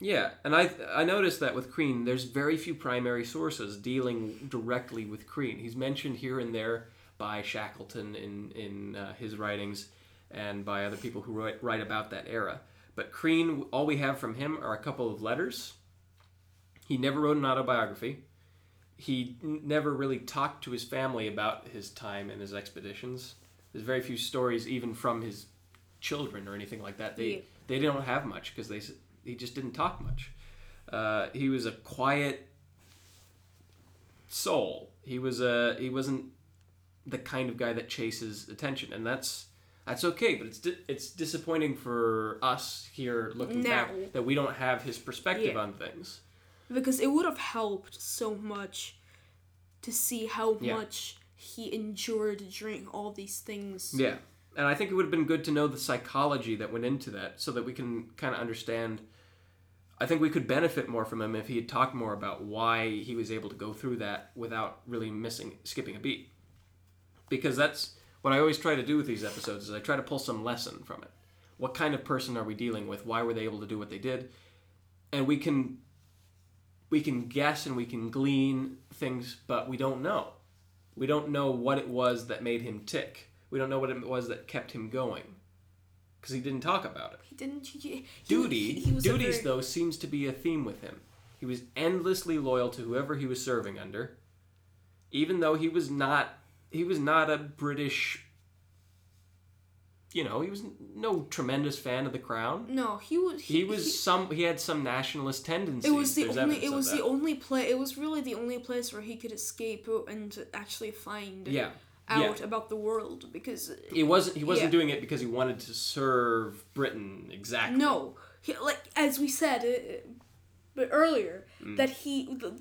yeah, 0.00 0.30
and 0.44 0.56
I 0.56 0.70
I 0.94 1.04
noticed 1.04 1.40
that 1.40 1.54
with 1.54 1.70
Crean, 1.70 2.06
there's 2.06 2.24
very 2.24 2.56
few 2.56 2.74
primary 2.74 3.26
sources 3.26 3.76
dealing 3.76 4.48
directly 4.48 5.04
with 5.04 5.26
Crean. 5.26 5.58
He's 5.58 5.76
mentioned 5.76 6.16
here 6.16 6.40
and 6.40 6.54
there 6.54 6.86
by 7.18 7.42
Shackleton 7.42 8.14
in 8.16 8.50
in 8.52 8.96
uh, 8.96 9.12
his 9.12 9.36
writings, 9.36 9.88
and 10.30 10.64
by 10.64 10.86
other 10.86 10.96
people 10.96 11.20
who 11.20 11.32
write, 11.32 11.62
write 11.62 11.82
about 11.82 12.08
that 12.12 12.24
era. 12.28 12.60
But 12.98 13.12
Crean, 13.12 13.64
all 13.70 13.86
we 13.86 13.98
have 13.98 14.18
from 14.18 14.34
him 14.34 14.58
are 14.60 14.74
a 14.74 14.82
couple 14.82 15.08
of 15.08 15.22
letters. 15.22 15.74
He 16.88 16.98
never 16.98 17.20
wrote 17.20 17.36
an 17.36 17.44
autobiography. 17.44 18.24
He 18.96 19.36
n- 19.40 19.60
never 19.62 19.94
really 19.94 20.18
talked 20.18 20.64
to 20.64 20.72
his 20.72 20.82
family 20.82 21.28
about 21.28 21.68
his 21.68 21.90
time 21.90 22.28
and 22.28 22.40
his 22.40 22.52
expeditions. 22.52 23.36
There's 23.72 23.84
very 23.84 24.00
few 24.00 24.16
stories, 24.16 24.66
even 24.66 24.94
from 24.94 25.22
his 25.22 25.46
children 26.00 26.48
or 26.48 26.56
anything 26.56 26.82
like 26.82 26.96
that. 26.96 27.16
They 27.16 27.28
Yeah. 27.34 27.40
they 27.68 27.78
don't 27.78 28.02
have 28.02 28.26
much 28.26 28.52
because 28.52 28.66
they 28.66 28.80
he 29.24 29.36
just 29.36 29.54
didn't 29.54 29.74
talk 29.74 30.00
much. 30.00 30.32
Uh, 30.92 31.28
he 31.32 31.48
was 31.48 31.66
a 31.66 31.72
quiet 31.72 32.48
soul. 34.26 34.90
He 35.02 35.20
was 35.20 35.40
a 35.40 35.76
he 35.78 35.88
wasn't 35.88 36.32
the 37.06 37.18
kind 37.18 37.48
of 37.48 37.56
guy 37.56 37.72
that 37.74 37.88
chases 37.88 38.48
attention, 38.48 38.92
and 38.92 39.06
that's 39.06 39.46
that's 39.88 40.04
okay. 40.04 40.34
But 40.36 40.46
it's 40.48 40.58
di- 40.58 40.78
it's 40.88 41.10
disappointing 41.10 41.76
for 41.76 42.38
us 42.42 42.88
here 42.92 43.32
looking 43.34 43.62
back 43.62 43.90
that 44.12 44.22
we 44.24 44.34
don't 44.34 44.54
have 44.54 44.82
his 44.82 44.98
perspective 44.98 45.54
Yeah. 45.54 45.60
on 45.60 45.72
things. 45.74 46.20
because 46.70 47.00
it 47.00 47.06
would 47.10 47.24
have 47.24 47.38
helped 47.38 47.98
so 47.98 48.34
much 48.34 48.98
to 49.80 49.90
see 49.90 50.26
how 50.26 50.58
Yeah. 50.60 50.74
much 50.74 51.16
he 51.34 51.72
endured 51.74 52.42
during 52.50 52.86
all 52.88 53.10
these 53.10 53.40
things. 53.40 53.94
Yeah. 53.96 54.18
And 54.54 54.66
I 54.66 54.74
think 54.74 54.90
it 54.90 54.94
would 54.94 55.04
have 55.06 55.10
been 55.10 55.24
good 55.24 55.44
to 55.44 55.50
know 55.50 55.66
the 55.66 55.78
psychology 55.78 56.56
that 56.56 56.70
went 56.70 56.84
into 56.84 57.10
that 57.12 57.40
so 57.40 57.52
that 57.52 57.64
we 57.64 57.72
can 57.72 58.10
kind 58.16 58.34
of 58.34 58.40
understand. 58.40 59.00
I 59.98 60.04
think 60.04 60.20
we 60.20 60.28
could 60.28 60.46
benefit 60.46 60.88
more 60.90 61.06
from 61.06 61.22
him 61.22 61.34
if 61.34 61.48
he 61.48 61.56
had 61.56 61.68
talked 61.70 61.94
more 61.94 62.12
about 62.12 62.42
why 62.42 62.90
he 62.90 63.14
was 63.16 63.30
able 63.32 63.48
to 63.48 63.56
go 63.56 63.72
through 63.72 63.96
that 63.96 64.30
without 64.34 64.82
really 64.86 65.10
missing, 65.10 65.58
skipping 65.64 65.96
a 65.96 66.00
beat. 66.00 66.28
Because 67.30 67.56
that's 67.56 67.94
what 68.22 68.32
I 68.32 68.38
always 68.38 68.58
try 68.58 68.74
to 68.74 68.82
do 68.82 68.96
with 68.96 69.06
these 69.06 69.24
episodes 69.24 69.68
is 69.68 69.74
I 69.74 69.80
try 69.80 69.96
to 69.96 70.02
pull 70.02 70.18
some 70.18 70.44
lesson 70.44 70.82
from 70.84 71.02
it. 71.02 71.10
What 71.56 71.74
kind 71.74 71.94
of 71.94 72.04
person 72.04 72.36
are 72.36 72.44
we 72.44 72.54
dealing 72.54 72.86
with? 72.88 73.04
Why 73.06 73.22
were 73.22 73.34
they 73.34 73.42
able 73.44 73.60
to 73.60 73.66
do 73.66 73.78
what 73.78 73.90
they 73.90 73.98
did? 73.98 74.30
And 75.12 75.26
we 75.26 75.36
can 75.38 75.78
we 76.90 77.00
can 77.00 77.26
guess 77.28 77.66
and 77.66 77.76
we 77.76 77.84
can 77.86 78.10
glean 78.10 78.78
things, 78.94 79.36
but 79.46 79.68
we 79.68 79.76
don't 79.76 80.02
know. 80.02 80.28
We 80.96 81.06
don't 81.06 81.28
know 81.30 81.50
what 81.50 81.78
it 81.78 81.88
was 81.88 82.26
that 82.28 82.42
made 82.42 82.62
him 82.62 82.80
tick. 82.86 83.30
We 83.50 83.58
don't 83.58 83.70
know 83.70 83.78
what 83.78 83.90
it 83.90 84.06
was 84.06 84.28
that 84.28 84.48
kept 84.48 84.72
him 84.72 84.88
going. 84.90 85.22
Because 86.20 86.34
he 86.34 86.40
didn't 86.40 86.60
talk 86.62 86.84
about 86.84 87.12
it. 87.12 87.20
He 87.22 87.36
didn't. 87.36 87.66
He, 87.66 87.78
he- 87.78 88.06
Duty, 88.26 88.72
he 88.80 88.92
was 88.92 89.04
duties 89.04 89.36
very- 89.36 89.44
though 89.44 89.60
seems 89.60 89.96
to 89.98 90.06
be 90.06 90.26
a 90.26 90.32
theme 90.32 90.64
with 90.64 90.80
him. 90.82 91.00
He 91.38 91.46
was 91.46 91.62
endlessly 91.76 92.38
loyal 92.38 92.68
to 92.70 92.82
whoever 92.82 93.14
he 93.16 93.26
was 93.26 93.44
serving 93.44 93.78
under, 93.78 94.16
even 95.12 95.38
though 95.40 95.54
he 95.54 95.68
was 95.68 95.88
not 95.90 96.30
he 96.70 96.84
was 96.84 96.98
not 96.98 97.30
a 97.30 97.38
British. 97.38 98.24
You 100.14 100.24
know, 100.24 100.40
he 100.40 100.48
was 100.48 100.62
no 100.94 101.26
tremendous 101.28 101.78
fan 101.78 102.06
of 102.06 102.12
the 102.12 102.18
crown. 102.18 102.66
No, 102.70 102.96
he 102.96 103.18
was. 103.18 103.42
He 103.42 103.62
was 103.64 104.00
some. 104.00 104.30
He 104.30 104.42
had 104.42 104.58
some 104.58 104.82
nationalist 104.82 105.44
tendencies. 105.44 105.90
It 105.90 105.94
was 105.94 106.14
the 106.14 106.24
There's 106.24 106.36
only. 106.38 106.64
It 106.64 106.72
was 106.72 106.90
the 106.90 107.02
only 107.02 107.34
place. 107.34 107.70
It 107.70 107.78
was 107.78 107.98
really 107.98 108.22
the 108.22 108.34
only 108.34 108.58
place 108.58 108.90
where 108.92 109.02
he 109.02 109.16
could 109.16 109.32
escape 109.32 109.86
and 110.08 110.46
actually 110.54 110.92
find 110.92 111.46
Yeah, 111.46 111.70
out 112.08 112.40
about 112.40 112.70
the 112.70 112.76
world 112.76 113.30
because 113.34 113.70
He 113.92 114.02
wasn't. 114.02 114.38
He 114.38 114.44
wasn't 114.44 114.68
Yeah. 114.68 114.78
doing 114.78 114.88
it 114.88 115.02
because 115.02 115.20
he 115.20 115.26
wanted 115.26 115.58
to 115.60 115.74
serve 115.74 116.64
Britain 116.72 117.28
exactly. 117.30 117.78
no, 117.78 118.16
he, 118.40 118.56
like 118.56 118.80
as 118.96 119.18
we 119.18 119.28
said, 119.28 119.62
uh, 119.62 120.08
but 120.78 120.88
earlier 121.02 121.36
Mm. 121.64 121.76
that 121.80 121.90
he 122.02 122.14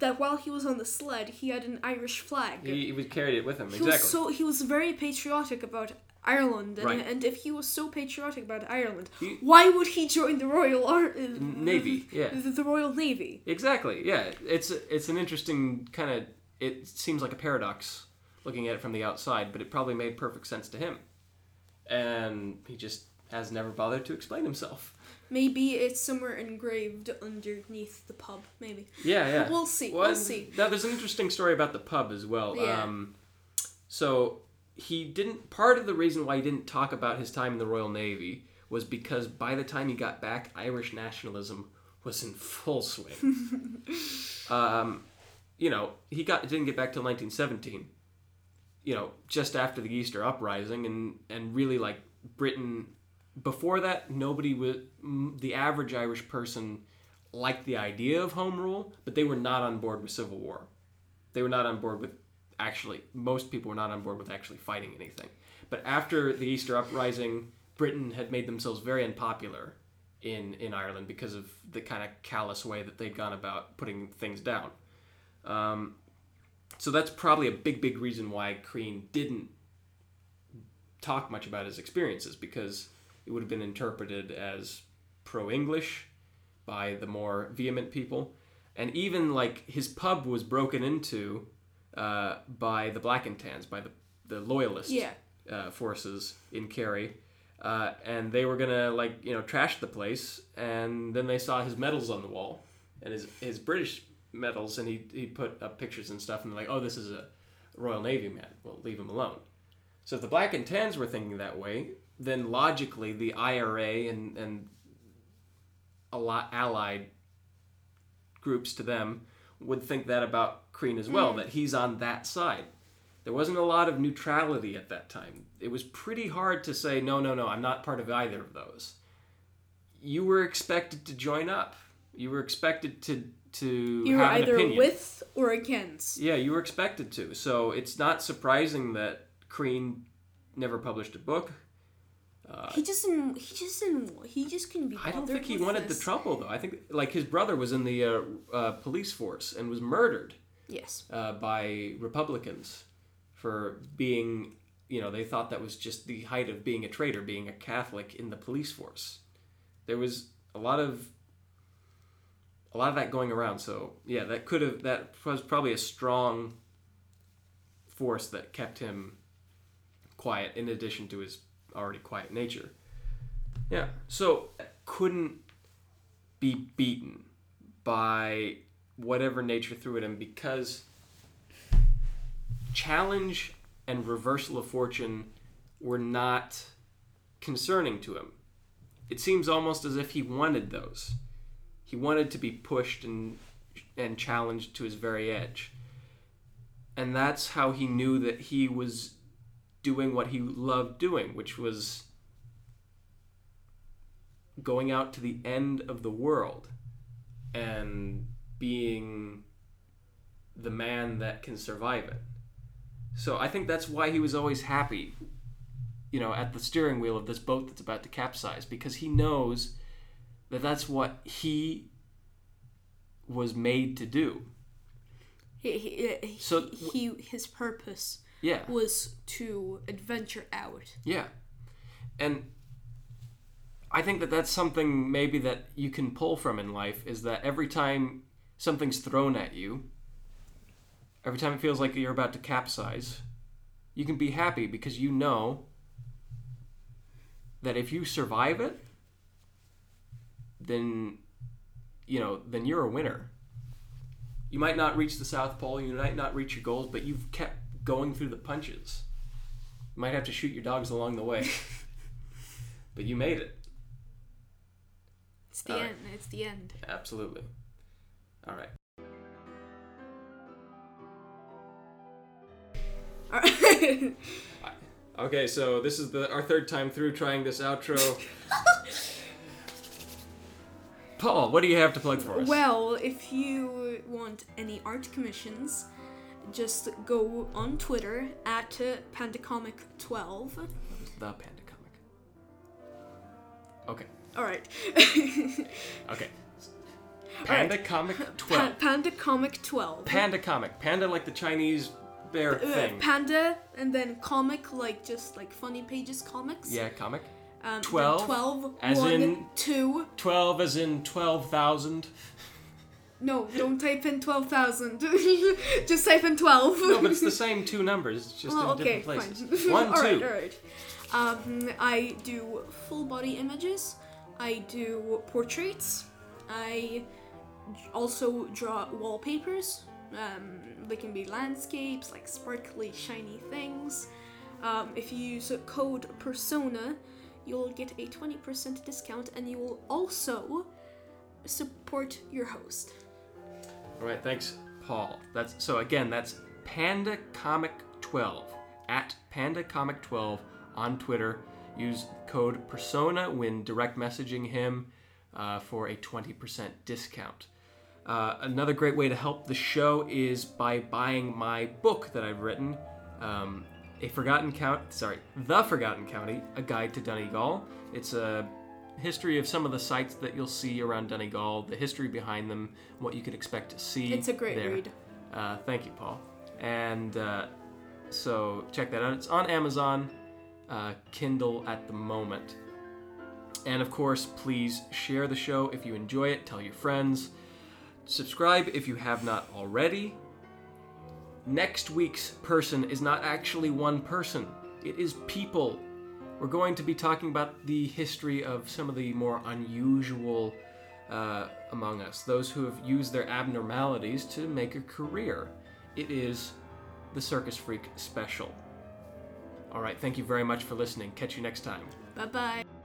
that 0.03 0.15
while 0.22 0.38
he 0.45 0.49
was 0.57 0.65
on 0.72 0.76
the 0.82 0.89
sled, 0.97 1.28
he 1.39 1.47
had 1.55 1.63
an 1.72 1.78
Irish 1.93 2.18
flag. 2.30 2.55
he, 2.65 2.88
he 2.89 2.91
was 2.99 3.05
carried 3.18 3.36
it 3.39 3.45
with 3.49 3.57
him 3.61 3.70
He 3.70 3.76
exactly. 3.78 3.91
was 4.05 4.11
so 4.15 4.22
he 4.39 4.43
was 4.51 4.57
very 4.76 4.91
patriotic 5.05 5.61
about 5.70 5.89
Ireland, 6.38 6.74
and, 6.80 6.86
Right. 6.89 7.07
and 7.11 7.20
if 7.32 7.36
he 7.43 7.51
was 7.59 7.68
so 7.78 7.84
patriotic 7.99 8.43
about 8.49 8.63
Ireland, 8.80 9.07
He- 9.24 9.38
why 9.51 9.63
would 9.76 9.89
he 9.97 10.03
join 10.20 10.36
the 10.43 10.47
Royal 10.59 10.84
Ar- 10.93 11.15
uh, 11.24 11.28
Navy, 11.72 11.97
yeah. 12.20 12.30
the, 12.45 12.49
the 12.59 12.65
Royal 12.74 12.91
Navy? 13.05 13.34
Exactly. 13.55 13.97
Yeah, 14.11 14.24
it's 14.55 14.70
it's 14.95 15.07
an 15.13 15.18
interesting 15.24 15.88
kind 15.97 16.09
of. 16.15 16.20
It 16.68 16.76
seems 17.05 17.20
like 17.26 17.34
a 17.38 17.41
paradox 17.47 17.80
looking 18.47 18.68
at 18.68 18.74
it 18.78 18.82
from 18.86 18.93
the 18.97 19.03
outside, 19.09 19.47
but 19.53 19.59
it 19.63 19.68
probably 19.76 19.93
made 20.03 20.11
perfect 20.26 20.45
sense 20.53 20.68
to 20.74 20.78
him, 20.86 20.93
and 21.89 22.57
he 22.68 22.76
just 22.76 23.03
has 23.32 23.51
never 23.51 23.70
bothered 23.70 24.05
to 24.05 24.13
explain 24.13 24.43
himself. 24.43 24.93
Maybe 25.30 25.71
it's 25.71 25.99
somewhere 25.99 26.36
engraved 26.36 27.09
underneath 27.21 28.07
the 28.07 28.13
pub. 28.13 28.43
Maybe 28.59 28.88
Yeah, 29.03 29.28
yeah. 29.28 29.49
we'll 29.49 29.65
see. 29.65 29.91
Well, 29.91 30.07
we'll 30.07 30.15
see. 30.15 30.51
Now, 30.57 30.69
there's 30.69 30.86
an 30.86 30.91
interesting 30.91 31.30
story 31.30 31.53
about 31.53 31.73
the 31.73 31.80
pub 31.80 32.11
as 32.11 32.25
well. 32.25 32.55
Yeah. 32.55 32.84
Um, 32.84 33.15
so 33.88 34.41
he 34.75 35.05
didn't. 35.05 35.49
Part 35.49 35.78
of 35.78 35.86
the 35.86 35.93
reason 35.93 36.25
why 36.25 36.38
he 36.38 36.41
didn't 36.41 36.67
talk 36.67 36.93
about 36.93 37.19
his 37.19 37.32
time 37.32 37.53
in 37.53 37.57
the 37.57 37.65
Royal 37.65 37.89
Navy 37.89 38.45
was 38.69 38.84
because 38.84 39.28
by 39.28 39.55
the 39.55 39.63
time 39.63 39.89
he 39.89 39.95
got 39.95 40.21
back, 40.21 40.51
Irish 40.55 40.93
nationalism 40.93 41.69
was 42.03 42.23
in 42.23 42.34
full 42.34 42.82
swing. 42.82 43.84
um, 44.49 45.03
you 45.57 45.69
know, 45.69 45.91
he 46.09 46.23
got 46.23 46.47
didn't 46.47 46.65
get 46.65 46.75
back 46.75 46.93
till 46.93 47.03
1917. 47.03 47.89
You 48.84 48.95
know, 48.95 49.11
just 49.28 49.55
after 49.55 49.82
the 49.82 49.93
Easter 49.93 50.23
uprising, 50.23 50.86
and 50.86 51.19
and 51.30 51.53
really 51.53 51.78
like 51.78 51.99
Britain. 52.36 52.88
Before 53.41 53.79
that, 53.81 54.09
nobody 54.09 54.53
was 54.53 54.77
the 55.39 55.53
average 55.53 55.93
Irish 55.93 56.27
person 56.27 56.79
liked 57.33 57.65
the 57.65 57.77
idea 57.77 58.21
of 58.21 58.31
home 58.33 58.59
rule, 58.59 58.93
but 59.05 59.15
they 59.15 59.23
were 59.23 59.35
not 59.35 59.61
on 59.61 59.77
board 59.77 60.01
with 60.01 60.11
civil 60.11 60.39
war. 60.39 60.67
They 61.33 61.41
were 61.41 61.49
not 61.49 61.65
on 61.65 61.79
board 61.79 61.99
with 61.99 62.11
actually. 62.59 63.01
Most 63.13 63.51
people 63.51 63.69
were 63.69 63.75
not 63.75 63.91
on 63.91 64.01
board 64.01 64.17
with 64.17 64.31
actually 64.31 64.57
fighting 64.57 64.93
anything. 64.95 65.29
But 65.69 65.83
after 65.85 66.33
the 66.33 66.47
Easter 66.47 66.77
uprising, 66.77 67.51
Britain 67.75 68.11
had 68.11 68.31
made 68.31 68.47
themselves 68.47 68.79
very 68.79 69.03
unpopular 69.03 69.75
in 70.21 70.55
in 70.55 70.73
Ireland 70.73 71.07
because 71.07 71.35
of 71.35 71.51
the 71.71 71.81
kind 71.81 72.03
of 72.03 72.09
callous 72.23 72.65
way 72.65 72.81
that 72.83 72.97
they'd 72.97 73.15
gone 73.15 73.33
about 73.33 73.77
putting 73.77 74.07
things 74.07 74.41
down. 74.41 74.71
Um, 75.45 75.95
so 76.77 76.91
that's 76.91 77.09
probably 77.09 77.47
a 77.47 77.51
big, 77.51 77.81
big 77.81 77.97
reason 77.97 78.29
why 78.29 78.57
Crean 78.63 79.07
didn't 79.11 79.49
talk 81.01 81.31
much 81.31 81.47
about 81.47 81.65
his 81.65 81.79
experiences 81.79 82.35
because 82.35 82.89
it 83.28 83.32
would 83.32 83.43
have 83.43 83.49
been 83.49 83.61
interpreted 83.61 84.32
as 84.32 84.82
pro-English 85.25 86.07
by 86.65 86.95
the 86.95 87.05
more 87.07 87.49
vehement 87.53 87.91
people, 87.91 88.34
and 88.75 88.95
even 88.95 89.34
like 89.34 89.63
his 89.69 89.88
pub 89.88 90.25
was 90.25 90.43
broken 90.43 90.84
into 90.84 91.45
uh, 91.95 92.38
by 92.59 92.89
the 92.89 92.99
Black 92.99 93.25
and 93.25 93.38
Tans, 93.38 93.65
by 93.65 93.82
the 93.82 93.91
the 94.28 94.39
loyalist 94.41 94.89
Yeah. 94.89 95.11
uh, 95.49 95.71
forces 95.71 96.36
in 96.51 96.67
Kerry. 96.67 97.13
Uh, 97.61 97.93
and 98.05 98.32
they 98.32 98.45
were 98.45 98.57
gonna 98.57 98.91
like 98.91 99.13
you 99.23 99.34
know 99.34 99.41
trash 99.41 99.80
the 99.80 99.88
place, 99.88 100.41
and 100.55 101.13
then 101.13 101.28
they 101.28 101.39
saw 101.39 101.63
his 101.63 101.75
medals 101.78 102.09
on 102.09 102.21
the 102.21 102.28
wall, 102.28 102.63
and 103.01 103.13
his 103.13 103.28
his 103.41 103.57
British 103.59 104.03
medals, 104.34 104.78
and 104.78 104.88
he 104.88 105.05
he 105.13 105.25
put 105.25 105.61
up 105.61 105.78
pictures 105.80 106.09
and 106.11 106.21
stuff, 106.21 106.43
and 106.43 106.51
they're 106.53 106.59
like, 106.61 106.69
oh, 106.69 106.80
this 106.80 106.97
is 106.97 107.11
a 107.11 107.25
Royal 107.78 108.01
Navy 108.01 108.30
man. 108.30 108.47
Well, 108.63 108.80
leave 108.84 108.99
him 108.99 109.09
alone. 109.09 109.39
So 110.05 110.15
if 110.17 110.21
the 110.21 110.28
Black 110.28 110.53
and 110.53 110.65
Tans 110.65 110.97
were 110.97 111.07
thinking 111.07 111.38
that 111.38 111.57
way, 111.57 111.91
then 112.20 112.51
logically 112.51 113.13
the 113.13 113.34
IRA 113.34 114.09
and 114.09 114.38
and 114.38 114.68
a 116.11 116.18
lot 116.18 116.49
allied 116.51 117.07
groups 118.41 118.74
to 118.74 118.84
them 118.84 119.22
would 119.59 119.84
think 119.84 120.07
that 120.07 120.24
about 120.24 120.72
Crean 120.72 120.97
as 120.97 121.09
well, 121.09 121.34
mm. 121.34 121.38
that 121.38 121.49
he's 121.49 121.74
on 121.74 121.99
that 121.99 122.26
side. 122.26 122.65
There 123.24 123.34
wasn't 123.34 123.57
a 123.57 123.63
lot 123.63 123.89
of 123.89 123.99
neutrality 123.99 124.78
at 124.78 124.89
that 124.89 125.09
time. 125.09 125.45
It 125.59 125.70
was 125.70 125.84
pretty 125.84 126.28
hard 126.28 126.63
to 126.65 126.74
say, 126.74 127.01
no, 127.01 127.20
no, 127.20 127.34
no, 127.34 127.47
I'm 127.47 127.61
not 127.61 127.84
part 127.84 127.99
of 127.99 128.09
either 128.09 128.39
of 128.39 128.53
those. 128.53 128.93
You 130.01 130.24
were 130.24 130.43
expected 130.43 131.05
to 131.07 131.13
join 131.13 131.49
up. 131.49 131.76
You 132.15 132.30
were 132.30 132.39
expected 132.39 133.01
to 133.03 133.24
to 133.53 134.03
You 134.05 134.18
were 134.18 134.24
have 134.24 134.36
an 134.38 134.43
either 134.43 134.55
opinion. 134.55 134.78
with 134.78 135.24
or 135.36 135.51
against. 135.51 136.18
Yeah, 136.18 136.36
you 136.36 136.51
were 136.51 136.59
expected 136.59 137.11
to. 137.13 137.34
So 137.34 137.72
it's 137.72 137.97
not 137.97 138.22
surprising 138.22 138.93
that 138.93 139.28
Crean 139.49 140.05
never 140.55 140.78
published 140.78 141.15
a 141.15 141.20
book. 141.20 141.51
He 142.73 142.81
just 142.83 143.03
didn't. 143.05 143.37
He 143.37 143.55
just 143.55 143.79
didn't. 143.79 144.25
He 144.25 144.45
just 144.45 144.71
couldn't 144.71 144.89
be. 144.89 144.97
I 145.03 145.11
don't 145.11 145.27
think 145.27 145.45
he 145.45 145.57
wanted 145.57 145.87
this. 145.87 145.97
the 145.97 146.03
trouble 146.03 146.37
though. 146.37 146.47
I 146.47 146.57
think 146.57 146.77
like 146.89 147.11
his 147.11 147.23
brother 147.25 147.55
was 147.55 147.71
in 147.71 147.83
the 147.83 148.03
uh, 148.05 148.21
uh, 148.53 148.71
police 148.73 149.11
force 149.11 149.53
and 149.53 149.69
was 149.69 149.81
murdered 149.81 150.33
Yes. 150.67 151.03
uh, 151.11 151.33
by 151.33 151.93
Republicans 151.99 152.83
for 153.33 153.81
being, 153.95 154.53
you 154.89 155.01
know, 155.01 155.11
they 155.11 155.23
thought 155.23 155.49
that 155.49 155.61
was 155.61 155.75
just 155.77 156.07
the 156.07 156.21
height 156.23 156.49
of 156.49 156.63
being 156.63 156.85
a 156.85 156.89
traitor, 156.89 157.21
being 157.21 157.47
a 157.49 157.53
Catholic 157.53 158.15
in 158.15 158.29
the 158.29 158.37
police 158.37 158.71
force. 158.71 159.19
There 159.85 159.97
was 159.97 160.27
a 160.55 160.59
lot 160.59 160.79
of 160.79 161.07
a 162.73 162.77
lot 162.77 162.89
of 162.89 162.95
that 162.95 163.11
going 163.11 163.31
around. 163.31 163.59
So 163.59 163.93
yeah, 164.05 164.23
that 164.25 164.45
could 164.45 164.61
have 164.61 164.83
that 164.83 165.13
was 165.25 165.41
probably 165.41 165.73
a 165.73 165.77
strong 165.77 166.53
force 167.87 168.27
that 168.27 168.53
kept 168.53 168.79
him 168.79 169.17
quiet 170.17 170.51
in 170.55 170.69
addition 170.69 171.07
to 171.09 171.19
his 171.19 171.39
already 171.78 171.99
quiet 171.99 172.34
nature. 172.34 172.71
Yeah. 173.69 173.88
So 174.07 174.49
couldn't 174.86 175.36
be 176.39 176.69
beaten 176.75 177.23
by 177.84 178.57
whatever 178.95 179.41
nature 179.41 179.75
threw 179.75 179.97
at 179.97 180.03
him 180.03 180.15
because 180.15 180.84
challenge 182.73 183.53
and 183.88 184.07
reversal 184.07 184.57
of 184.57 184.65
fortune 184.65 185.25
were 185.80 185.99
not 185.99 186.63
concerning 187.39 187.99
to 188.01 188.15
him. 188.15 188.32
It 189.09 189.19
seems 189.19 189.47
almost 189.47 189.86
as 189.86 189.95
if 189.95 190.11
he 190.11 190.21
wanted 190.21 190.69
those. 190.69 191.13
He 191.86 191.95
wanted 191.95 192.32
to 192.32 192.38
be 192.38 192.51
pushed 192.51 193.03
and 193.03 193.38
and 193.95 194.17
challenged 194.17 194.75
to 194.75 194.84
his 194.84 194.95
very 194.95 195.32
edge. 195.32 195.71
And 196.95 197.15
that's 197.15 197.49
how 197.49 197.71
he 197.71 197.88
knew 197.88 198.19
that 198.19 198.41
he 198.41 198.67
was 198.67 199.11
doing 199.84 200.13
what 200.13 200.28
he 200.28 200.39
loved 200.39 200.97
doing, 200.99 201.36
which 201.36 201.57
was 201.57 202.03
going 204.63 204.91
out 204.91 205.13
to 205.13 205.21
the 205.21 205.38
end 205.45 205.82
of 205.88 206.03
the 206.03 206.09
world 206.09 206.69
and 207.53 208.25
being 208.59 209.43
the 210.55 210.69
man 210.69 211.19
that 211.19 211.43
can 211.43 211.57
survive 211.57 212.05
it. 212.05 212.21
So 213.15 213.38
I 213.38 213.47
think 213.47 213.67
that's 213.67 213.88
why 213.88 214.09
he 214.11 214.19
was 214.19 214.34
always 214.36 214.63
happy, 214.63 215.13
you 216.11 216.19
know, 216.19 216.34
at 216.34 216.53
the 216.53 216.59
steering 216.59 216.99
wheel 216.99 217.17
of 217.17 217.25
this 217.28 217.39
boat 217.39 217.67
that's 217.67 217.82
about 217.82 218.03
to 218.03 218.09
capsize 218.09 218.65
because 218.65 218.95
he 218.95 219.07
knows 219.07 219.73
that 220.49 220.61
that's 220.61 220.89
what 220.89 221.19
he 221.23 221.89
was 223.28 223.53
made 223.53 223.97
to 223.97 224.05
do. 224.05 224.43
He, 225.59 225.78
he, 225.78 226.38
So- 226.39 226.69
he 226.93 227.11
his 227.19 227.45
purpose 227.47 228.19
Yeah. 228.41 228.59
was 228.67 229.15
to 229.25 229.81
adventure 229.88 230.45
out. 230.53 230.95
Yeah. 231.03 231.25
And 232.19 232.45
I 233.91 234.01
think 234.01 234.19
that 234.19 234.29
that's 234.29 234.49
something 234.49 235.11
maybe 235.11 235.39
that 235.39 235.69
you 235.75 235.89
can 235.89 236.11
pull 236.11 236.38
from 236.38 236.59
in 236.59 236.73
life 236.73 237.05
is 237.05 237.23
that 237.23 237.43
every 237.43 237.67
time 237.67 238.23
something's 238.57 238.99
thrown 238.99 239.35
at 239.35 239.53
you, 239.53 239.85
every 241.25 241.39
time 241.39 241.53
it 241.53 241.59
feels 241.61 241.79
like 241.79 241.95
you're 241.95 242.11
about 242.11 242.33
to 242.33 242.39
capsize, 242.39 243.21
you 243.95 244.05
can 244.05 244.17
be 244.17 244.31
happy 244.31 244.67
because 244.67 244.99
you 244.99 245.11
know 245.11 245.65
that 247.61 247.77
if 247.77 247.91
you 247.91 248.05
survive 248.05 248.59
it, 248.59 248.79
then 250.59 251.17
you 252.07 252.19
know, 252.19 252.41
then 252.47 252.65
you're 252.65 252.83
a 252.83 252.89
winner. 252.89 253.29
You 254.49 254.59
might 254.59 254.77
not 254.77 254.95
reach 254.95 255.19
the 255.19 255.25
South 255.25 255.59
Pole, 255.59 255.81
you 255.81 255.93
might 255.93 256.15
not 256.15 256.33
reach 256.33 256.55
your 256.55 256.63
goals, 256.63 256.88
but 256.89 257.03
you've 257.03 257.31
kept 257.31 257.57
going 257.88 258.13
through 258.13 258.27
the 258.27 258.35
punches. 258.35 259.03
You 259.95 260.01
might 260.01 260.13
have 260.13 260.25
to 260.25 260.31
shoot 260.33 260.51
your 260.51 260.63
dogs 260.63 260.89
along 260.89 261.15
the 261.15 261.23
way. 261.23 261.47
but 262.95 263.05
you 263.05 263.15
made 263.15 263.38
it. 263.38 263.57
It's 265.49 265.61
the 265.61 265.73
All 265.73 265.79
right. 265.79 265.89
end. 265.89 265.97
It's 266.13 266.27
the 266.27 266.43
end. 266.43 266.73
Absolutely. 266.88 267.43
All 268.45 268.55
right. 268.55 268.69
Alright. 273.33 274.15
Okay, 275.19 275.47
so 275.47 275.81
this 275.81 275.97
is 275.97 276.11
the 276.11 276.31
our 276.31 276.43
third 276.43 276.67
time 276.67 276.91
through 276.91 277.11
trying 277.13 277.43
this 277.43 277.59
outro. 277.59 277.97
Paul, 281.17 281.51
what 281.51 281.61
do 281.61 281.67
you 281.67 281.77
have 281.77 281.91
to 281.93 281.99
plug 281.99 282.21
for 282.21 282.39
us? 282.39 282.47
well, 282.47 282.93
if 283.01 283.33
you 283.33 284.03
want 284.07 284.43
any 284.59 284.79
art 284.85 285.11
commissions, 285.11 285.85
just 286.51 286.89
go 287.05 287.47
on 287.53 287.77
Twitter 287.77 288.27
at 288.45 288.79
uh, 288.81 288.97
pandacomic12. 289.15 290.67
the 291.19 291.33
Panda 291.33 291.61
Comic. 291.65 291.93
Okay. 293.89 294.05
Alright. 294.37 294.67
Okay. 296.11 296.27
Panda 297.45 297.77
Comic 297.77 298.17
Pa- 298.17 298.25
12. 298.37 298.79
Panda 298.79 299.11
Comic 299.11 299.61
12. 299.61 300.05
Panda 300.05 300.39
Comic. 300.39 300.79
Panda 300.79 301.07
like 301.07 301.23
the 301.25 301.31
Chinese 301.31 301.91
bear 302.31 302.55
Uh, 302.55 302.59
thing. 302.59 302.99
Panda 302.99 303.57
and 303.77 303.93
then 303.93 304.15
comic 304.21 304.73
like 304.73 305.05
just 305.05 305.37
like 305.37 305.51
funny 305.53 305.83
pages 305.83 306.21
comics. 306.21 306.71
Yeah, 306.71 306.89
comic. 306.89 307.21
Um, 307.63 307.81
12, 307.81 308.25
12 308.25 308.73
as 308.81 308.97
one, 308.97 309.11
in- 309.13 309.45
2 309.55 310.07
12 310.17 310.61
as 310.61 310.77
in 310.77 311.03
12,000. 311.03 312.07
No, 313.20 313.47
don't 313.57 313.80
type 313.80 314.05
in 314.05 314.20
12,000. 314.20 314.99
just 315.88 316.05
type 316.05 316.24
in 316.24 316.38
12. 316.38 316.78
No, 316.82 317.01
but 317.01 317.11
it's 317.11 317.22
the 317.22 317.32
same 317.45 317.65
two 317.65 317.82
numbers, 317.82 318.28
it's 318.28 318.41
just 318.41 318.55
well, 318.55 318.74
in 318.74 318.82
okay, 318.82 318.97
different 318.97 319.38
places. 319.39 319.63
fine. 319.63 319.72
One, 319.72 319.88
alright, 319.88 320.20
two. 320.20 320.26
alright. 320.26 320.59
Um, 321.13 321.70
I 321.80 322.15
do 322.24 322.63
full 322.88 323.05
body 323.05 323.38
images. 323.38 323.95
I 324.39 324.59
do 324.68 325.24
portraits. 325.28 326.05
I 326.49 327.03
also 327.93 328.45
draw 328.47 328.88
wallpapers. 328.91 329.84
Um, 330.13 330.59
they 330.88 330.95
can 330.95 331.11
be 331.11 331.26
landscapes, 331.26 332.11
like 332.11 332.28
sparkly, 332.28 332.91
shiny 332.93 333.39
things. 333.49 334.07
Um, 334.63 334.89
if 334.95 335.11
you 335.11 335.18
use 335.18 335.51
code 335.65 336.07
PERSONA, 336.20 336.95
you'll 337.45 337.70
get 337.70 337.91
a 337.97 338.07
20% 338.07 338.86
discount 338.86 339.30
and 339.36 339.49
you 339.49 339.57
will 339.57 339.80
also 339.89 340.65
support 341.45 342.20
your 342.32 342.45
host. 342.45 342.93
All 343.99 344.07
right, 344.07 344.23
thanks, 344.23 344.57
Paul. 344.85 345.19
That's 345.33 345.55
so 345.57 345.79
again. 345.79 346.09
That's 346.09 346.35
Panda 346.63 347.17
Comic 347.33 347.73
12 348.01 348.53
at 348.89 349.15
Panda 349.29 349.63
Comic 349.63 350.01
12 350.01 350.39
on 350.75 350.99
Twitter. 350.99 351.39
Use 351.77 352.05
code 352.27 352.67
Persona 352.69 353.29
when 353.29 353.63
direct 353.63 353.97
messaging 353.97 354.47
him 354.47 354.87
uh, 355.35 355.59
for 355.59 355.87
a 355.87 355.95
20% 355.95 356.69
discount. 356.85 357.47
Uh, 358.05 358.37
another 358.41 358.73
great 358.73 358.95
way 358.95 359.09
to 359.09 359.15
help 359.15 359.47
the 359.47 359.53
show 359.53 360.07
is 360.09 360.45
by 360.45 360.79
buying 360.79 361.37
my 361.37 361.65
book 361.81 362.11
that 362.13 362.23
I've 362.23 362.39
written, 362.39 362.77
um, 363.19 363.65
a 364.01 364.07
Forgotten 364.07 364.51
Count. 364.51 364.93
Sorry, 364.93 365.17
The 365.47 365.63
Forgotten 365.63 366.07
County: 366.07 366.41
A 366.55 366.61
Guide 366.61 366.93
to 366.93 367.01
Donegal. 367.01 367.65
It's 367.93 368.13
a 368.13 368.47
history 368.99 369.37
of 369.37 369.47
some 369.47 369.65
of 369.65 369.71
the 369.71 369.79
sites 369.79 370.15
that 370.15 370.35
you'll 370.35 370.47
see 370.47 370.81
around 370.81 371.09
Donegal, 371.09 371.63
the 371.63 371.75
history 371.75 372.07
behind 372.07 372.49
them, 372.49 372.69
what 372.99 373.13
you 373.13 373.21
could 373.21 373.33
expect 373.33 373.71
to 373.71 373.79
see. 373.79 374.13
It's 374.13 374.27
a 374.27 374.33
great 374.33 374.55
there. 374.55 374.71
read. 374.71 374.91
Uh, 375.33 375.57
thank 375.65 375.85
you, 375.85 375.91
Paul. 375.91 376.19
And 376.59 377.15
uh, 377.17 377.47
so 378.09 378.65
check 378.71 378.91
that 378.91 379.03
out. 379.03 379.13
It's 379.13 379.27
on 379.27 379.49
Amazon, 379.49 380.09
uh, 380.69 380.93
Kindle 381.11 381.63
at 381.67 381.87
the 381.87 381.93
moment. 381.93 382.55
And 383.65 383.81
of 383.81 383.91
course, 383.91 384.25
please 384.25 384.81
share 384.91 385.27
the 385.27 385.35
show 385.35 385.69
if 385.69 385.85
you 385.85 385.93
enjoy 385.93 386.29
it. 386.29 386.45
Tell 386.45 386.61
your 386.61 386.73
friends. 386.73 387.29
Subscribe 388.05 388.69
if 388.73 388.87
you 388.87 388.95
have 388.95 389.23
not 389.23 389.49
already. 389.55 390.15
Next 391.45 391.89
week's 391.89 392.31
person 392.43 392.89
is 392.89 393.01
not 393.01 393.23
actually 393.23 393.69
one 393.69 394.01
person, 394.01 394.47
it 394.83 394.99
is 394.99 395.13
people. 395.27 395.79
We're 396.39 396.47
going 396.47 396.75
to 396.75 396.83
be 396.83 396.93
talking 396.93 397.29
about 397.29 397.65
the 397.65 397.88
history 397.88 398.43
of 398.43 398.69
some 398.69 398.89
of 398.89 398.95
the 398.95 399.11
more 399.13 399.41
unusual 399.45 400.53
uh, 401.09 401.47
among 401.71 402.01
us, 402.01 402.21
those 402.23 402.51
who 402.51 402.65
have 402.65 402.79
used 402.85 403.11
their 403.11 403.27
abnormalities 403.27 404.25
to 404.25 404.47
make 404.47 404.75
a 404.75 404.81
career. 404.81 405.49
It 405.95 406.11
is 406.11 406.51
the 407.15 407.21
Circus 407.21 407.57
Freak 407.57 407.89
special. 407.95 408.53
All 409.71 409.81
right, 409.81 409.99
thank 409.99 410.17
you 410.17 410.23
very 410.23 410.43
much 410.43 410.63
for 410.63 410.75
listening. 410.75 411.11
Catch 411.15 411.38
you 411.38 411.43
next 411.43 411.61
time. 411.61 411.85
Bye 412.15 412.25
bye. 412.25 412.76